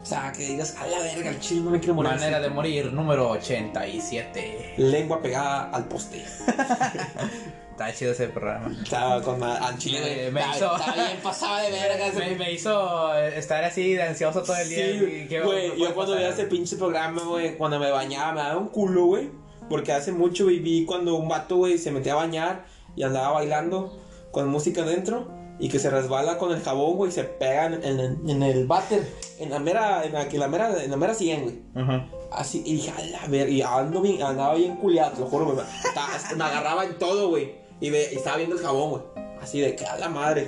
O 0.02 0.06
sea, 0.06 0.32
que 0.34 0.46
digas, 0.46 0.76
a 0.78 0.86
la 0.88 1.00
verga, 1.00 1.30
el 1.30 1.40
chile 1.40 1.62
no 1.62 1.72
me 1.72 1.80
quiero 1.80 1.94
morir. 1.96 2.12
Manera 2.12 2.38
así". 2.38 2.44
de 2.44 2.50
morir 2.50 2.92
número 2.94 3.30
87. 3.30 4.74
Lengua 4.78 5.22
pegada 5.22 5.70
al 5.72 5.86
poste. 5.88 6.24
Está 7.74 7.94
chido 7.94 8.12
ese 8.12 8.28
programa. 8.30 8.72
Estaba 8.84 9.22
con 9.22 9.42
al 9.44 9.78
chile, 9.78 10.30
Me- 10.32 10.32
me 10.32 10.42
hizo- 10.56 10.76
estaba 10.76 10.94
bien 10.94 11.20
pasaba 11.24 11.62
de 11.62 11.72
verga. 11.72 12.06
Me, 12.18 12.36
me 12.36 12.52
hizo 12.54 13.14
estar 13.16 13.64
así 13.64 13.94
de 13.94 14.04
ansioso 14.04 14.42
todo 14.44 14.56
el 14.56 14.70
día. 14.70 14.86
Sí, 14.86 15.26
qué- 15.28 15.42
güey, 15.42 15.78
yo 15.80 15.94
cuando 15.96 16.14
veía 16.16 16.30
ese 16.30 16.46
pinche 16.46 16.76
programa, 16.78 17.24
güey, 17.24 17.58
cuando 17.58 17.80
me 17.80 17.90
bañaba, 17.92 18.32
me 18.34 18.42
daba 18.42 18.58
un 18.60 18.68
culo, 18.70 19.06
güey. 19.06 19.30
Porque 19.70 19.92
hace 19.92 20.12
mucho 20.12 20.46
viví 20.46 20.86
cuando 20.86 21.16
un 21.16 21.28
vato, 21.28 21.56
güey, 21.58 21.78
se 21.78 21.90
metía 21.92 22.14
a 22.14 22.18
bañar 22.18 22.66
y 22.96 23.04
andaba 23.04 23.32
bailando 23.32 24.00
con 24.32 24.48
música 24.50 24.82
adentro. 24.84 25.42
y 25.60 25.70
que 25.70 25.78
se 25.78 25.90
resbala 25.92 26.40
con 26.40 26.52
el 26.52 26.62
jabón, 26.62 26.96
güey, 26.98 27.10
y 27.10 27.14
se 27.14 27.24
pega 27.24 27.68
en, 27.68 27.84
en- 27.84 28.28
en 28.30 28.44
el 28.44 28.66
váter, 28.66 29.08
en 29.40 29.52
la 29.52 29.60
mera, 29.60 30.04
en 30.04 30.12
la, 30.12 30.24
en 30.24 30.40
la 30.40 30.48
mera, 30.48 30.84
en 30.84 30.90
la 30.92 30.98
mera 30.98 31.14
100, 31.14 31.44
güey. 31.44 31.60
Ajá. 31.76 32.08
Así, 32.32 32.64
y 32.66 32.74
dije, 32.74 32.92
a 32.92 33.06
la 33.06 33.28
ver, 33.28 33.48
y 33.50 33.62
ando 33.62 34.02
bien, 34.02 34.22
andaba 34.24 34.56
bien 34.56 34.76
culiado, 34.78 35.12
te 35.12 35.20
lo 35.22 35.28
juro, 35.28 35.46
güey. 35.46 35.58
Me 36.36 36.44
agarraba 36.44 36.84
en 36.86 36.98
todo, 36.98 37.30
güey. 37.30 37.54
Y, 37.84 37.90
ve- 37.90 38.10
y 38.14 38.16
estaba 38.16 38.38
viendo 38.38 38.56
el 38.56 38.62
jabón, 38.62 38.90
güey. 38.92 39.02
Así 39.42 39.60
de 39.60 39.76
que 39.76 39.86
a 39.86 39.98
la 39.98 40.08
madre. 40.10 40.48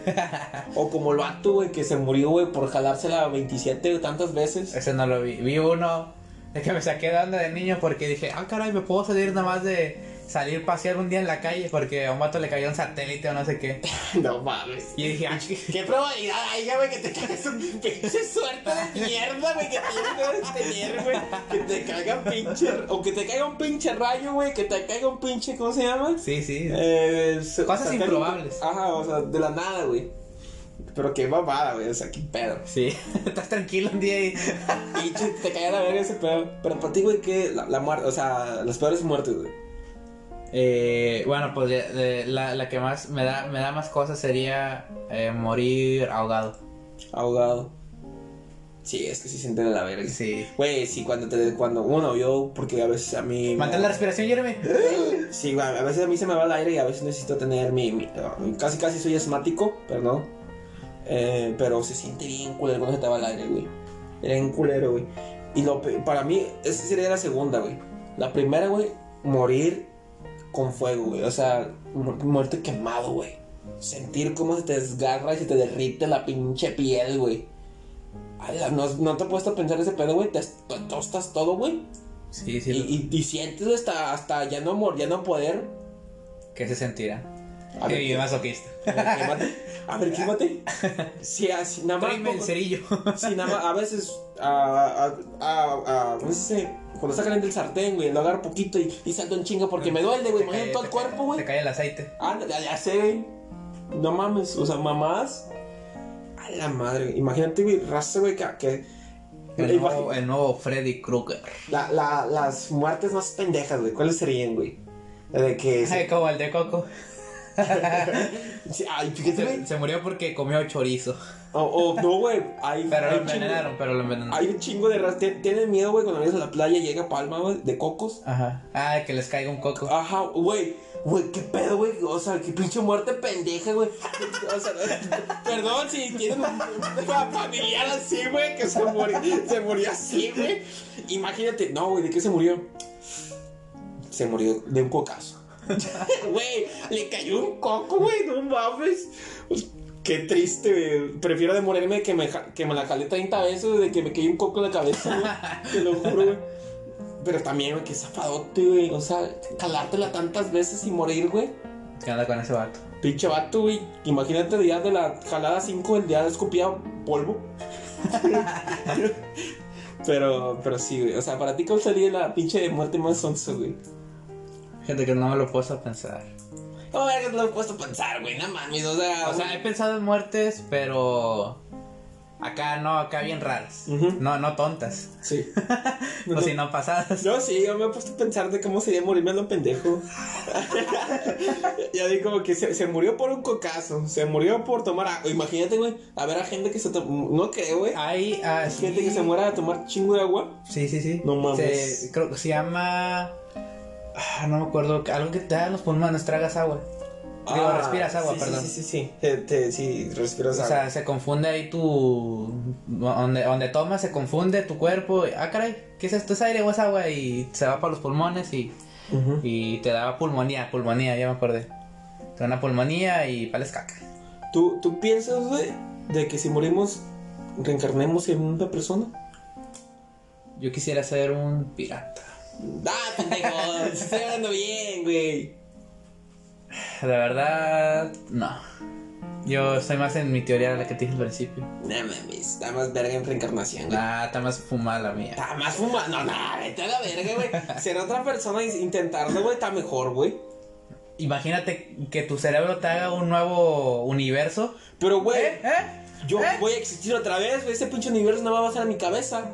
o 0.76 0.90
como 0.90 1.12
el 1.12 1.18
vato, 1.18 1.52
güey, 1.54 1.72
que 1.72 1.84
se 1.84 1.98
murió, 1.98 2.30
güey, 2.30 2.46
por 2.52 2.70
jalársela 2.70 3.28
27 3.28 4.00
tantas 4.00 4.34
veces. 4.34 4.74
Ese 4.74 4.94
no 4.94 5.06
lo 5.06 5.22
vi. 5.22 5.34
Vi 5.36 5.60
uno 5.60 6.14
de 6.54 6.62
que 6.62 6.72
me 6.72 6.82
saqué 6.82 7.10
de 7.12 7.18
onda 7.18 7.40
de 7.40 7.50
niño 7.52 7.78
porque 7.82 8.08
dije, 8.08 8.32
ah, 8.34 8.46
caray, 8.50 8.72
me 8.72 8.80
puedo 8.82 9.04
salir 9.04 9.34
nada 9.34 9.46
más 9.46 9.64
de 9.64 10.15
salir 10.28 10.62
a 10.62 10.66
pasear 10.66 10.98
un 10.98 11.10
día 11.10 11.20
en 11.20 11.28
la 11.28 11.40
calle 11.40 11.68
porque 11.70 12.08
a 12.08 12.12
un 12.12 12.20
vato 12.20 12.40
le 12.40 12.50
cayó 12.50 12.68
un 12.70 12.76
satélite 12.76 13.30
o 13.30 13.34
no 13.34 13.46
sé 13.46 13.60
qué. 13.60 13.82
no 14.22 14.42
mames. 14.42 14.94
Y 14.96 15.08
dije, 15.10 15.28
ah, 15.28 15.40
qué- 15.72 15.84
probabilidad 15.84 16.36
hay, 16.52 16.66
güey, 16.76 16.90
que 16.90 16.98
te 16.98 17.12
caigas 17.12 17.46
un 17.46 17.60
pinche 17.82 18.26
suerte 18.28 18.70
de 18.94 19.06
mierda, 19.06 19.54
güey, 19.54 19.70
que 19.70 19.80
tienes 19.80 20.52
que 20.52 20.60
tener, 20.64 21.04
güey. 21.04 21.18
Que 21.52 21.58
te 21.60 21.84
caiga 21.84 22.16
un 22.18 22.24
pinche. 22.24 22.70
O 22.90 23.02
que 23.02 23.12
te 23.12 23.26
caiga 23.26 23.46
un 23.46 23.58
pinche 23.58 23.94
rayo, 23.94 24.34
güey. 24.34 24.54
Que 24.54 24.64
te 24.66 24.86
caiga 24.86 25.08
un 25.08 25.20
pinche. 25.20 25.56
¿Cómo 25.56 25.72
se 25.74 25.84
llama? 25.84 26.16
Sí, 26.18 26.44
sí. 26.44 26.70
Eh, 26.72 27.40
Cosas 27.66 27.80
satélite. 27.86 28.06
improbables. 28.06 28.62
Ajá, 28.62 28.88
o 28.94 29.06
sea, 29.06 29.22
de 29.22 29.40
la 29.40 29.50
nada, 29.52 29.86
güey. 29.86 30.10
Pero 30.94 31.14
qué 31.14 31.28
babada, 31.28 31.74
güey. 31.76 31.90
O 31.90 31.94
sea, 31.94 32.10
qué 32.10 32.22
pedo. 32.32 32.60
Sí. 32.66 32.96
Estás 33.26 33.50
tranquilo 33.50 33.90
un 33.94 34.00
día 34.00 34.20
y. 34.26 34.34
Pinche, 35.02 35.30
te 35.42 35.52
caía 35.52 35.72
la 35.72 35.82
verga 35.82 36.02
ese 36.02 36.16
pedo. 36.16 36.50
Pero 36.64 36.80
para 36.80 36.94
ti, 36.94 37.02
güey, 37.02 37.22
que 37.22 37.52
la, 37.52 37.66
la 37.68 37.80
muerte, 37.80 38.06
o 38.08 38.12
sea, 38.12 38.64
las 38.66 38.78
peores 38.78 39.02
muertes, 39.04 39.36
güey. 39.36 39.65
Eh, 40.58 41.24
bueno, 41.28 41.52
pues 41.54 41.68
de- 41.70 42.24
la, 42.28 42.56
la 42.56 42.70
que 42.70 42.80
más 42.80 43.10
me 43.10 43.26
da, 43.26 43.48
me 43.48 43.60
da 43.60 43.74
más 43.74 43.90
cosas 43.90 44.18
sería 44.18 44.88
eh, 45.10 45.32
morir 45.36 46.06
ahogado. 46.10 46.56
Ahogado. 47.12 47.72
Sí, 48.82 49.06
es 49.06 49.22
que 49.22 49.28
sí 49.28 49.38
sienten 49.38 49.74
la 49.74 49.84
verga. 49.84 50.08
Sí. 50.08 50.46
Güey, 50.56 50.86
sí, 50.86 51.04
cuando 51.04 51.28
te, 51.28 51.56
cuando 51.56 51.82
uno, 51.82 52.16
yo, 52.16 52.52
porque 52.56 52.82
a 52.82 52.88
veces 52.88 53.16
a 53.16 53.22
mí. 53.22 53.54
Mantén 53.58 53.82
la 53.82 53.90
respiración, 53.90 54.28
Jeremy. 54.28 54.56
Sí, 55.32 55.54
güey, 55.56 55.66
a 55.68 55.84
veces 55.84 56.06
a 56.06 56.08
mí 56.08 56.16
se 56.16 56.26
me 56.26 56.36
va 56.36 56.46
el 56.46 56.52
aire 56.54 56.72
y 56.72 56.78
a 56.78 56.86
veces 56.86 57.04
necesito 57.04 57.36
tener 57.36 57.74
mi. 57.74 57.92
mi- 57.92 58.08
casi, 58.58 58.78
casi 58.78 58.98
soy 59.00 59.14
asmático, 59.18 59.76
pero 59.90 60.02
no. 60.02 60.24
Eh, 61.06 61.54
pero 61.58 61.84
se 61.84 61.96
siente 61.96 62.28
bien 62.28 62.54
culero 62.54 62.80
cuando 62.80 62.96
se 62.96 63.02
te 63.02 63.10
va 63.10 63.18
el 63.18 63.26
aire, 63.26 63.46
güey. 63.48 63.68
Era 64.22 64.36
bien 64.36 64.54
culero, 64.54 64.92
güey. 64.94 65.06
Y 65.54 65.64
lo, 65.64 65.82
para 66.06 66.24
mí, 66.24 66.48
esa 66.64 66.86
sería 66.86 67.10
la 67.10 67.18
segunda, 67.18 67.60
güey. 67.60 67.78
La 68.18 68.32
primera, 68.32 68.68
güey, 68.68 68.92
morir 69.24 69.88
con 70.56 70.74
fuego, 70.74 71.06
güey. 71.08 71.24
O 71.24 71.32
sea, 71.32 71.70
mu- 71.94 72.14
muerte 72.16 72.62
quemado, 72.62 73.12
güey. 73.14 73.34
Sentir 73.80 74.34
cómo 74.34 74.56
se 74.56 74.64
te 74.64 74.80
desgarra 74.80 75.34
y 75.34 75.38
se 75.38 75.46
te 75.46 75.56
derrite 75.56 76.08
la 76.08 76.26
pinche 76.26 76.72
piel, 76.72 77.20
güey. 77.20 77.46
¿No, 78.72 78.88
no 78.96 79.18
te 79.18 79.24
has 79.24 79.30
puesto 79.30 79.50
a 79.52 79.56
pensar 79.56 79.80
ese 79.80 79.92
pedo, 79.92 80.14
güey? 80.16 80.32
Te, 80.32 80.42
tostas 80.88 81.34
todo, 81.34 81.58
güey. 81.58 81.82
Sí, 82.30 82.58
Y, 82.58 82.62
sí. 82.62 82.72
y, 83.12 83.16
y 83.18 83.24
sientes 83.24 83.68
hasta, 83.68 84.14
hasta 84.14 84.46
ya 84.46 84.62
no 84.62 84.74
mor, 84.76 84.98
ya 84.98 85.08
no 85.08 85.24
poder. 85.24 85.64
¿Qué 86.54 86.68
se 86.68 86.76
sentirá? 86.76 87.24
A 87.82 87.88
ver, 87.88 87.98
¿qué- 88.08 88.18
masoquista. 88.18 88.70
a 88.88 88.92
ver, 88.94 89.18
quémate. 89.18 89.56
A 89.88 89.98
ver, 89.98 90.14
quémate. 90.14 90.64
Sí, 91.22 91.50
así, 91.52 91.82
nada 91.86 92.00
más. 92.00 92.10
Tráeme 92.12 92.32
el 92.32 92.42
cerillo. 92.42 92.80
Sí, 93.18 93.36
nada 93.36 93.56
más. 93.56 93.66
A 93.66 93.74
veces, 93.74 94.12
a, 94.40 95.06
a, 95.06 95.16
a, 95.40 96.14
a- 96.14 96.18
¿cómo 96.20 96.32
se 96.32 96.56
dice? 96.56 96.76
Cuando 97.00 97.10
está 97.10 97.24
caliente 97.24 97.48
el 97.48 97.54
sartén, 97.54 97.96
güey, 97.96 98.12
lo 98.12 98.22
agarro 98.22 98.42
poquito 98.42 98.80
y, 98.80 98.94
y 99.06 99.14
salto 99.14 99.36
en 99.36 99.44
chinga 99.44 99.68
porque 99.68 99.92
me 99.92 100.02
duele, 100.02 100.32
güey. 100.32 100.46
Cae- 100.48 100.72
todo 100.72 100.84
el 100.84 100.90
cuerpo, 100.90 101.24
güey. 101.26 101.40
Te 101.40 101.46
cae 101.46 101.60
el 101.60 101.68
aceite. 101.68 102.12
Ándale, 102.20 102.54
ya, 102.64 102.78
sé, 102.78 102.98
güey. 102.98 103.26
No 104.02 104.12
mames, 104.12 104.56
o 104.56 104.66
sea, 104.66 104.78
mamás. 104.78 105.48
A 106.38 106.50
la 106.52 106.70
madre, 106.70 107.06
güey. 107.06 107.18
Imagínate, 107.20 107.64
güey, 107.64 107.80
raza, 107.80 108.20
güey, 108.20 108.36
que. 108.36 108.86
El 109.58 109.80
nuevo, 109.80 110.12
el 110.12 110.28
nuevo 110.28 110.54
Freddy 110.58 111.02
Krueger. 111.02 111.42
la, 111.70 111.90
la, 111.92 112.26
las 112.26 112.72
muertes 112.72 113.14
más 113.14 113.30
pendejas, 113.32 113.80
güey. 113.80 113.94
¿Cuáles 113.94 114.18
serían, 114.18 114.56
güey? 114.56 114.78
De 115.32 115.56
que. 115.58 115.86
Ay, 115.90 116.08
como 116.08 116.28
el 116.30 116.38
de 116.38 116.52
Coco. 116.52 116.86
Ay, 117.58 119.12
fíjate, 119.16 119.44
güey. 119.44 119.58
Se, 119.60 119.68
se 119.68 119.78
murió 119.78 120.02
porque 120.04 120.34
comió 120.34 120.66
chorizo. 120.68 121.16
O, 121.58 121.62
o 121.64 122.02
no, 122.02 122.18
güey. 122.18 122.44
Hay, 122.62 122.86
Pero 122.90 123.06
hay 123.10 123.16
lo 123.16 123.22
un 123.22 123.28
chingo- 123.28 123.34
envenenaron, 123.36 123.76
pero 123.78 123.94
lo 123.94 124.02
envenenaron. 124.02 124.34
Hay 124.34 124.48
un 124.48 124.60
chingo 124.60 124.90
de 124.90 124.98
raza. 125.00 125.20
Tien- 125.20 125.42
Tienen 125.42 125.72
miedo, 125.72 125.92
güey, 125.92 126.04
cuando 126.04 126.20
vienes 126.22 126.36
a 126.42 126.46
la 126.46 126.52
playa 126.52 126.78
y 126.78 126.82
llega 126.82 127.08
palma, 127.08 127.40
güey, 127.40 127.62
de 127.64 127.78
cocos. 127.78 128.22
Ajá. 128.26 128.64
Ah, 128.74 128.98
que 129.08 129.14
les 129.14 129.28
caiga 129.30 129.50
un 129.50 129.62
coco. 129.62 129.88
Ajá, 129.90 130.22
güey. 130.34 130.76
Güey, 131.06 131.32
qué 131.32 131.42
pedo, 131.42 131.78
güey. 131.78 131.94
O 132.04 132.20
sea, 132.20 132.42
qué 132.42 132.52
pinche 132.52 132.80
muerte 132.82 133.14
pendeja, 133.14 133.72
güey. 133.74 133.90
O 133.90 134.60
sea, 134.60 134.74
perdón 135.46 135.90
si 135.90 136.14
tienen 136.16 136.40
un, 136.42 136.46
un 136.46 137.32
familiar 137.32 137.86
así, 137.88 138.20
güey, 138.32 138.56
que 138.58 138.68
se 138.68 138.84
murió, 138.84 139.20
se 139.48 139.60
murió 139.62 139.92
así, 139.92 140.34
güey. 140.36 140.64
Imagínate, 141.10 141.70
no, 141.70 141.90
güey, 141.92 142.04
¿de 142.04 142.10
qué 142.10 142.20
se 142.20 142.30
murió? 142.30 142.60
Se 144.10 144.26
murió 144.26 144.62
de 144.66 144.82
un 144.82 144.90
cocazo. 144.90 145.42
Güey, 146.32 146.68
le 146.92 147.10
cayó 147.10 147.44
un 147.44 147.60
coco, 147.60 147.98
güey, 147.98 148.26
no 148.28 148.42
mames. 148.44 149.08
Qué 150.06 150.20
triste, 150.20 150.72
güey. 150.72 151.20
Prefiero 151.20 151.56
de 151.56 151.62
morirme 151.62 152.04
que 152.04 152.14
me, 152.14 152.30
que 152.54 152.66
me 152.68 152.76
la 152.76 152.86
jalé 152.86 153.06
30 153.06 153.42
veces 153.42 153.80
de 153.80 153.92
que 153.92 154.04
me 154.04 154.14
cayó 154.14 154.30
un 154.30 154.38
coco 154.38 154.60
en 154.60 154.72
la 154.72 154.72
cabeza, 154.72 155.18
güey. 155.20 155.32
Te 155.72 155.82
lo 155.82 155.96
juro, 155.96 156.26
güey. 156.26 156.38
Pero 157.26 157.42
también, 157.42 157.72
güey, 157.72 157.84
que 157.84 157.96
zafadote, 157.96 158.64
güey. 158.64 158.90
O 158.92 159.02
sea, 159.02 159.28
calártela 159.58 160.12
tantas 160.12 160.52
veces 160.52 160.86
y 160.86 160.92
morir, 160.92 161.30
güey. 161.30 161.50
¿Qué 162.04 162.12
onda 162.12 162.28
con 162.28 162.40
ese 162.40 162.54
vato? 162.54 162.80
Pinche 163.02 163.28
vato, 163.28 163.64
güey. 163.64 163.82
Imagínate 164.04 164.60
día 164.60 164.80
de 164.80 164.92
la 164.92 165.20
jalada 165.28 165.60
5, 165.60 165.98
el 165.98 166.08
día 166.08 166.22
de 166.22 166.30
escupía 166.30 166.70
polvo. 167.04 167.42
pero, 170.06 170.60
pero 170.64 170.78
sí, 170.78 171.02
güey. 171.02 171.16
O 171.16 171.22
sea, 171.24 171.40
para 171.40 171.58
ti, 171.58 171.66
¿cuál 171.66 171.82
sería 171.82 172.12
la 172.12 172.36
pinche 172.36 172.70
muerte 172.70 173.00
más 173.00 173.18
sonsa, 173.18 173.54
güey? 173.54 173.76
Gente 174.86 175.04
que 175.04 175.16
no 175.16 175.30
me 175.30 175.36
lo 175.36 175.46
a 175.46 175.84
pensar. 175.84 176.35
No, 176.96 177.06
verga, 177.06 177.30
no 177.30 177.38
lo 177.38 177.50
he 177.50 177.52
puesto 177.52 177.74
a 177.74 177.78
pensar, 177.78 178.22
güey. 178.22 178.38
No 178.38 178.48
mames, 178.48 178.86
o 178.86 178.96
sea. 178.96 179.30
O 179.30 179.34
sea, 179.34 179.54
he 179.54 179.60
pensado 179.60 179.98
en 179.98 180.04
muertes, 180.04 180.64
pero. 180.70 181.62
Acá 182.40 182.78
no, 182.78 183.00
acá 183.00 183.22
bien 183.22 183.40
raras. 183.42 183.86
No, 183.88 184.38
no 184.38 184.56
tontas. 184.56 185.10
Sí. 185.22 185.48
O 186.36 186.42
si 186.42 186.54
no 186.54 186.72
pasadas. 186.72 187.24
No, 187.24 187.40
sí, 187.40 187.64
yo 187.66 187.78
me 187.78 187.86
he 187.86 187.90
puesto 187.90 188.14
a 188.14 188.18
pensar 188.18 188.50
de 188.50 188.60
cómo 188.60 188.82
sería 188.82 189.02
morirme 189.02 189.32
a 189.32 189.34
lo 189.34 189.48
pendejo. 189.48 190.02
ya 191.94 192.08
vi 192.08 192.20
como 192.22 192.44
que 192.44 192.56
se, 192.56 192.74
se 192.74 192.88
murió 192.88 193.16
por 193.16 193.30
un 193.32 193.42
cocazo, 193.42 194.08
se 194.08 194.26
murió 194.26 194.64
por 194.64 194.84
tomar 194.84 195.08
agua. 195.08 195.30
Imagínate, 195.30 195.78
güey, 195.78 195.96
a 196.16 196.26
ver 196.26 196.38
a 196.40 196.44
gente 196.44 196.72
que 196.72 196.80
se 196.80 196.90
toma. 196.90 197.28
No 197.32 197.52
creo, 197.52 197.80
güey. 197.80 197.94
Hay 197.96 198.42
ah, 198.44 198.68
sí. 198.70 198.82
Gente 198.82 199.04
que 199.04 199.12
se 199.12 199.22
muera 199.22 199.46
de 199.46 199.52
tomar 199.52 199.86
chingo 199.86 200.16
de 200.16 200.22
agua. 200.22 200.62
Sí, 200.70 200.88
sí, 200.90 201.00
sí. 201.02 201.22
No 201.24 201.36
mames. 201.36 202.00
Se- 202.00 202.12
creo 202.12 202.30
que 202.30 202.38
se 202.38 202.50
llama. 202.50 203.32
Ah, 204.16 204.48
no 204.48 204.60
me 204.60 204.66
acuerdo. 204.66 205.04
Algo 205.14 205.32
que 205.32 205.40
te 205.40 205.56
da 205.56 205.68
en 205.68 205.74
los 205.74 205.82
pulmones, 205.82 206.26
tragas 206.26 206.56
agua. 206.58 206.80
Digo, 207.54 207.72
respiras 207.74 208.16
agua, 208.16 208.32
Ah, 208.32 208.36
sí, 208.36 208.40
perdón. 208.44 208.62
Sí, 208.62 208.68
sí, 208.70 208.82
sí, 208.82 208.90
sí. 208.90 209.12
Te- 209.22 209.38
te- 209.38 209.72
sí, 209.72 210.10
respiras 210.16 210.58
O 210.58 210.64
agua. 210.64 210.68
sea, 210.68 210.90
se 210.90 211.04
confunde 211.04 211.48
ahí 211.48 211.70
tu. 211.70 212.52
Donde, 212.88 213.44
donde 213.44 213.68
tomas, 213.70 214.02
se 214.02 214.12
confunde 214.12 214.64
tu 214.64 214.78
cuerpo. 214.80 215.26
Ah, 215.38 215.52
caray, 215.52 215.76
¿qué 216.00 216.08
es 216.08 216.14
esto? 216.14 216.34
¿Es 216.34 216.42
aire 216.42 216.62
o 216.64 216.72
es 216.72 216.80
agua? 216.80 217.08
Y 217.10 217.48
se 217.52 217.68
va 217.68 217.80
para 217.80 217.92
los 217.92 218.00
pulmones 218.00 218.52
y, 218.54 218.72
y 219.44 219.78
te 219.80 219.90
da 219.90 220.18
pulmonía. 220.18 220.72
Pulmonía, 220.72 221.16
ya 221.18 221.28
me 221.30 221.36
acordé. 221.36 221.68
Te 222.36 222.40
da 222.40 222.46
una 222.46 222.60
pulmonía 222.60 223.28
y 223.28 223.50
vales 223.52 223.72
caca. 223.72 223.94
¿Tú, 224.52 224.80
¿Tú 224.82 225.00
piensas, 225.00 225.44
güey, 225.46 225.72
de 226.10 226.28
que 226.28 226.40
si 226.40 226.50
morimos, 226.50 227.02
reencarnemos 227.62 228.28
en 228.30 228.42
una 228.42 228.72
persona? 228.72 229.06
Yo 230.60 230.72
quisiera 230.72 231.04
ser 231.04 231.32
un 231.32 231.66
pirata. 231.76 232.22
Ah, 232.88 233.14
pendejo, 233.18 233.86
estoy 233.94 234.20
hablando 234.22 234.50
bien, 234.50 235.04
güey. 235.04 235.56
De 237.02 237.08
verdad, 237.08 238.12
no. 238.30 238.76
Yo 239.46 239.76
estoy 239.76 239.98
más 239.98 240.16
en 240.16 240.32
mi 240.32 240.42
teoría 240.42 240.72
de 240.72 240.78
la 240.78 240.88
que 240.88 240.96
te 240.96 241.06
dije 241.06 241.14
al 241.14 241.20
principio. 241.20 241.64
No 241.64 241.88
mames, 241.88 242.30
está 242.30 242.72
más 242.72 242.92
verga 242.94 243.14
en 243.14 243.24
reencarnación, 243.24 243.88
güey. 243.88 243.98
Ah, 244.02 244.24
está 244.26 244.40
más 244.40 244.58
fumada 244.58 245.00
la 245.00 245.14
mía. 245.14 245.32
Está 245.32 245.54
más 245.54 245.76
fumado. 245.76 246.08
No, 246.08 246.24
no, 246.24 246.34
vete 246.60 246.82
a 246.82 246.88
la 246.88 247.00
verga, 247.02 247.34
güey. 247.36 247.80
Ser 247.80 247.98
otra 247.98 248.24
persona 248.24 248.64
y 248.64 248.72
intentarlo, 248.78 249.44
güey, 249.44 249.54
está 249.54 249.70
mejor, 249.70 250.14
güey. 250.14 250.36
Imagínate 251.18 251.96
que 252.10 252.24
tu 252.24 252.38
cerebro 252.40 252.78
te 252.78 252.88
haga 252.88 253.14
un 253.14 253.30
nuevo 253.30 254.04
universo. 254.06 254.76
Pero, 255.00 255.22
güey, 255.22 255.40
¿Eh? 255.46 255.62
¿Eh? 255.64 256.06
yo 256.28 256.42
¿Eh? 256.42 256.58
voy 256.60 256.74
a 256.74 256.78
existir 256.78 257.14
otra 257.14 257.38
vez, 257.38 257.62
güey. 257.62 257.74
Ese 257.76 257.86
pinche 257.86 258.10
universo 258.10 258.44
no 258.44 258.52
va 258.52 258.62
a 258.62 258.68
pasar 258.68 258.82
a 258.82 258.86
mi 258.86 258.96
cabeza. 258.96 259.46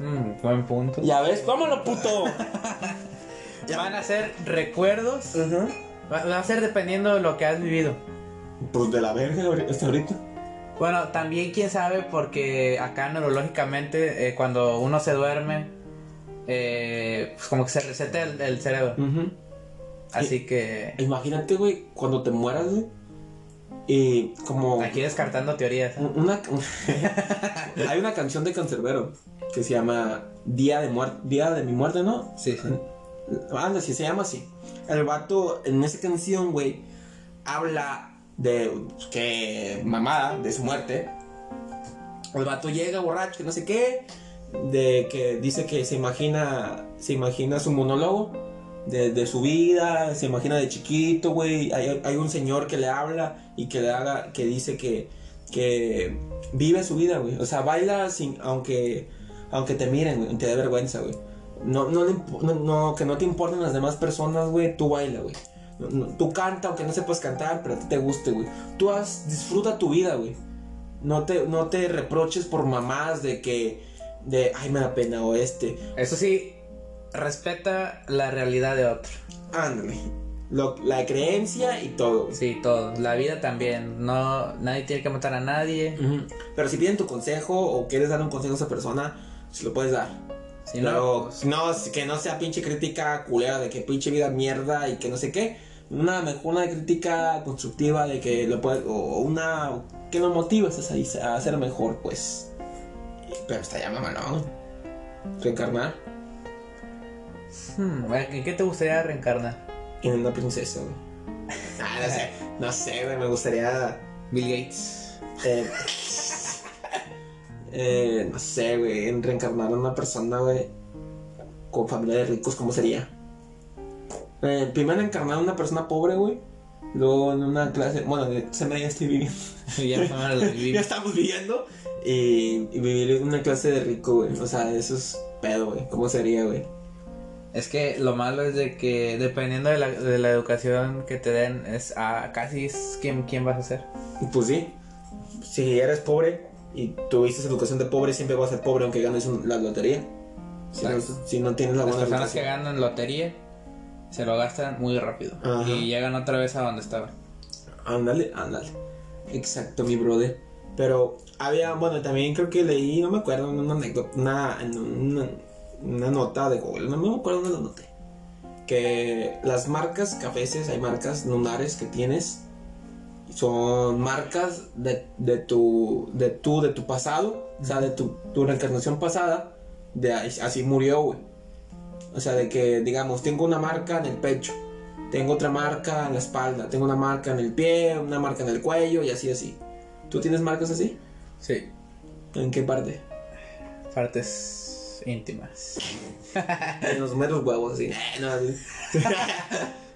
Mm, 0.00 0.40
buen 0.42 0.64
punto. 0.64 1.02
Ya 1.02 1.20
ves, 1.20 1.44
vámonos, 1.46 1.80
puto. 1.80 2.24
Van 3.76 3.94
a 3.94 4.02
ser 4.02 4.32
recuerdos. 4.44 5.36
Ajá. 5.36 5.68
Va, 6.10 6.24
va 6.24 6.38
a 6.38 6.42
ser 6.42 6.60
dependiendo 6.60 7.14
de 7.14 7.20
lo 7.20 7.36
que 7.36 7.46
has 7.46 7.60
vivido. 7.60 7.94
Pues 8.72 8.90
de 8.90 9.00
la 9.00 9.12
verga 9.12 9.44
hasta 9.68 9.86
ahorita. 9.86 10.14
Bueno, 10.78 11.08
también 11.08 11.52
quién 11.52 11.68
sabe 11.68 12.02
porque 12.10 12.78
acá 12.80 13.10
neurológicamente 13.12 14.28
eh, 14.28 14.34
cuando 14.34 14.80
uno 14.80 14.98
se 14.98 15.12
duerme, 15.12 15.68
eh, 16.46 17.34
pues 17.36 17.48
como 17.48 17.64
que 17.64 17.70
se 17.70 17.80
reseta 17.80 18.22
el, 18.22 18.40
el 18.40 18.60
cerebro. 18.60 18.96
Así 20.12 20.46
que... 20.46 20.94
Imagínate, 20.98 21.56
güey, 21.56 21.84
cuando 21.94 22.22
te 22.22 22.30
mueras, 22.30 22.66
güey. 22.66 22.86
Y 23.86 24.34
como... 24.46 24.82
Aquí 24.82 25.02
descartando 25.02 25.54
teorías. 25.56 25.96
¿eh? 25.96 26.00
Una, 26.14 26.40
hay 27.88 27.98
una 27.98 28.14
canción 28.14 28.42
de 28.44 28.52
Cancerbero 28.52 29.12
que 29.52 29.62
se 29.62 29.74
llama 29.74 30.24
Día 30.44 30.80
de 30.80 30.88
muerte, 30.88 31.18
Día 31.24 31.50
de 31.50 31.64
mi 31.64 31.72
muerte, 31.72 32.02
¿no? 32.02 32.32
Sí, 32.36 32.56
sí. 32.60 32.68
Anda, 33.56 33.80
sí, 33.80 33.94
se 33.94 34.02
llama 34.02 34.22
así. 34.22 34.44
El 34.88 35.04
vato 35.04 35.62
en 35.64 35.82
esa 35.84 36.00
canción, 36.00 36.52
güey, 36.52 36.82
habla 37.44 38.18
de 38.36 38.70
que 39.10 39.82
mamada, 39.84 40.38
de 40.38 40.52
su 40.52 40.64
muerte. 40.64 41.08
El 42.34 42.44
vato 42.44 42.68
llega 42.68 43.00
borracho, 43.00 43.38
que 43.38 43.44
no 43.44 43.52
sé 43.52 43.64
qué, 43.64 44.06
de 44.70 45.08
que 45.10 45.36
dice 45.36 45.66
que 45.66 45.84
se 45.84 45.96
imagina, 45.96 46.86
se 46.98 47.12
imagina 47.12 47.60
su 47.60 47.70
monólogo 47.72 48.32
de, 48.86 49.12
de 49.12 49.26
su 49.26 49.42
vida, 49.42 50.14
se 50.14 50.26
imagina 50.26 50.56
de 50.56 50.68
chiquito, 50.68 51.30
güey. 51.30 51.72
Hay, 51.72 52.00
hay 52.04 52.16
un 52.16 52.28
señor 52.28 52.66
que 52.66 52.76
le 52.76 52.88
habla 52.88 53.52
y 53.56 53.68
que 53.68 53.80
le 53.80 53.90
haga, 53.90 54.32
que 54.32 54.44
dice 54.44 54.76
que, 54.76 55.08
que 55.50 56.16
vive 56.52 56.82
su 56.84 56.96
vida, 56.96 57.18
güey. 57.18 57.36
O 57.36 57.46
sea, 57.46 57.60
baila 57.60 58.10
sin, 58.10 58.38
aunque, 58.40 59.08
aunque 59.50 59.74
te 59.74 59.86
miren, 59.86 60.24
güey, 60.24 60.36
te 60.36 60.46
dé 60.46 60.56
vergüenza, 60.56 61.00
güey. 61.00 61.14
No, 61.64 61.88
no, 61.90 62.04
no, 62.42 62.54
no, 62.54 62.94
que 62.94 63.04
no 63.04 63.18
te 63.18 63.24
importen 63.24 63.60
las 63.62 63.72
demás 63.72 63.96
personas, 63.96 64.48
güey, 64.48 64.76
tú 64.76 64.88
baila, 64.88 65.20
güey. 65.20 65.34
No- 65.78 65.88
no, 65.90 66.06
tú 66.16 66.32
canta, 66.32 66.68
aunque 66.68 66.84
no 66.84 66.92
sepas 66.92 67.20
cantar, 67.20 67.62
pero 67.62 67.74
a 67.74 67.78
ti 67.78 67.86
te 67.88 67.98
guste, 67.98 68.30
güey. 68.30 68.46
Tú 68.78 68.90
haz, 68.90 69.26
disfruta 69.28 69.78
tu 69.78 69.90
vida, 69.90 70.14
güey. 70.14 70.34
No 71.02 71.24
te, 71.24 71.46
no 71.46 71.68
te 71.68 71.88
reproches 71.88 72.44
por 72.44 72.66
mamás 72.66 73.22
de 73.22 73.40
que, 73.40 73.82
de, 74.24 74.52
ay, 74.54 74.70
me 74.70 74.80
da 74.80 74.94
pena 74.94 75.22
o 75.24 75.34
este. 75.34 75.78
Eso 75.96 76.16
sí, 76.16 76.52
respeta 77.12 78.02
la 78.08 78.30
realidad 78.30 78.76
de 78.76 78.86
otro. 78.86 79.10
Ándale. 79.52 79.96
Lo- 80.50 80.76
la 80.82 81.06
creencia 81.06 81.82
y 81.82 81.90
todo, 81.90 82.24
güey. 82.24 82.34
Sí, 82.34 82.58
todo. 82.62 82.92
La 82.98 83.14
vida 83.14 83.40
también. 83.40 84.04
No, 84.04 84.52
nadie 84.54 84.82
tiene 84.82 85.02
que 85.02 85.08
matar 85.10 85.32
a 85.34 85.40
nadie. 85.40 85.96
Pero 86.56 86.68
si 86.68 86.76
piden 86.76 86.96
tu 86.96 87.06
consejo 87.06 87.58
o 87.58 87.86
quieres 87.86 88.08
dar 88.08 88.20
un 88.20 88.30
consejo 88.30 88.54
a 88.54 88.56
esa 88.56 88.68
persona, 88.68 89.16
se 89.50 89.64
lo 89.64 89.74
puedes 89.74 89.92
dar. 89.92 90.08
Si 90.64 90.80
no, 90.80 90.90
Pero 90.90 91.30
no, 91.44 91.72
que 91.92 92.06
no 92.06 92.16
sea 92.18 92.38
pinche 92.38 92.62
crítica 92.62 93.24
culera 93.24 93.58
de 93.58 93.70
que 93.70 93.80
pinche 93.80 94.10
vida 94.10 94.30
mierda 94.30 94.88
y 94.88 94.96
que 94.96 95.08
no 95.08 95.16
sé 95.16 95.32
qué. 95.32 95.58
Una 95.90 96.22
mejor 96.22 96.54
una 96.54 96.68
crítica 96.68 97.42
constructiva 97.44 98.06
de 98.06 98.20
que 98.20 98.46
lo 98.46 98.60
puede, 98.60 98.84
o 98.86 99.18
una 99.18 99.82
que 100.10 100.20
lo 100.20 100.30
motives 100.30 100.78
a, 101.20 101.34
a 101.34 101.40
ser 101.40 101.56
mejor, 101.56 101.98
pues. 102.02 102.52
Pero 103.48 103.60
está 103.60 103.80
ya 103.80 103.90
mamalón. 103.90 104.44
Reencarnar 105.42 105.94
hmm, 107.76 108.14
¿en 108.14 108.44
qué 108.44 108.52
te 108.54 108.62
gustaría 108.62 109.02
reencarnar? 109.02 109.70
en 110.02 110.20
una 110.20 110.32
princesa, 110.32 110.80
güey. 110.80 110.94
Ah, 111.80 111.98
no 112.00 112.08
sé, 112.08 112.30
no 112.58 112.72
sé, 112.72 113.04
güey, 113.04 113.16
me 113.18 113.26
gustaría. 113.26 113.98
Bill 114.30 114.48
Gates. 114.48 115.18
Eh, 115.44 115.68
eh, 117.72 118.28
no 118.30 118.38
sé, 118.38 118.76
güey, 118.78 119.08
en 119.08 119.22
reencarnar 119.22 119.72
a 119.72 119.76
una 119.76 119.94
persona, 119.94 120.38
güey, 120.38 120.68
con 121.70 121.88
familia 121.88 122.18
de 122.18 122.24
ricos, 122.26 122.56
¿cómo 122.56 122.72
sería? 122.72 123.08
Eh, 124.42 124.70
primero 124.72 125.00
encarnar 125.00 125.38
a 125.38 125.40
una 125.40 125.56
persona 125.56 125.86
pobre, 125.86 126.16
güey. 126.16 126.40
Luego 126.94 127.32
en 127.32 127.44
una 127.44 127.72
clase, 127.72 128.00
bueno, 128.02 128.28
de 128.28 128.44
clase 128.44 128.66
media 128.66 128.88
estoy 128.88 129.06
viviendo. 129.06 129.38
ya 129.78 129.98
me 130.00 130.72
ya 130.72 130.80
estamos 130.80 131.14
viviendo. 131.14 131.66
Y, 132.04 132.68
y 132.72 132.80
vivir 132.80 133.10
en 133.10 133.24
una 133.24 133.42
clase 133.42 133.70
de 133.70 133.80
rico, 133.84 134.16
güey. 134.16 134.36
O 134.38 134.46
sea, 134.46 134.72
eso 134.72 134.96
es 134.96 135.18
pedo, 135.42 135.72
güey. 135.72 135.88
¿Cómo 135.88 136.08
sería, 136.08 136.44
güey? 136.44 136.64
Es 137.52 137.68
que 137.68 137.98
lo 137.98 138.16
malo 138.16 138.42
es 138.42 138.54
de 138.54 138.76
que 138.76 139.18
dependiendo 139.18 139.70
de 139.70 139.78
la, 139.78 139.90
de 139.90 140.18
la 140.18 140.30
educación 140.30 141.04
que 141.06 141.16
te 141.16 141.30
den, 141.30 141.66
es 141.66 141.96
a 141.96 142.32
casi 142.32 142.66
es 142.66 142.98
quién, 143.02 143.24
quién 143.24 143.44
vas 143.44 143.58
a 143.58 143.62
ser. 143.62 143.84
Pues 144.32 144.46
sí. 144.46 144.72
Si 145.42 145.78
eres 145.78 146.00
pobre 146.00 146.49
y 146.74 146.94
tuviste 147.10 147.46
educación 147.46 147.78
de 147.78 147.84
pobre, 147.86 148.12
siempre 148.12 148.36
vas 148.36 148.50
a 148.52 148.56
ser 148.56 148.64
pobre 148.64 148.84
aunque 148.84 149.02
ganes 149.02 149.26
un- 149.26 149.48
la 149.48 149.56
lotería. 149.58 150.06
Si 150.72 150.86
no, 150.86 151.00
si 151.00 151.40
no 151.40 151.56
tienes 151.56 151.76
la 151.76 151.84
Las 151.84 151.94
buena 151.96 152.08
personas 152.08 152.32
que 152.32 152.42
ganan 152.42 152.80
lotería 152.80 153.34
se 154.10 154.24
lo 154.24 154.36
gastan 154.36 154.76
muy 154.80 154.98
rápido 154.98 155.36
Ajá. 155.42 155.68
y 155.68 155.86
llegan 155.86 156.14
otra 156.14 156.38
vez 156.38 156.54
a 156.56 156.62
donde 156.62 156.80
estaban. 156.80 157.10
Ándale, 157.84 158.30
ándale. 158.34 158.68
Exacto, 159.32 159.84
mi 159.84 159.96
brother. 159.96 160.38
Pero 160.76 161.18
había, 161.38 161.74
bueno, 161.74 162.00
también 162.02 162.34
creo 162.34 162.48
que 162.50 162.62
leí, 162.62 163.00
no 163.00 163.10
me 163.10 163.18
acuerdo, 163.18 163.50
una 163.50 163.74
anécdota, 163.74 164.10
una, 164.16 164.58
en 164.60 164.78
una, 164.78 165.28
una 165.82 166.10
nota 166.10 166.48
de 166.48 166.60
Google, 166.60 166.88
no 166.88 166.96
me 166.96 167.14
acuerdo 167.16 167.40
dónde 167.42 167.56
lo 167.56 167.62
noté. 167.64 167.82
Que 168.66 169.38
las 169.42 169.66
marcas 169.68 170.14
que 170.14 170.26
a 170.26 170.30
veces 170.30 170.68
hay 170.68 170.78
marcas 170.78 171.26
lunares 171.26 171.74
que 171.76 171.86
tienes 171.86 172.44
son 173.30 174.00
marcas 174.00 174.68
de, 174.74 175.06
de 175.18 175.38
tu 175.38 176.10
de 176.12 176.30
tu 176.30 176.60
de 176.60 176.70
tu 176.70 176.86
pasado, 176.86 177.50
o 177.60 177.64
sea, 177.64 177.80
de 177.80 177.90
tu, 177.90 178.16
tu 178.34 178.44
reencarnación 178.44 178.98
pasada, 178.98 179.56
de 179.94 180.12
así 180.12 180.62
murió, 180.62 181.02
güey. 181.02 181.18
O 182.14 182.20
sea, 182.20 182.34
de 182.34 182.48
que 182.48 182.80
digamos, 182.80 183.22
tengo 183.22 183.44
una 183.44 183.58
marca 183.58 183.98
en 183.98 184.06
el 184.06 184.16
pecho, 184.16 184.52
tengo 185.10 185.34
otra 185.34 185.50
marca 185.50 186.06
en 186.06 186.12
la 186.12 186.18
espalda, 186.18 186.68
tengo 186.68 186.84
una 186.84 186.96
marca 186.96 187.32
en 187.32 187.38
el 187.38 187.52
pie, 187.52 187.98
una 187.98 188.18
marca 188.18 188.42
en 188.42 188.48
el 188.48 188.60
cuello 188.60 189.02
y 189.02 189.10
así 189.10 189.30
así. 189.30 189.56
¿Tú 190.08 190.20
tienes 190.20 190.40
marcas 190.40 190.70
así? 190.70 190.98
Sí. 191.38 191.68
¿En 192.34 192.50
qué 192.50 192.62
parte? 192.62 193.00
Partes 193.94 195.02
íntimas. 195.06 195.78
En 196.82 197.00
los 197.00 197.14
meros 197.16 197.44
huevos, 197.44 197.72
así. 197.74 197.86
Eh, 197.86 197.94
no, 198.20 198.28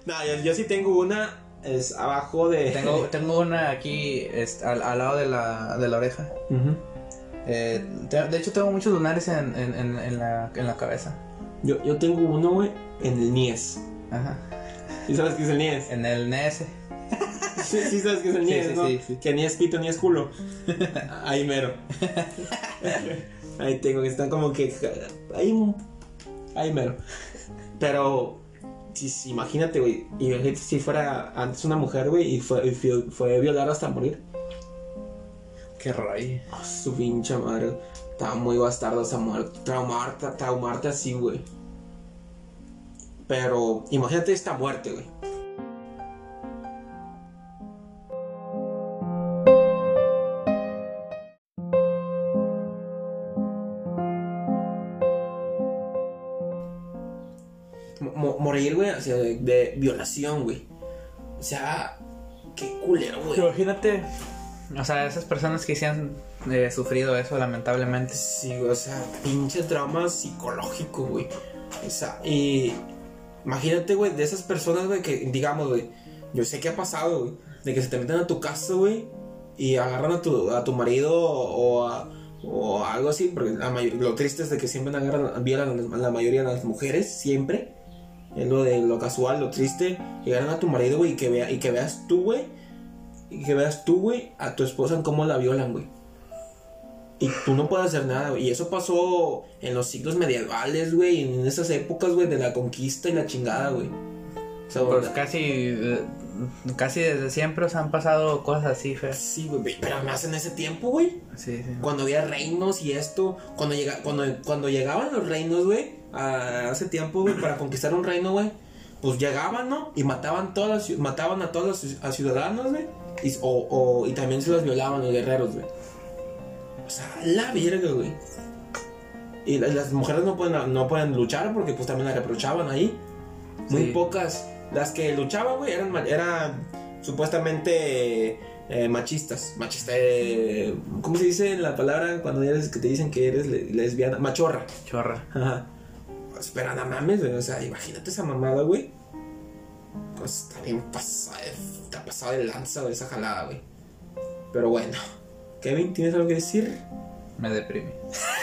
no 0.05 0.25
yo, 0.25 0.43
yo 0.43 0.55
sí 0.55 0.63
tengo 0.65 0.97
una, 0.99 1.44
es 1.65 1.95
abajo 1.95 2.49
de... 2.49 2.71
Tengo, 2.71 2.99
tengo 3.11 3.39
una 3.39 3.69
aquí 3.71 4.27
es, 4.33 4.63
al, 4.63 4.81
al 4.83 4.97
lado 4.99 5.17
de 5.17 5.25
la, 5.27 5.77
de 5.77 5.87
la 5.87 5.97
oreja. 5.97 6.29
Eh, 7.47 7.85
te- 8.09 8.27
de 8.27 8.37
hecho 8.37 8.51
tengo 8.51 8.71
muchos 8.71 8.91
lunares 8.93 9.27
en, 9.27 9.55
en, 9.55 9.73
en, 9.75 9.99
en 9.99 10.17
la, 10.19 10.51
en 10.55 10.65
la 10.67 10.75
cabeza. 10.77 11.15
yo, 11.63 11.83
yo 11.83 11.97
tengo 11.97 12.19
uno, 12.21 12.49
güey, 12.51 12.71
en 13.03 13.13
el 13.21 13.33
Nies. 13.33 13.79
Ajá. 14.11 14.37
¿Sí 15.07 15.15
sabes 15.15 15.35
qué 15.35 15.43
es 15.43 15.49
el 15.49 15.57
Nies? 15.59 15.89
En 15.91 16.05
el 16.05 16.29
NS. 16.29 16.63
Sí, 17.65 17.79
sí 17.89 17.99
sabes 17.99 18.19
qué 18.19 18.29
es 18.29 18.35
el 18.35 18.45
Sí, 18.45 18.51
Nies, 18.51 18.67
sí, 18.67 18.73
¿no? 18.75 18.87
sí, 18.87 19.01
sí. 19.07 19.15
Que 19.19 19.33
ni 19.33 19.43
es 19.43 19.55
pito 19.55 19.79
ni 19.79 19.87
es 19.87 19.97
culo. 19.97 20.29
Ahí 21.23 21.45
mero. 21.47 21.73
Ahí 23.57 23.79
tengo 23.79 24.01
que 24.03 24.07
están 24.09 24.29
como 24.29 24.51
que... 24.53 24.71
Ahí, 25.35 25.73
ahí 26.55 26.71
mero. 26.73 26.95
Pero... 27.79 28.39
Si, 28.95 29.29
imagínate, 29.29 29.79
güey. 29.79 30.07
Imagínate 30.19 30.55
si 30.55 30.79
fuera 30.79 31.33
antes 31.35 31.65
una 31.65 31.75
mujer, 31.75 32.09
güey, 32.09 32.35
y 32.35 32.39
fue, 32.39 32.65
y 32.67 32.71
fue, 32.71 33.03
fue 33.11 33.39
violada 33.41 33.71
hasta 33.71 33.89
morir. 33.89 34.23
Qué 35.77 35.93
rollo. 35.93 36.39
Ah, 36.51 36.63
su 36.63 36.95
pinche 36.95 37.37
madre. 37.37 37.77
Estaba 38.11 38.35
muy 38.35 38.57
bastardo 38.57 39.01
esa 39.01 39.17
muerte. 39.17 39.59
Traumarte, 39.63 40.27
traumarte 40.37 40.87
así, 40.87 41.13
güey. 41.13 41.41
Pero 43.27 43.85
imagínate 43.91 44.31
esta 44.31 44.57
muerte, 44.57 44.93
güey. 44.93 45.05
De, 59.03 59.37
de 59.37 59.73
violación, 59.77 60.43
güey. 60.43 60.67
O 61.37 61.43
sea, 61.43 61.97
qué 62.55 62.79
culero, 62.85 63.21
güey. 63.25 63.39
Imagínate. 63.39 64.03
O 64.79 64.83
sea, 64.83 65.05
esas 65.05 65.25
personas 65.25 65.65
que 65.65 65.75
sí 65.75 65.85
han 65.85 66.11
eh, 66.49 66.71
sufrido 66.71 67.15
eso, 67.17 67.37
lamentablemente. 67.37 68.13
Sí, 68.13 68.55
güey, 68.57 68.69
o 68.71 68.75
sea, 68.75 69.03
pinche 69.23 69.63
trauma 69.63 70.09
psicológico, 70.09 71.05
güey. 71.05 71.27
O 71.85 71.89
sea, 71.89 72.19
y 72.23 72.73
imagínate, 73.45 73.95
güey, 73.95 74.11
de 74.15 74.23
esas 74.23 74.41
personas, 74.43 74.87
güey, 74.87 75.01
que 75.01 75.17
digamos, 75.31 75.67
güey, 75.67 75.89
yo 76.33 76.43
sé 76.45 76.59
que 76.59 76.69
ha 76.69 76.75
pasado, 76.75 77.19
güey, 77.21 77.33
de 77.63 77.73
que 77.73 77.81
se 77.81 77.89
te 77.89 77.97
meten 77.99 78.15
a 78.17 78.27
tu 78.27 78.39
casa, 78.39 78.73
güey, 78.73 79.07
y 79.57 79.75
agarran 79.77 80.11
a 80.13 80.21
tu, 80.21 80.49
a 80.51 80.63
tu 80.63 80.73
marido 80.73 81.13
o, 81.13 81.87
a- 81.87 82.09
o 82.43 82.83
algo 82.85 83.09
así, 83.09 83.31
porque 83.33 83.51
la 83.51 83.69
mayor- 83.71 83.93
lo 83.95 84.15
triste 84.15 84.43
es 84.43 84.49
de 84.49 84.57
que 84.57 84.67
siempre 84.67 84.95
agarran, 84.95 85.43
violan 85.43 85.93
a 85.93 85.97
la 85.97 86.11
mayoría 86.11 86.43
de 86.43 86.53
las 86.53 86.63
mujeres, 86.65 87.11
siempre. 87.19 87.73
Es 88.35 88.47
lo 88.47 88.63
de 88.63 88.81
lo 88.81 88.99
casual, 88.99 89.39
lo 89.39 89.49
triste, 89.49 89.97
agarran 90.25 90.49
a 90.49 90.59
tu 90.59 90.67
marido, 90.67 90.97
güey, 90.97 91.11
y 91.11 91.15
que, 91.15 91.29
vea, 91.29 91.49
y 91.49 91.59
que 91.59 91.71
veas 91.71 92.05
tú, 92.07 92.23
güey, 92.23 92.43
y 93.29 93.43
que 93.43 93.53
veas 93.53 93.85
tú, 93.85 94.01
güey, 94.01 94.33
a 94.37 94.55
tu 94.55 94.63
esposa 94.63 94.95
en 94.95 95.03
cómo 95.03 95.25
la 95.25 95.37
violan, 95.37 95.71
güey. 95.71 95.87
Y 97.19 97.29
tú 97.45 97.53
no 97.53 97.69
puedes 97.69 97.87
hacer 97.87 98.05
nada, 98.05 98.31
güey. 98.31 98.47
Y 98.47 98.51
eso 98.51 98.69
pasó 98.69 99.45
en 99.61 99.73
los 99.73 99.87
siglos 99.87 100.15
medievales, 100.15 100.93
güey. 100.93 101.23
En 101.23 101.47
esas 101.47 101.69
épocas, 101.69 102.11
güey, 102.11 102.27
de 102.27 102.37
la 102.37 102.51
conquista 102.51 103.07
y 103.09 103.13
la 103.13 103.25
chingada, 103.25 103.69
güey. 103.69 103.87
O 103.87 104.71
sea, 104.71 104.83
Pues 104.83 105.07
casi, 105.09 105.39
eh, 105.39 105.99
casi 106.75 106.99
desde 106.99 107.29
siempre 107.29 107.65
os 107.65 107.75
han 107.75 107.89
pasado 107.89 108.43
cosas 108.43 108.65
así, 108.65 108.95
feas. 108.95 109.17
Sí, 109.17 109.47
güey. 109.47 109.77
Pero 109.79 110.03
más 110.03 110.25
en 110.25 110.33
ese 110.33 110.51
tiempo, 110.51 110.89
güey. 110.89 111.21
Sí, 111.35 111.57
sí. 111.57 111.77
Cuando 111.79 112.03
había 112.03 112.25
reinos 112.25 112.81
y 112.81 112.91
esto. 112.91 113.37
Cuando, 113.55 113.75
llega, 113.75 113.99
cuando, 114.03 114.25
cuando 114.43 114.67
llegaban 114.67 115.13
los 115.13 115.25
reinos, 115.25 115.65
güey. 115.65 115.91
A- 116.15 116.69
Hace 116.71 116.85
tiempo, 116.87 117.21
güey, 117.21 117.35
para 117.39 117.57
conquistar 117.57 117.93
un 117.93 118.03
reino, 118.03 118.31
güey. 118.31 118.51
Pues 119.01 119.19
llegaban, 119.19 119.69
¿no? 119.69 119.91
Y 119.95 120.03
mataban, 120.03 120.53
todas 120.53 120.89
las 120.89 120.97
mataban 120.99 121.41
a 121.41 121.51
todos 121.51 121.67
los 121.83 122.03
a 122.03 122.11
ciudadanos, 122.11 122.71
güey. 122.71 122.85
Y, 123.23 123.33
o, 123.41 123.67
o- 123.69 124.07
y 124.07 124.13
también 124.13 124.41
se 124.41 124.49
los 124.51 124.63
violaban 124.63 125.01
los 125.01 125.11
guerreros, 125.11 125.53
güey. 125.53 125.65
O 126.85 126.89
sea, 126.89 127.05
la 127.23 127.51
verga, 127.53 127.91
güey. 127.91 128.13
Y 129.45 129.59
la- 129.59 129.67
las 129.67 129.93
mujeres 129.93 130.23
no 130.23 130.35
pueden, 130.35 130.73
no 130.73 130.87
pueden 130.87 131.15
luchar 131.15 131.53
porque 131.53 131.73
pues 131.73 131.85
también 131.87 132.07
las 132.07 132.15
reprochaban 132.15 132.69
ahí. 132.69 132.97
Muy 133.69 133.85
Sí. 133.85 133.91
pocas. 133.91 134.47
Las 134.73 134.91
que 134.91 135.15
luchaban, 135.15 135.57
güey, 135.57 135.73
eran, 135.73 135.95
eran 136.07 136.67
supuestamente 137.01 138.39
eh, 138.67 138.89
machistas. 138.89 139.53
Machista, 139.57 139.91
eh, 139.95 140.73
¿cómo 141.03 141.17
se 141.17 141.25
dice 141.25 141.55
la 141.57 141.75
palabra 141.75 142.21
cuando 142.23 142.41
eres 142.41 142.69
que 142.69 142.79
te 142.79 142.87
dicen 142.87 143.11
que 143.11 143.27
eres 143.27 143.45
le- 143.45 143.65
lesbiana? 143.71 144.17
Machorra. 144.17 144.65
Chorra. 144.85 145.23
Ajá. 145.33 145.67
Pues, 146.35 146.51
pero 146.53 146.75
no 146.75 146.85
mames, 146.85 147.21
güey. 147.21 147.33
O 147.33 147.41
sea, 147.41 147.63
imagínate 147.63 148.09
esa 148.09 148.23
mamada, 148.23 148.61
güey. 148.63 148.91
Pues 150.17 150.49
está 150.49 150.61
bien 150.61 150.81
pasada, 150.91 151.39
está 151.45 152.03
pasada 152.03 152.33
de 152.33 152.43
lanza, 152.43 152.81
güey, 152.81 152.91
esa 152.91 153.07
jalada, 153.07 153.45
güey. 153.45 153.61
Pero 154.51 154.69
bueno. 154.69 154.97
Kevin, 155.61 155.93
¿tienes 155.93 156.13
algo 156.13 156.27
que 156.27 156.35
decir? 156.35 156.77
Me 157.37 157.49
deprime. 157.49 157.93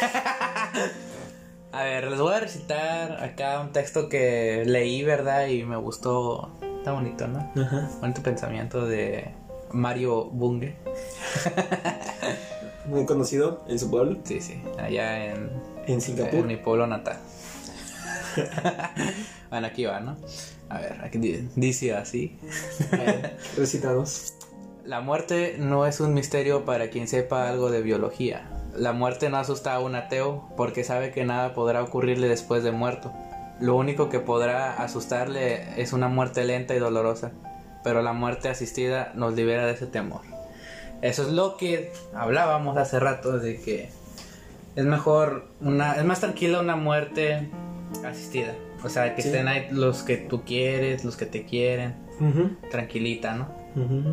a 1.72 1.82
ver, 1.84 2.10
les 2.10 2.18
voy 2.18 2.34
a 2.34 2.40
recitar 2.40 3.22
acá 3.22 3.60
un 3.60 3.72
texto 3.72 4.08
que 4.08 4.64
leí, 4.66 5.04
¿verdad? 5.04 5.46
Y 5.48 5.64
me 5.64 5.76
gustó. 5.76 6.50
Está 6.78 6.92
bonito, 6.92 7.28
¿no? 7.28 7.52
Ajá. 7.62 7.90
Bonito 8.00 8.22
pensamiento 8.22 8.86
de 8.86 9.34
Mario 9.70 10.24
Bunge. 10.24 10.76
Muy 12.86 13.04
conocido 13.04 13.64
en 13.68 13.78
su 13.78 13.90
pueblo, 13.90 14.18
Sí, 14.24 14.40
sí, 14.40 14.60
allá 14.78 15.26
en, 15.26 15.50
en 15.86 15.92
en 15.94 16.00
Singapur. 16.00 16.44
mi 16.44 16.56
pueblo 16.56 16.86
natal. 16.86 17.18
bueno, 19.50 19.66
aquí 19.66 19.84
va, 19.84 20.00
¿no? 20.00 20.16
A 20.68 20.78
ver, 20.78 21.00
aquí 21.04 21.18
di- 21.18 21.48
dice 21.56 21.94
así. 21.94 22.38
Recitados. 23.56 24.34
La 24.84 25.00
muerte 25.00 25.56
no 25.58 25.86
es 25.86 26.00
un 26.00 26.12
misterio 26.14 26.64
para 26.64 26.90
quien 26.90 27.06
sepa 27.08 27.48
algo 27.48 27.70
de 27.70 27.82
biología. 27.82 28.48
La 28.76 28.92
muerte 28.92 29.28
no 29.28 29.36
asusta 29.36 29.74
a 29.74 29.80
un 29.80 29.94
ateo 29.94 30.48
porque 30.56 30.82
sabe 30.82 31.12
que 31.12 31.24
nada 31.24 31.54
podrá 31.54 31.82
ocurrirle 31.82 32.28
después 32.28 32.64
de 32.64 32.72
muerto. 32.72 33.12
Lo 33.60 33.76
único 33.76 34.08
que 34.08 34.18
podrá 34.18 34.82
asustarle 34.82 35.80
es 35.80 35.92
una 35.92 36.08
muerte 36.08 36.42
lenta 36.44 36.74
y 36.74 36.78
dolorosa, 36.78 37.30
pero 37.84 38.02
la 38.02 38.12
muerte 38.12 38.48
asistida 38.48 39.12
nos 39.14 39.34
libera 39.34 39.66
de 39.66 39.72
ese 39.74 39.86
temor. 39.86 40.22
Eso 41.00 41.22
es 41.22 41.28
lo 41.28 41.56
que 41.56 41.92
hablábamos 42.14 42.76
hace 42.76 42.98
rato 42.98 43.38
de 43.38 43.60
que 43.60 43.90
es 44.74 44.84
mejor 44.84 45.48
una 45.60 45.94
es 45.96 46.04
más 46.04 46.20
tranquila 46.20 46.60
una 46.60 46.76
muerte 46.76 47.50
asistida, 48.04 48.54
o 48.84 48.88
sea, 48.88 49.14
que 49.14 49.22
Sí. 49.22 49.28
estén 49.28 49.48
ahí 49.48 49.68
los 49.70 50.02
que 50.02 50.16
tú 50.16 50.42
quieres, 50.44 51.04
los 51.04 51.16
que 51.16 51.26
te 51.26 51.44
quieren, 51.44 51.94
tranquilita, 52.70 53.34
¿no? 53.34 53.62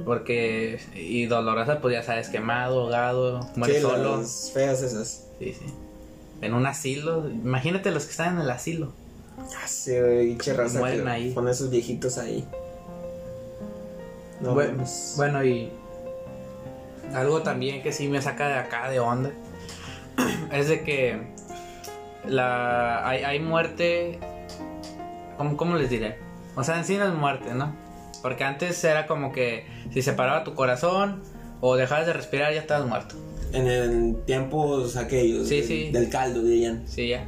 Porque, 0.05 0.80
y 0.95 1.25
dolorosa, 1.25 1.82
pues 1.82 1.93
ya 1.93 2.03
sabes, 2.03 2.30
quemado, 2.30 2.82
ahogado, 2.82 3.41
muere 3.55 3.75
Sí, 3.75 3.82
solo. 3.82 4.17
las 4.17 4.51
feas 4.53 4.82
esas. 4.82 5.27
Sí, 5.39 5.53
sí. 5.53 5.65
En 6.41 6.53
un 6.53 6.65
asilo, 6.65 7.30
imagínate 7.30 7.91
los 7.91 8.05
que 8.05 8.11
están 8.11 8.36
en 8.36 8.41
el 8.41 8.49
asilo. 8.49 8.93
Ah, 9.38 9.67
sí, 9.67 9.97
güey, 9.99 10.27
pinche 10.30 10.53
raza 10.53 10.80
Mueren 10.80 11.03
que- 11.03 11.09
ahí. 11.09 11.34
Con 11.34 11.47
esos 11.49 11.69
viejitos 11.69 12.17
ahí. 12.17 12.45
No 14.41 14.53
bueno, 14.53 14.71
mames. 14.73 15.13
bueno, 15.17 15.43
y 15.43 15.69
algo 17.13 17.41
también 17.41 17.82
que 17.84 17.91
sí 17.91 18.07
me 18.07 18.21
saca 18.21 18.47
de 18.47 18.53
acá 18.55 18.89
de 18.89 18.99
onda 18.99 19.32
es 20.53 20.69
de 20.69 20.84
que 20.84 21.34
la 22.30 23.07
hay, 23.07 23.23
hay 23.23 23.39
muerte, 23.39 24.19
¿cómo, 25.38 25.57
¿cómo 25.57 25.75
les 25.75 25.89
diré? 25.89 26.17
O 26.55 26.63
sea, 26.63 26.77
en 26.77 26.86
sí 26.86 26.97
no 26.97 27.05
es 27.07 27.13
muerte, 27.13 27.53
¿no? 27.53 27.75
Porque 28.21 28.43
antes 28.43 28.84
era 28.84 29.07
como 29.07 29.32
que 29.32 29.65
si 29.91 30.01
se 30.01 30.13
paraba 30.13 30.43
tu 30.43 30.53
corazón 30.55 31.21
o 31.61 31.75
dejabas 31.75 32.05
de 32.05 32.13
respirar 32.13 32.53
ya 32.53 32.59
estabas 32.61 32.88
muerto. 32.88 33.15
En 33.53 33.67
el 33.67 34.17
tiempos 34.25 34.95
aquellos. 34.97 35.47
Sí, 35.47 35.55
del, 35.57 35.67
sí. 35.67 35.91
Del 35.91 36.09
caldo, 36.09 36.41
dirían. 36.43 36.84
Sí, 36.88 37.07
ya. 37.07 37.25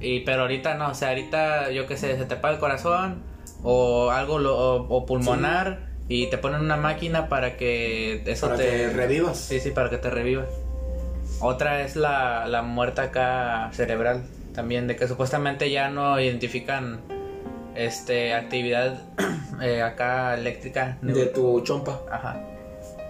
Y 0.00 0.20
pero 0.20 0.42
ahorita 0.42 0.74
no, 0.74 0.90
o 0.90 0.94
sea, 0.94 1.08
ahorita 1.10 1.70
yo 1.70 1.86
qué 1.86 1.96
sé, 1.98 2.16
se 2.16 2.24
te 2.24 2.36
para 2.36 2.54
el 2.54 2.60
corazón 2.60 3.16
o 3.62 4.10
algo 4.10 4.38
lo- 4.38 4.56
o, 4.56 4.86
o 4.88 5.04
pulmonar 5.06 5.88
y 6.08 6.30
te 6.30 6.38
ponen 6.38 6.60
una 6.60 6.76
máquina 6.76 7.28
para 7.28 7.56
que 7.56 8.22
eso 8.26 8.46
Para 8.46 8.58
te 8.58 8.64
que 8.64 8.88
revivas. 8.90 9.36
Sí, 9.38 9.60
sí, 9.60 9.70
para 9.72 9.90
que 9.90 9.98
te 9.98 10.08
revivas. 10.08 10.46
Otra 11.40 11.82
es 11.82 11.96
la, 11.96 12.46
la 12.46 12.62
muerte 12.62 13.00
acá 13.02 13.68
cerebral 13.72 14.22
también 14.56 14.88
de 14.88 14.96
que 14.96 15.06
supuestamente 15.06 15.70
ya 15.70 15.88
no 15.90 16.18
identifican 16.20 17.00
este 17.76 18.34
actividad 18.34 19.02
eh, 19.62 19.82
acá 19.82 20.34
eléctrica 20.34 20.98
De 21.02 21.26
tu 21.26 21.60
chompa. 21.60 22.00
Ajá. 22.10 22.42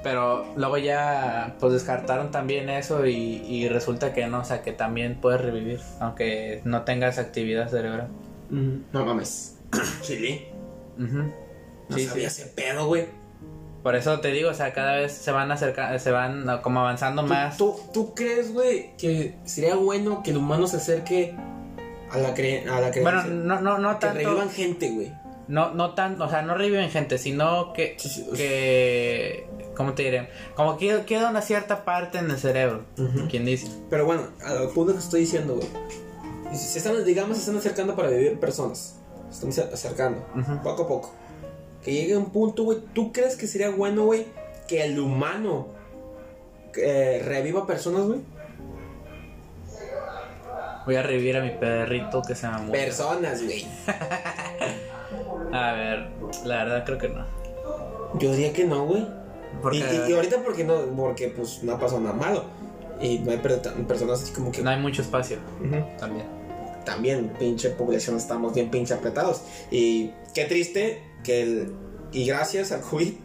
Pero 0.03 0.45
luego 0.57 0.77
ya 0.79 1.57
pues 1.59 1.73
descartaron 1.73 2.31
también 2.31 2.69
eso 2.69 3.07
y, 3.07 3.43
y 3.47 3.69
resulta 3.69 4.13
que 4.13 4.27
no, 4.27 4.41
o 4.41 4.45
sea 4.45 4.63
que 4.63 4.73
también 4.73 5.17
puedes 5.21 5.41
revivir, 5.41 5.81
aunque 6.01 6.61
no 6.65 6.83
tengas 6.83 7.19
actividad 7.19 7.69
cerebral. 7.69 8.09
No 8.51 9.05
mames. 9.05 9.57
Chile. 10.03 10.49
No 10.97 11.97
Sí, 11.97 12.05
sabía 12.07 12.31
sí. 12.31 12.43
ese 12.43 12.51
pedo, 12.53 12.87
güey. 12.87 13.07
Por 13.87 13.95
eso 13.95 14.19
te 14.19 14.33
digo, 14.33 14.51
o 14.51 14.55
sea, 14.55 14.73
cada 14.73 14.97
vez 14.97 15.13
se 15.13 15.31
van 15.31 15.49
acercando, 15.53 15.97
se 16.01 16.11
van 16.11 16.45
no, 16.45 16.61
como 16.61 16.81
avanzando 16.81 17.23
¿Tú, 17.23 17.29
más. 17.29 17.57
tú, 17.57 17.77
tú 17.93 18.15
crees, 18.17 18.53
güey, 18.53 18.97
que 18.97 19.37
sería 19.45 19.77
bueno 19.77 20.25
que 20.25 20.33
el 20.33 20.39
humano 20.39 20.67
se 20.67 20.79
acerque 20.79 21.37
a 22.11 22.19
la, 22.19 22.35
cre 22.35 22.63
a 22.69 22.81
la 22.81 22.91
Bueno, 22.91 22.91
creencia? 23.23 23.31
no, 23.31 23.61
no, 23.61 23.79
no 23.79 23.91
que 24.01 24.07
tanto. 24.07 24.19
revivan 24.19 24.51
gente, 24.51 24.91
güey. 24.91 25.13
No, 25.47 25.71
no 25.73 25.95
tanto, 25.95 26.25
o 26.25 26.29
sea, 26.29 26.43
no 26.43 26.57
reviven 26.57 26.91
gente, 26.91 27.17
sino 27.17 27.73
que, 27.75 27.95
Sí, 27.97 28.09
sí, 28.09 28.27
que 28.35 29.47
¿cómo 29.77 29.93
te 29.93 30.03
diré? 30.03 30.31
Como 30.57 30.77
que 30.79 31.05
queda 31.07 31.31
una 31.31 31.41
cierta 31.41 31.85
parte 31.85 32.19
en 32.19 32.29
el 32.29 32.39
cerebro, 32.39 32.87
Ujú. 32.99 33.29
quien 33.29 33.45
dice. 33.45 33.69
Pero 33.89 34.05
bueno, 34.05 34.23
al 34.45 34.67
punto 34.71 34.95
que 34.95 34.99
estoy 34.99 35.21
diciendo, 35.21 35.55
güey. 35.55 35.69
Si 36.51 36.67
se 36.67 36.79
están, 36.79 37.05
digamos, 37.05 37.37
se 37.37 37.43
están 37.45 37.57
acercando 37.59 37.95
para 37.95 38.09
vivir 38.09 38.41
personas. 38.41 38.97
Se 39.31 39.49
están 39.49 39.73
acercando. 39.73 40.27
Poco 40.65 40.83
a 40.83 40.89
poco. 40.89 41.15
Que 41.87 41.93
llegue 41.93 42.17
un 42.17 42.31
punto, 42.31 42.65
güey. 42.65 42.79
¿Tú 42.93 43.13
crees 43.13 43.37
que 43.37 43.47
sería 43.47 43.71
bueno, 43.71 44.05
güey, 44.05 44.27
que 44.69 44.85
el 44.85 44.99
humano 44.99 45.69
eh, 46.77 47.23
reviva 47.25 47.67
personas, 47.67 48.03
güey? 48.07 48.21
Voy 50.85 50.95
a 50.97 51.03
revivir 51.03 51.37
a 51.37 51.43
mi 51.43 51.51
perrito 51.51 52.23
que 52.23 52.35
se 52.35 52.47
me 52.49 52.59
murió. 52.59 52.73
Personas, 52.73 53.43
güey. 53.43 53.67
A 55.53 55.73
ver, 55.73 56.09
la 56.45 56.65
verdad 56.65 56.85
creo 56.85 56.99
que 56.99 57.09
no. 57.09 57.25
Yo 58.19 58.33
diría 58.33 58.53
que 58.53 58.65
no, 58.65 58.85
güey. 58.87 59.07
Y, 59.73 59.77
y- 59.79 60.11
y 60.11 60.13
ahorita 60.15 60.43
porque 60.45 60.65
no, 60.65 60.77
porque 60.97 61.29
pues 61.29 61.63
no 61.63 61.73
ha 61.73 61.79
pasado 61.79 62.01
nada 62.01 62.15
malo. 62.15 62.45
Y 63.01 63.19
no 63.21 63.31
hay 63.31 63.39
per- 63.39 63.61
personas 63.87 64.23
así 64.23 64.33
como 64.33 64.51
que. 64.53 64.63
no 64.63 64.71
hay 64.71 64.81
mucho 64.81 65.03
espacio 65.03 65.39
también. 65.99 66.27
También, 66.85 67.29
pinche 67.39 67.71
población, 67.71 68.17
estamos 68.17 68.55
bien 68.55 68.71
pinche 68.71 68.95
apretados. 68.95 69.43
Y 69.73 70.13
qué 70.37 70.45
triste 70.45 71.03
que 71.25 71.43
el. 71.43 71.73
Y 72.13 72.27
gracias 72.27 72.71
al 72.71 72.83
COVID. 72.83 73.13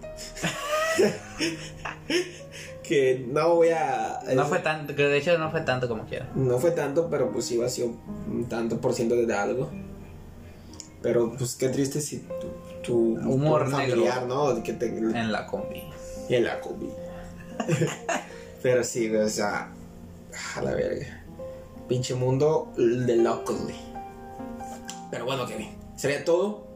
que 2.83 3.25
no 3.27 3.55
voy 3.55 3.69
a. 3.69 4.21
No 4.33 4.45
fue 4.45 4.59
tanto, 4.59 4.95
que 4.95 5.03
de 5.03 5.17
hecho 5.17 5.37
no 5.37 5.51
fue 5.51 5.61
tanto 5.61 5.89
como 5.89 6.05
quiera. 6.05 6.29
No 6.35 6.57
fue 6.57 6.71
tanto, 6.71 7.09
pero 7.09 7.31
pues 7.31 7.51
iba 7.51 7.65
a 7.65 7.69
ser 7.69 7.85
un 7.85 8.45
tanto 8.49 8.79
por 8.79 8.93
ciento 8.93 9.15
de 9.15 9.35
algo. 9.35 9.69
Pero 11.01 11.33
pues 11.37 11.55
qué 11.55 11.69
triste 11.69 11.99
si 11.99 12.19
tu, 12.19 12.47
tu 12.81 12.95
Humor 13.29 13.65
tu 13.65 13.77
negro. 13.77 13.95
familiar, 13.95 14.25
¿no? 14.25 14.63
Que 14.63 14.73
te, 14.73 14.87
En 14.87 15.31
la 15.31 15.47
combi. 15.47 15.83
en 16.29 16.43
la 16.45 16.61
COVID. 16.61 16.89
pero 18.63 18.83
sí, 18.83 19.13
o 19.13 19.27
sea, 19.27 19.71
a 20.55 20.61
la 20.61 20.71
verga. 20.71 21.23
Pinche 21.89 22.15
mundo 22.15 22.71
de 22.77 23.17
locos. 23.17 23.57
Pero 25.09 25.25
bueno, 25.25 25.45
Kevin, 25.45 25.75
sería 25.97 26.23
todo. 26.23 26.70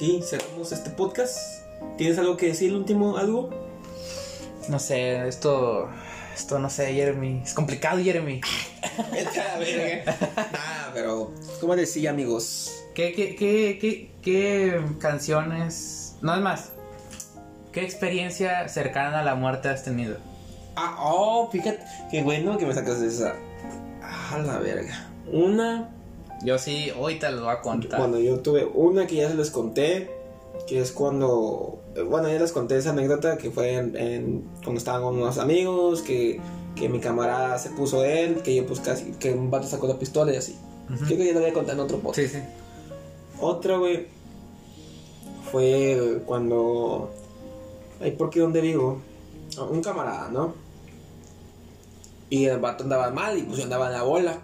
Aquí 0.00 0.22
cerramos 0.22 0.72
este 0.72 0.88
podcast. 0.88 1.62
¿Tienes 1.98 2.16
algo 2.16 2.38
que 2.38 2.46
decir, 2.46 2.70
el 2.70 2.76
último, 2.76 3.18
algo? 3.18 3.50
No 4.70 4.78
sé, 4.78 5.28
esto. 5.28 5.90
Esto 6.34 6.58
no 6.58 6.70
sé, 6.70 6.94
Jeremy. 6.94 7.42
Es 7.44 7.52
complicado, 7.52 8.02
Jeremy. 8.02 8.40
A. 8.98 9.58
Nah, 10.52 10.90
pero, 10.94 11.34
como 11.60 11.76
decía, 11.76 12.08
amigos, 12.08 12.86
¿Qué, 12.94 13.12
qué, 13.12 13.36
qué, 13.36 13.78
qué, 13.78 14.10
qué 14.22 14.82
canciones. 15.00 16.16
No 16.22 16.34
es 16.34 16.40
más. 16.40 16.72
¿Qué 17.70 17.84
experiencia 17.84 18.66
cercana 18.70 19.20
a 19.20 19.22
la 19.22 19.34
muerte 19.34 19.68
has 19.68 19.84
tenido? 19.84 20.16
Ah, 20.76 20.96
oh, 20.98 21.50
fíjate, 21.52 21.84
qué 22.10 22.22
bueno 22.22 22.56
que 22.56 22.64
me 22.64 22.72
sacas 22.72 23.00
de 23.00 23.08
esa. 23.08 23.34
Ah, 24.02 24.38
la 24.46 24.60
verga. 24.60 25.10
Una, 25.30 25.90
Yo 26.42 26.58
sí, 26.58 26.90
hoy 26.98 27.18
te 27.18 27.30
lo 27.30 27.42
voy 27.42 27.50
a 27.52 27.60
contar. 27.60 27.98
cuando 27.98 28.18
yo 28.18 28.38
tuve 28.40 28.64
una 28.64 29.06
que 29.06 29.16
ya 29.16 29.28
se 29.28 29.34
les 29.34 29.50
conté, 29.50 30.10
que 30.66 30.80
es 30.80 30.92
cuando, 30.92 31.80
bueno, 32.08 32.28
ya 32.28 32.38
les 32.38 32.52
conté 32.52 32.76
esa 32.78 32.90
anécdota 32.90 33.36
que 33.36 33.50
fue 33.50 33.74
en, 33.74 33.96
en- 33.96 34.44
cuando 34.62 34.78
estaban 34.78 35.02
con 35.02 35.16
unos 35.16 35.38
amigos, 35.38 36.00
que, 36.02 36.40
que 36.76 36.88
mi 36.88 36.98
camarada 37.00 37.58
se 37.58 37.70
puso 37.70 38.04
él, 38.04 38.36
que 38.42 38.54
yo 38.54 38.66
pues 38.66 38.80
casi, 38.80 39.12
que 39.12 39.32
un 39.32 39.50
vato 39.50 39.66
sacó 39.66 39.86
la 39.86 39.98
pistola 39.98 40.32
y 40.32 40.36
así. 40.36 40.56
Ujú. 40.92 41.04
Creo 41.04 41.18
que 41.18 41.26
ya 41.26 41.32
lo 41.34 41.40
voy 41.40 41.50
a 41.50 41.52
contar 41.52 41.74
en 41.74 41.80
otro 41.80 41.98
podcast. 41.98 42.28
Sí, 42.32 42.38
sí. 42.38 42.42
Otra, 43.40 43.76
güey, 43.78 44.06
fue 45.50 46.22
cuando 46.26 47.10
ahí 48.00 48.12
porque 48.12 48.40
donde 48.40 48.60
vivo, 48.60 49.00
un 49.70 49.82
camarada, 49.82 50.28
¿no? 50.30 50.54
Y 52.28 52.44
el 52.46 52.58
vato 52.60 52.84
andaba 52.84 53.10
mal 53.10 53.36
y 53.38 53.42
pues 53.42 53.58
yo 53.58 53.64
andaba 53.64 53.86
en 53.88 53.92
la 53.92 54.02
bola. 54.04 54.38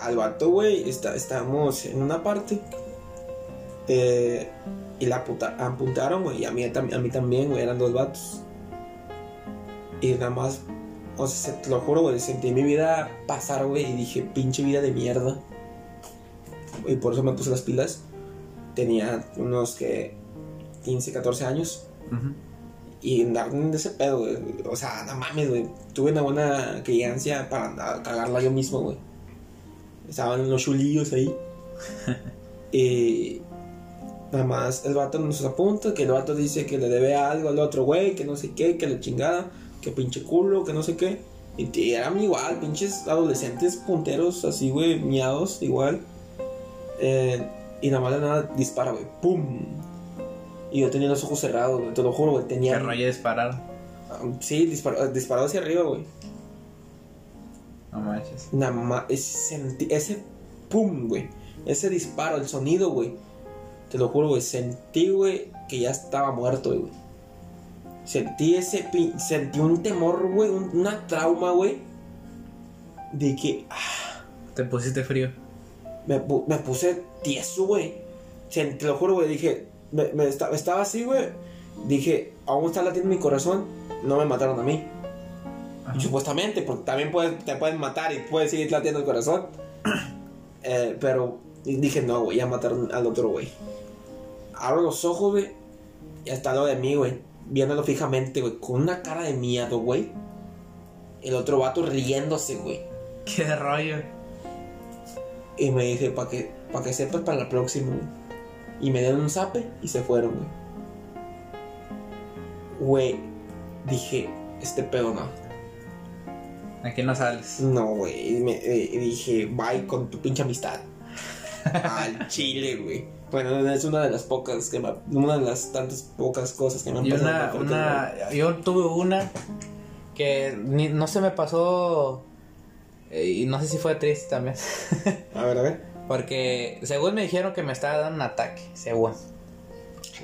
Al 0.00 0.16
vato, 0.16 0.50
güey, 0.50 0.88
está, 0.88 1.14
estábamos 1.14 1.84
en 1.86 2.02
una 2.02 2.22
parte. 2.22 2.60
eh, 3.88 4.48
y 4.98 5.06
la 5.06 5.24
puta, 5.24 5.56
apuntaron, 5.58 6.22
güey, 6.22 6.38
y 6.42 6.44
a 6.44 6.50
mí, 6.52 6.64
a 6.64 6.98
mí 6.98 7.10
también, 7.10 7.50
güey, 7.50 7.62
eran 7.62 7.78
dos 7.78 7.92
vatos. 7.92 8.40
Y 10.00 10.12
nada 10.12 10.30
más, 10.30 10.60
o 11.16 11.26
sea, 11.26 11.52
se- 11.54 11.60
te 11.62 11.68
lo 11.70 11.80
juro, 11.80 12.02
güey, 12.02 12.18
sentí 12.20 12.50
mi 12.52 12.62
vida 12.62 13.10
pasar, 13.26 13.66
güey, 13.66 13.90
y 13.90 13.92
dije, 13.94 14.22
pinche 14.22 14.62
vida 14.62 14.80
de 14.80 14.92
mierda. 14.92 15.38
Y 16.86 16.96
por 16.96 17.12
eso 17.12 17.22
me 17.22 17.32
puse 17.32 17.50
las 17.50 17.62
pilas. 17.62 18.02
Tenía 18.74 19.24
unos 19.36 19.74
que 19.74 20.14
15, 20.84 21.12
14 21.12 21.44
años. 21.46 21.86
Ujú. 22.08 22.32
Y 23.02 23.22
andar 23.22 23.48
en 23.54 23.72
ese 23.74 23.90
pedo, 23.90 24.18
güey. 24.20 24.36
O 24.70 24.76
sea, 24.76 25.04
no 25.06 25.14
mames, 25.16 25.48
güey. 25.50 25.66
Tuve 25.92 26.12
una 26.12 26.22
buena 26.22 26.82
crianza 26.84 27.48
para 27.50 28.02
cagarla 28.02 28.40
yo 28.40 28.50
mismo, 28.50 28.80
güey. 28.80 28.96
Estaban 30.08 30.40
unos 30.40 30.62
chulillos 30.62 31.12
ahí. 31.12 31.34
y 32.72 33.40
nada 34.32 34.44
más 34.44 34.84
el 34.84 34.94
vato 34.94 35.18
nos 35.18 35.44
apunta, 35.44 35.94
que 35.94 36.04
el 36.04 36.12
vato 36.12 36.34
dice 36.34 36.66
que 36.66 36.78
le 36.78 36.88
debe 36.88 37.14
algo 37.14 37.48
al 37.48 37.58
otro 37.58 37.84
güey, 37.84 38.14
que 38.14 38.24
no 38.24 38.36
sé 38.36 38.52
qué, 38.52 38.76
que 38.76 38.86
la 38.86 39.00
chingada, 39.00 39.50
que 39.80 39.90
pinche 39.90 40.22
culo, 40.22 40.64
que 40.64 40.72
no 40.72 40.82
sé 40.82 40.96
qué. 40.96 41.18
Y 41.56 41.92
eran 41.92 42.20
igual, 42.20 42.58
pinches 42.58 43.06
adolescentes 43.06 43.76
punteros 43.76 44.44
así, 44.44 44.70
güey, 44.70 44.98
miados, 44.98 45.62
igual. 45.62 46.00
Eh, 47.00 47.46
y 47.80 47.90
nada 47.90 48.02
más 48.02 48.14
de 48.14 48.20
nada 48.20 48.50
dispara, 48.56 48.90
güey. 48.90 49.04
¡Pum! 49.22 49.60
Y 50.72 50.80
yo 50.80 50.90
tenía 50.90 51.08
los 51.08 51.22
ojos 51.22 51.38
cerrados, 51.38 51.80
güey, 51.80 51.94
te 51.94 52.02
lo 52.02 52.12
juro, 52.12 52.32
güey. 52.32 52.48
Tenía. 52.48 52.78
Que 52.78 52.82
rollo 52.82 53.06
disparar. 53.06 53.62
Sí, 54.40 54.66
disparó, 54.66 55.06
disparó 55.08 55.44
hacia 55.44 55.60
arriba, 55.60 55.82
güey. 55.82 56.04
No 57.94 58.00
manches. 58.00 58.48
Nada 58.52 58.72
más. 58.72 59.04
Ese, 59.08 59.76
ese 59.88 60.22
pum, 60.68 61.08
güey. 61.08 61.28
Ese 61.64 61.88
disparo, 61.88 62.36
el 62.36 62.46
sonido, 62.48 62.90
güey. 62.90 63.14
Te 63.90 63.96
lo 63.98 64.08
juro, 64.08 64.28
güey. 64.28 64.42
Sentí, 64.42 65.08
güey, 65.10 65.50
que 65.68 65.78
ya 65.80 65.90
estaba 65.92 66.32
muerto, 66.32 66.70
güey. 66.70 66.92
Sentí 68.04 68.56
ese. 68.56 68.84
pin- 68.92 69.18
Sentí 69.18 69.60
un 69.60 69.82
temor, 69.82 70.28
güey. 70.34 70.50
un- 70.50 70.70
una 70.78 71.06
trauma, 71.06 71.52
güey. 71.52 71.78
De 73.12 73.36
que. 73.36 73.64
ah, 73.70 74.24
Te 74.54 74.64
pusiste 74.64 75.04
frío. 75.04 75.30
me, 76.06 76.20
me 76.46 76.56
puse 76.58 77.02
tieso, 77.22 77.66
güey. 77.66 77.94
Te 78.52 78.76
lo 78.82 78.96
juro, 78.96 79.14
güey. 79.14 79.28
Dije. 79.28 79.68
Me, 79.92 80.12
me 80.12 80.26
esta- 80.26 80.50
estaba 80.50 80.82
así, 80.82 81.04
güey. 81.04 81.28
Dije, 81.86 82.32
aún 82.46 82.66
está 82.66 82.82
latiendo 82.82 83.08
mi 83.08 83.18
corazón. 83.18 83.64
No 84.04 84.16
me 84.18 84.24
mataron 84.24 84.58
a 84.58 84.62
mí. 84.64 84.84
Ajá. 85.94 86.00
Supuestamente, 86.00 86.62
porque 86.62 86.84
también 86.84 87.10
pueden- 87.10 87.38
te 87.38 87.56
pueden 87.56 87.78
matar 87.78 88.12
y 88.12 88.20
puedes 88.30 88.50
seguir 88.50 88.70
latiendo 88.70 89.00
el 89.00 89.06
corazón. 89.06 89.46
Eh, 90.66 90.96
pero 90.98 91.36
dije, 91.62 92.00
no, 92.00 92.22
güey, 92.22 92.38
ya 92.38 92.46
mataron 92.46 92.88
al 92.94 93.06
otro, 93.06 93.28
güey. 93.28 93.50
Abro 94.54 94.80
los 94.80 95.04
ojos, 95.04 95.32
güey. 95.32 95.50
Y 96.24 96.30
al 96.30 96.40
lado 96.42 96.64
de 96.64 96.76
mí, 96.76 96.94
güey. 96.94 97.18
Viéndolo 97.44 97.82
fijamente, 97.84 98.40
güey. 98.40 98.58
Con 98.60 98.80
una 98.80 99.02
cara 99.02 99.24
de 99.24 99.34
miedo, 99.34 99.78
güey. 99.80 100.08
El 101.20 101.34
otro 101.34 101.58
vato 101.58 101.84
riéndose, 101.84 102.54
güey. 102.56 102.80
Qué 103.26 103.54
rollo. 103.56 103.96
Y 105.58 105.70
me 105.70 105.84
dije, 105.84 106.08
para 106.12 106.30
que, 106.30 106.50
pa 106.72 106.82
que 106.82 106.94
sepas 106.94 107.20
para 107.20 107.36
la 107.40 107.48
próxima, 107.50 107.88
güey. 107.88 108.08
Y 108.80 108.90
me 108.90 109.00
dieron 109.00 109.20
un 109.20 109.28
zape 109.28 109.66
y 109.82 109.88
se 109.88 110.00
fueron, 110.00 110.30
güey. 110.34 110.48
Güey, 112.80 113.20
dije, 113.86 114.30
este 114.62 114.82
pedo 114.82 115.12
no. 115.12 115.28
Aquí 116.84 117.02
no 117.02 117.14
sales. 117.14 117.60
No, 117.60 117.86
güey. 117.94 118.32
Me- 118.40 118.60
eh, 118.62 118.98
dije, 118.98 119.46
bye 119.46 119.86
con 119.86 120.10
tu 120.10 120.20
pinche 120.20 120.42
amistad. 120.42 120.78
Al 121.72 122.28
chile, 122.28 122.76
güey. 122.76 123.04
Bueno, 123.30 123.68
es 123.72 123.84
una 123.84 124.02
de 124.04 124.10
las 124.10 124.22
pocas 124.24 124.68
que 124.70 124.78
me, 124.78 124.94
una 125.10 125.38
de 125.38 125.44
las 125.46 125.72
tantas 125.72 126.02
pocas 126.02 126.52
cosas 126.52 126.82
que 126.84 126.92
me 126.92 126.98
han 127.00 127.06
Y 127.06 127.10
pasado. 127.10 127.58
una, 127.60 128.12
una, 128.18 128.30
yo 128.30 128.54
tuve 128.56 128.84
una 128.86 129.30
que 130.14 130.56
ni- 130.62 130.90
no 130.90 131.08
se 131.08 131.20
me 131.20 131.30
pasó 131.30 132.22
eh, 133.10 133.26
y 133.26 133.46
no 133.46 133.58
sé 133.60 133.66
si 133.66 133.78
fue 133.78 133.94
triste 133.96 134.28
también. 134.30 134.54
A 135.34 135.42
ver, 135.44 135.58
a 135.58 135.62
ver. 135.62 135.94
Porque 136.08 136.78
según 136.82 137.14
me 137.14 137.22
dijeron 137.22 137.54
que 137.54 137.62
me 137.62 137.72
estaba 137.72 137.96
dando 137.98 138.16
un 138.16 138.22
ataque, 138.22 138.62
según. 138.74 139.14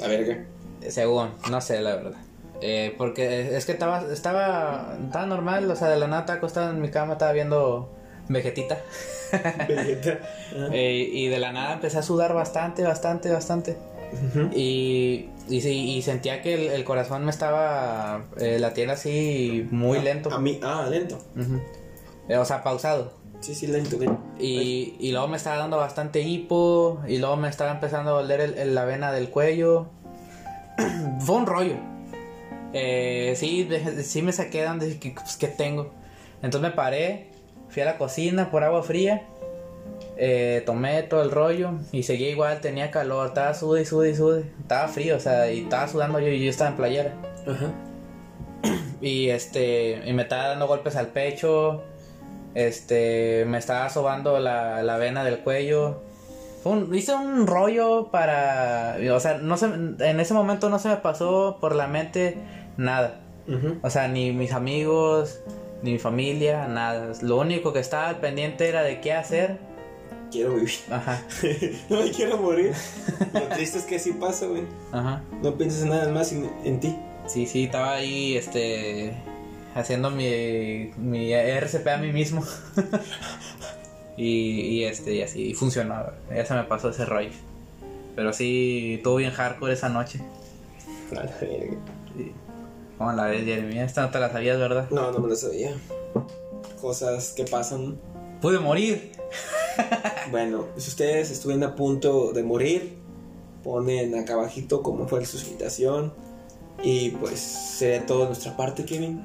A 0.04 0.06
ver, 0.06 0.46
¿qué? 0.80 0.90
Según, 0.90 1.30
no 1.50 1.60
sé 1.62 1.80
la 1.80 1.96
verdad. 1.96 2.20
Eh, 2.62 2.94
porque 2.98 3.56
es 3.56 3.64
que 3.64 3.72
estaba, 3.72 4.02
estaba, 4.12 4.96
estaba 5.04 5.26
normal, 5.26 5.70
o 5.70 5.76
sea, 5.76 5.88
de 5.88 5.96
la 5.98 6.06
nada 6.06 6.20
estaba 6.20 6.38
acostado 6.38 6.70
en 6.70 6.80
mi 6.80 6.90
cama, 6.90 7.14
estaba 7.14 7.32
viendo 7.32 7.90
Vegetita. 8.28 8.78
Vegeta. 9.68 10.18
Ah. 10.54 10.68
Eh, 10.72 11.08
y 11.12 11.28
de 11.28 11.38
la 11.38 11.52
nada 11.52 11.74
empecé 11.74 11.98
a 11.98 12.02
sudar 12.02 12.34
bastante, 12.34 12.82
bastante, 12.82 13.30
bastante. 13.30 13.76
Y, 14.52 15.28
y, 15.48 16.02
sentía 16.02 16.42
que 16.42 16.54
el, 16.54 16.60
el 16.72 16.82
corazón 16.84 17.24
me 17.24 17.30
estaba 17.30 18.24
eh, 18.38 18.58
latiendo 18.58 18.94
así 18.94 19.68
muy 19.70 20.00
lento. 20.00 20.32
A 20.34 20.40
mí, 20.40 20.58
ah, 20.64 20.86
lento. 20.90 21.18
Eh, 22.28 22.36
o 22.36 22.44
sea, 22.44 22.64
pausado. 22.64 23.12
Sí, 23.38 23.54
sí, 23.54 23.68
lento, 23.68 23.96
lento. 23.98 24.18
Y, 24.40 24.96
y 24.98 25.12
luego 25.12 25.28
me 25.28 25.36
estaba 25.36 25.56
dando 25.58 25.76
bastante 25.76 26.20
hipo. 26.22 27.00
Y 27.06 27.18
luego 27.18 27.36
me 27.36 27.48
estaba 27.48 27.70
empezando 27.70 28.10
a 28.10 28.14
doler 28.22 28.40
el- 28.40 28.58
el- 28.58 28.74
la 28.74 28.84
vena 28.84 29.12
del 29.12 29.30
cuello. 29.30 29.86
Fue 31.20 31.36
un 31.36 31.46
rollo. 31.46 31.76
Eh, 32.72 33.34
sí, 33.36 33.64
de- 33.64 34.02
sí 34.04 34.22
me 34.22 34.32
saqué 34.32 34.60
de 34.62 34.66
donde 34.68 34.86
dije, 34.86 35.12
pues, 35.14 35.36
¿qué 35.36 35.48
tengo? 35.48 35.90
Entonces 36.42 36.70
me 36.70 36.74
paré, 36.74 37.26
fui 37.68 37.82
a 37.82 37.84
la 37.86 37.98
cocina 37.98 38.50
por 38.50 38.64
agua 38.64 38.82
fría. 38.82 39.26
eh, 40.22 40.62
tomé 40.66 41.02
todo 41.04 41.22
el 41.22 41.30
rollo 41.30 41.72
y 41.92 42.02
seguía 42.02 42.28
igual, 42.30 42.60
tenía 42.60 42.90
calor, 42.90 43.28
estaba 43.28 43.54
sude 43.54 43.82
y 43.82 43.84
sude 43.86 44.10
y 44.10 44.14
sude. 44.14 44.44
Estaba 44.60 44.86
frío, 44.88 45.16
o 45.16 45.20
sea, 45.20 45.50
y 45.50 45.60
estaba 45.62 45.88
sudando 45.88 46.20
yo 46.20 46.28
y 46.28 46.44
yo 46.44 46.50
estaba 46.50 46.70
en 46.70 46.76
playera. 46.76 47.14
Ajá. 47.46 47.72
Y 49.00 49.30
este, 49.30 50.02
y 50.06 50.12
me 50.12 50.22
estaba 50.22 50.48
dando 50.48 50.66
golpes 50.68 50.94
al 50.96 51.06
pecho. 51.08 51.82
Este, 52.54 53.44
me 53.46 53.56
estaba 53.56 53.88
sobando 53.88 54.38
la, 54.40 54.82
la 54.82 54.98
vena 54.98 55.24
del 55.24 55.38
cuello. 55.38 56.02
Un- 56.64 56.94
hice 56.94 57.14
un 57.14 57.46
rollo 57.46 58.08
para. 58.10 58.98
O 59.14 59.20
sea, 59.20 59.38
no 59.38 59.56
se, 59.56 59.66
en 59.66 60.20
ese 60.20 60.34
momento 60.34 60.68
no 60.68 60.78
se 60.78 60.88
me 60.88 60.96
pasó 60.96 61.56
por 61.62 61.74
la 61.74 61.86
mente 61.86 62.36
nada. 62.80 63.20
Ujú. 63.46 63.78
O 63.82 63.90
sea, 63.90 64.08
ni 64.08 64.32
mis 64.32 64.52
amigos, 64.52 65.40
ni 65.82 65.92
mi 65.92 65.98
familia, 65.98 66.66
nada. 66.68 67.12
Lo 67.22 67.38
único 67.38 67.72
que 67.72 67.80
estaba 67.80 68.08
al 68.08 68.20
pendiente 68.20 68.68
era 68.68 68.82
de 68.82 69.00
qué 69.00 69.12
hacer. 69.12 69.58
Quiero 70.30 70.54
vivir. 70.54 70.70
Ajá, 70.90 71.22
no 71.90 72.02
me 72.02 72.10
quiero 72.10 72.36
morir. 72.38 72.72
Lo 73.32 73.40
triste 73.54 73.78
es 73.78 73.84
que 73.84 73.96
así 73.96 74.12
pasa, 74.12 74.46
güey. 74.46 74.62
ajá. 74.92 75.22
No 75.42 75.56
piensas 75.56 75.82
en 75.82 75.88
nada 75.90 76.08
más 76.12 76.32
en, 76.32 76.48
en 76.64 76.80
ti. 76.80 76.96
Sí, 77.26 77.46
sí, 77.46 77.64
estaba 77.64 77.94
ahí, 77.94 78.36
este, 78.36 79.12
haciendo 79.74 80.10
mi, 80.10 80.92
mi 80.96 81.32
RCP 81.32 81.86
a 81.88 81.96
mí 81.98 82.12
mismo. 82.12 82.44
y, 84.16 84.60
y 84.60 84.84
este, 84.84 85.14
y 85.14 85.22
así, 85.22 85.42
y 85.50 85.54
funcionó. 85.54 85.96
Ya 86.34 86.44
se 86.46 86.54
me 86.54 86.64
pasó 86.64 86.90
ese 86.90 87.04
rollo. 87.04 87.30
Pero 88.14 88.32
sí, 88.32 88.94
estuvo 88.96 89.16
bien 89.16 89.32
hardcore 89.32 89.72
esa 89.72 89.88
noche. 89.88 90.20
Sí. 91.40 91.46
¿Cómo 93.00 93.12
la 93.12 93.24
ves, 93.24 93.46
Jeremy? 93.46 93.78
Esta 93.78 94.02
no 94.02 94.10
te 94.10 94.20
la 94.20 94.30
sabías, 94.30 94.58
¿verdad? 94.58 94.90
No, 94.90 95.10
no 95.10 95.20
me 95.20 95.28
lo 95.28 95.34
sabía. 95.34 95.72
Cosas 96.82 97.32
que 97.32 97.44
pasan. 97.44 97.98
Pude 98.42 98.58
morir. 98.58 99.12
Bueno, 100.30 100.66
si 100.76 100.90
ustedes 100.90 101.30
estuvieran 101.30 101.64
a 101.64 101.74
punto 101.76 102.32
de 102.32 102.42
morir, 102.42 102.98
ponen 103.64 104.14
acá 104.18 104.34
abajito 104.34 104.82
cómo 104.82 105.08
fue 105.08 105.24
su 105.24 105.38
situación. 105.38 106.12
Y 106.82 107.12
pues 107.12 107.40
sería 107.40 108.04
todo 108.04 108.20
de 108.20 108.26
nuestra 108.26 108.54
parte, 108.54 108.84
Kevin. 108.84 109.22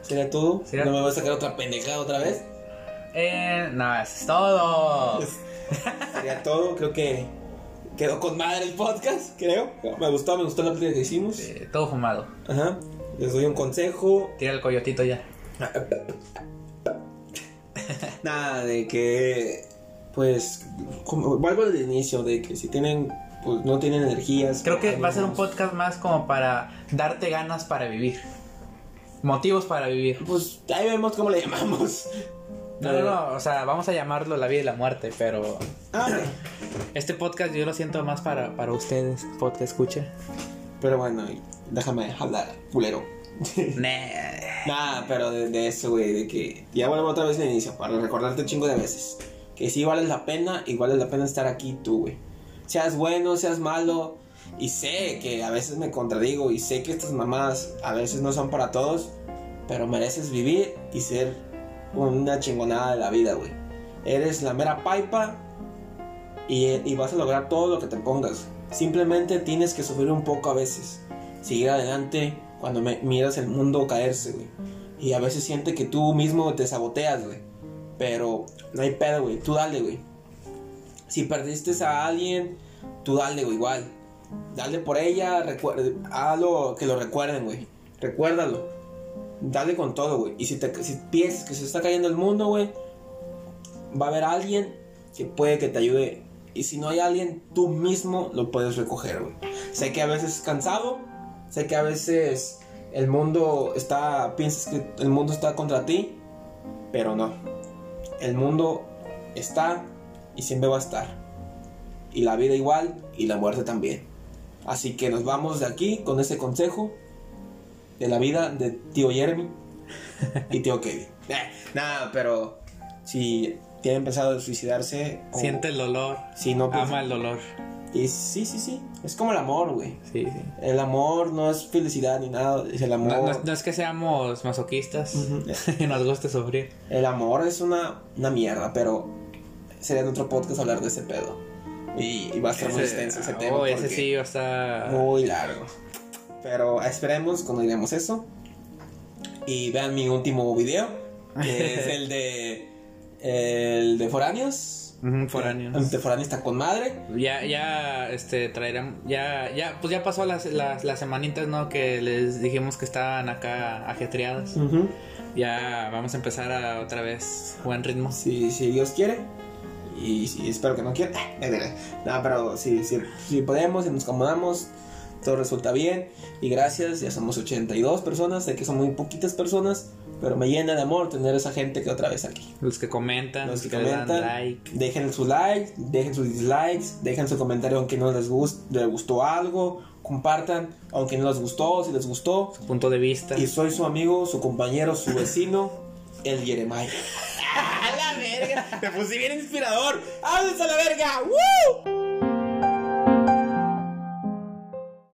Sería 0.00 0.30
todo. 0.30 0.62
Sería- 0.64 0.86
No 0.86 0.92
me 0.92 1.02
voy 1.02 1.10
a 1.10 1.14
sacar 1.14 1.32
otra 1.32 1.56
pendejada 1.56 2.00
otra 2.00 2.20
vez. 2.20 2.42
Eh, 3.14 3.68
no, 3.74 4.00
eso 4.00 4.12
es 4.18 4.26
todo. 4.26 5.20
Sería 6.14 6.42
todo. 6.42 6.74
Creo 6.74 6.94
que 6.94 7.26
quedó 7.98 8.18
con 8.18 8.38
madre 8.38 8.62
el 8.64 8.72
podcast, 8.72 9.38
creo. 9.38 9.72
Me 9.98 10.10
gustó, 10.10 10.38
me 10.38 10.44
gustó 10.44 10.62
la 10.62 10.70
plática 10.70 10.94
que 10.94 11.00
hicimos. 11.00 11.38
Eh, 11.40 11.68
todo 11.70 11.86
fumado. 11.86 12.26
Ajá. 12.48 12.78
Les 13.20 13.32
doy 13.34 13.44
un 13.44 13.52
consejo. 13.52 14.30
Tira 14.38 14.52
el 14.52 14.62
coyotito 14.62 15.04
ya. 15.04 15.22
Nada, 18.22 18.64
de 18.64 18.88
que, 18.88 19.66
pues, 20.14 20.66
como, 21.04 21.36
vuelvo 21.36 21.64
al 21.64 21.76
inicio, 21.76 22.22
de 22.22 22.40
que 22.40 22.56
si 22.56 22.68
tienen, 22.68 23.12
pues 23.44 23.62
no 23.62 23.78
tienen 23.78 24.04
energías. 24.04 24.62
Creo 24.64 24.80
que 24.80 24.96
va 24.96 25.08
a 25.08 25.12
ser 25.12 25.24
un 25.24 25.30
ánimos, 25.30 25.50
podcast 25.50 25.74
más 25.74 25.96
como 25.96 26.26
para 26.26 26.82
darte 26.92 27.28
ganas 27.28 27.66
para 27.66 27.88
vivir. 27.88 28.18
Motivos 29.22 29.66
para 29.66 29.88
vivir. 29.88 30.24
Pues 30.26 30.62
ahí 30.74 30.86
vemos 30.86 31.14
cómo 31.14 31.28
le 31.28 31.42
llamamos. 31.42 32.08
No, 32.80 32.90
no, 32.90 33.02
no, 33.02 33.34
o 33.34 33.40
sea, 33.40 33.66
vamos 33.66 33.86
a 33.90 33.92
llamarlo 33.92 34.38
la 34.38 34.46
vida 34.46 34.60
y 34.60 34.64
la 34.64 34.72
muerte, 34.72 35.12
pero 35.18 35.58
Ah, 35.92 36.08
este 36.94 37.12
podcast 37.12 37.52
yo 37.52 37.66
lo 37.66 37.74
siento 37.74 38.02
más 38.02 38.22
para, 38.22 38.56
para 38.56 38.72
ustedes, 38.72 39.26
podcast 39.38 39.60
escucha. 39.60 40.06
Pero 40.80 40.96
bueno, 40.96 41.26
Déjame 41.70 42.14
hablar, 42.18 42.54
culero. 42.72 43.04
Nah. 43.76 44.66
Nada, 44.66 45.04
pero 45.08 45.30
de, 45.30 45.48
de 45.48 45.68
eso, 45.68 45.90
güey, 45.90 46.12
de 46.12 46.26
que 46.26 46.66
ya 46.74 46.88
volvemos 46.88 47.12
otra 47.12 47.24
vez 47.24 47.38
al 47.38 47.46
inicio, 47.46 47.76
para 47.78 47.98
recordarte 47.98 48.42
un 48.42 48.46
chingo 48.46 48.66
de 48.66 48.76
veces. 48.76 49.16
Que 49.56 49.70
sí 49.70 49.84
vale 49.84 50.06
la 50.06 50.26
pena, 50.26 50.64
y 50.66 50.76
vale 50.76 50.96
la 50.96 51.08
pena 51.08 51.24
estar 51.24 51.46
aquí 51.46 51.78
tú, 51.82 52.00
güey. 52.00 52.18
Seas 52.66 52.96
bueno, 52.96 53.36
seas 53.36 53.58
malo, 53.58 54.18
y 54.58 54.68
sé 54.68 55.18
que 55.22 55.42
a 55.42 55.50
veces 55.50 55.78
me 55.78 55.90
contradigo, 55.90 56.50
y 56.50 56.58
sé 56.58 56.82
que 56.82 56.92
estas 56.92 57.12
mamás 57.12 57.74
a 57.82 57.94
veces 57.94 58.20
no 58.20 58.32
son 58.32 58.50
para 58.50 58.70
todos, 58.70 59.08
pero 59.66 59.86
mereces 59.86 60.30
vivir 60.30 60.74
y 60.92 61.00
ser 61.00 61.36
una 61.94 62.38
chingonada 62.40 62.92
de 62.92 62.98
la 62.98 63.10
vida, 63.10 63.34
güey. 63.34 63.50
Eres 64.04 64.42
la 64.42 64.54
mera 64.54 64.82
paipa 64.82 65.36
y, 66.48 66.66
y 66.66 66.94
vas 66.96 67.12
a 67.12 67.16
lograr 67.16 67.48
todo 67.48 67.74
lo 67.74 67.78
que 67.80 67.86
te 67.86 67.96
pongas. 67.96 68.46
Simplemente 68.70 69.38
tienes 69.38 69.74
que 69.74 69.82
sufrir 69.82 70.10
un 70.10 70.24
poco 70.24 70.50
a 70.50 70.54
veces. 70.54 71.00
Seguir 71.40 71.70
adelante 71.70 72.34
cuando 72.60 72.80
me- 72.82 73.00
miras 73.02 73.38
el 73.38 73.46
mundo 73.48 73.86
caerse, 73.86 74.32
güey. 74.32 74.46
Y 74.98 75.12
a 75.14 75.18
veces 75.20 75.42
siente 75.44 75.74
que 75.74 75.84
tú 75.86 76.12
mismo 76.14 76.54
te 76.54 76.66
saboteas, 76.66 77.24
güey. 77.24 77.38
Pero 77.98 78.46
no 78.74 78.82
hay 78.82 78.92
pedo, 78.92 79.22
güey. 79.22 79.38
Tú 79.38 79.54
dale, 79.54 79.80
güey. 79.80 79.98
Si 81.08 81.24
perdiste 81.24 81.72
a 81.84 82.06
alguien, 82.06 82.58
tú 83.04 83.16
dale, 83.16 83.44
güey, 83.44 83.56
igual. 83.56 83.84
Dale 84.54 84.78
por 84.78 84.96
ella, 84.98 85.44
hazlo 86.12 86.76
que 86.78 86.86
lo 86.86 86.98
recuerden, 86.98 87.44
güey. 87.46 87.66
Recuérdalo. 88.00 88.68
Dale 89.40 89.74
con 89.74 89.94
todo, 89.94 90.18
güey. 90.18 90.34
Y 90.38 90.46
si, 90.46 90.56
te, 90.56 90.72
si 90.84 91.00
piensas 91.10 91.48
que 91.48 91.54
se 91.54 91.64
está 91.64 91.80
cayendo 91.80 92.08
el 92.08 92.14
mundo, 92.16 92.46
güey, 92.46 92.70
va 94.00 94.06
a 94.06 94.08
haber 94.10 94.24
alguien 94.24 94.74
que 95.16 95.24
puede 95.24 95.58
que 95.58 95.68
te 95.68 95.78
ayude. 95.78 96.22
Y 96.52 96.64
si 96.64 96.78
no 96.78 96.88
hay 96.90 96.98
alguien, 97.00 97.42
tú 97.54 97.68
mismo 97.68 98.30
lo 98.34 98.50
puedes 98.50 98.76
recoger, 98.76 99.20
güey. 99.22 99.34
Sé 99.72 99.92
que 99.92 100.02
a 100.02 100.06
veces 100.06 100.36
es 100.36 100.40
cansado, 100.42 100.98
sé 101.50 101.66
que 101.66 101.76
a 101.76 101.82
veces 101.82 102.60
el 102.92 103.06
mundo 103.08 103.74
está, 103.76 104.34
piensas 104.36 104.72
que 104.72 105.02
el 105.02 105.10
mundo 105.10 105.32
está 105.34 105.54
contra 105.54 105.84
ti, 105.84 106.16
pero 106.92 107.14
no. 107.16 107.34
El 108.20 108.34
mundo 108.34 108.82
está 109.34 109.84
y 110.36 110.42
siempre 110.42 110.68
va 110.68 110.76
a 110.76 110.80
estar. 110.80 111.06
Y 112.12 112.22
la 112.22 112.36
vida 112.36 112.54
igual 112.54 112.94
y 113.16 113.26
la 113.26 113.36
muerte 113.36 113.62
también. 113.62 114.04
Así 114.66 114.96
que 114.96 115.10
nos 115.10 115.24
vamos 115.24 115.60
de 115.60 115.66
aquí 115.66 115.98
con 116.04 116.18
ese 116.20 116.36
consejo 116.38 116.90
de 117.98 118.08
la 118.08 118.18
vida 118.18 118.50
de 118.50 118.70
tío 118.70 119.10
Jeremy 119.10 119.48
y 120.50 120.60
tío 120.60 120.80
Kevin. 120.80 121.06
Eh, 121.30 121.34
nada, 121.74 122.10
pero 122.12 122.58
si 123.04 123.56
tienen 123.82 124.02
pensado 124.02 124.34
en 124.34 124.40
suicidarse, 124.40 125.20
o- 125.32 125.38
Siente 125.38 125.68
el 125.68 125.78
dolor. 125.78 126.16
si 126.34 126.56
no 126.56 126.70
pues- 126.70 126.82
Ama 126.82 127.02
el 127.02 127.08
dolor. 127.08 127.38
Y 127.92 128.06
sí, 128.08 128.44
sí, 128.46 128.58
sí. 128.58 128.80
Es 129.04 129.16
como 129.16 129.32
el 129.32 129.38
amor, 129.38 129.72
güey. 129.72 129.96
Sí, 130.12 130.24
sí. 130.24 130.40
El 130.62 130.78
amor 130.78 131.32
no 131.32 131.50
es 131.50 131.66
felicidad 131.66 132.20
ni 132.20 132.28
nada, 132.28 132.64
es 132.72 132.80
el 132.82 132.92
amor. 132.92 133.12
No, 133.12 133.22
no 133.24 133.30
es- 133.32 133.44
no 133.44 133.52
es 133.52 133.62
que 133.62 133.72
seamos 133.72 134.44
masoquistas 134.44 135.14
y 135.78 135.86
nos 135.86 136.04
guste 136.04 136.28
sufrir. 136.28 136.70
El 136.88 137.04
amor 137.06 137.46
es 137.46 137.60
una, 137.60 138.02
una 138.16 138.30
mierda, 138.30 138.72
pero 138.72 139.08
sería 139.80 140.02
en 140.02 140.08
otro 140.08 140.28
podcast 140.28 140.60
hablar 140.60 140.80
de 140.80 140.88
ese 140.88 141.02
pedo. 141.02 141.38
Y, 141.98 142.30
y 142.34 142.40
va 142.40 142.50
a 142.50 142.52
estar 142.52 142.72
muy 142.72 142.82
extenso 142.82 143.18
ese 143.20 143.34
tema. 143.34 143.56
oh, 143.56 143.66
ese 143.66 143.88
sí 143.88 144.14
va 144.14 144.20
a 144.20 144.24
estar. 144.24 144.92
Muy 144.92 145.26
largo. 145.26 145.66
Pero 146.42 146.80
esperemos 146.82 147.42
cuando 147.42 147.62
diremos 147.62 147.92
eso. 147.92 148.24
Y 149.46 149.70
vean 149.72 149.94
mi 149.94 150.08
último 150.08 150.54
video, 150.54 150.86
que 151.42 151.74
es 151.74 151.86
el 151.96 152.08
de. 152.08 152.68
El 153.20 153.98
de 153.98 154.08
Foráneos. 154.08 154.79
Ujú, 155.02 155.28
foráneos. 155.28 155.74
El 155.74 155.88
de 155.88 155.98
Foráneos 155.98 156.28
está 156.28 156.42
con 156.42 156.56
madre. 156.56 156.92
Ya, 157.16 157.44
ya, 157.44 158.10
este, 158.10 158.48
traerán, 158.50 159.00
ya, 159.06 159.50
ya, 159.54 159.78
pues 159.80 159.90
ya 159.90 160.02
pasó 160.02 160.26
las, 160.26 160.44
las, 160.46 160.84
las 160.84 160.98
semanitas, 160.98 161.48
¿no? 161.48 161.68
Que 161.68 162.02
les 162.02 162.42
dijimos 162.42 162.76
que 162.76 162.84
estaban 162.84 163.28
acá 163.28 163.88
ajetreadas. 163.90 164.56
Ya 165.34 165.88
vamos 165.92 166.12
a 166.14 166.16
empezar 166.18 166.52
a 166.52 166.80
otra 166.80 167.00
vez 167.02 167.56
buen 167.64 167.82
ritmo. 167.82 168.12
Si, 168.12 168.50
si 168.50 168.70
Dios 168.70 168.90
quiere. 168.90 169.18
Y 170.02 170.28
si 170.28 170.48
espero 170.48 170.76
que 170.76 170.82
no 170.82 170.92
quiera. 170.92 171.18
No, 172.04 172.22
pero 172.22 172.56
si, 172.56 172.84
si, 172.84 173.00
si 173.28 173.42
podemos, 173.42 173.84
si 173.84 173.90
nos 173.90 174.04
acomodamos, 174.04 174.68
todo 175.24 175.36
resulta 175.36 175.72
bien. 175.72 176.08
Y 176.40 176.48
gracias, 176.48 177.00
ya 177.00 177.10
somos 177.10 177.38
82 177.38 178.02
personas. 178.02 178.44
Sé 178.44 178.54
que 178.54 178.64
son 178.64 178.76
muy 178.76 178.90
poquitas 178.90 179.34
personas, 179.34 179.92
pero 180.20 180.36
me 180.36 180.48
llena 180.48 180.74
de 180.74 180.82
amor 180.82 181.08
tener 181.08 181.34
esa 181.34 181.52
gente 181.52 181.82
que 181.82 181.90
otra 181.90 182.08
vez 182.08 182.24
aquí. 182.24 182.54
Los 182.60 182.78
que 182.78 182.88
comentan, 182.88 183.48
Los 183.48 183.62
que 183.62 183.68
que, 183.70 183.78
le 183.78 183.90
dan 183.90 184.06
comentan, 184.06 184.28
like. 184.44 184.70
dejen 184.74 185.12
su 185.12 185.24
like, 185.24 185.72
dejen 185.76 186.14
sus 186.14 186.28
dislikes, 186.28 187.02
dejen 187.02 187.28
su 187.28 187.38
comentario 187.38 187.78
aunque 187.78 187.96
no 187.96 188.12
les, 188.12 188.30
gust- 188.30 188.60
les 188.70 188.86
gustó 188.88 189.24
algo, 189.24 189.82
compartan 190.02 190.74
aunque 190.92 191.16
no 191.18 191.28
les 191.28 191.38
gustó, 191.38 191.84
si 191.84 191.92
les 191.92 192.06
gustó. 192.06 192.52
Punto 192.66 192.90
de 192.90 192.98
vista. 192.98 193.38
Y 193.38 193.46
soy 193.46 193.70
su 193.70 193.84
amigo, 193.84 194.26
su 194.26 194.40
compañero, 194.40 194.94
su 194.94 195.14
vecino, 195.14 195.70
el 196.24 196.44
Jeremiah. 196.44 196.88
¡A 197.56 197.96
la 197.96 198.18
verga! 198.20 198.78
Me 198.80 198.90
puse 198.92 199.18
bien 199.18 199.38
inspirador. 199.38 200.00
¡Háblense 200.22 200.62
a 200.62 200.66
la 200.66 200.76
verga! 200.76 201.20
¡Woo! 201.24 201.99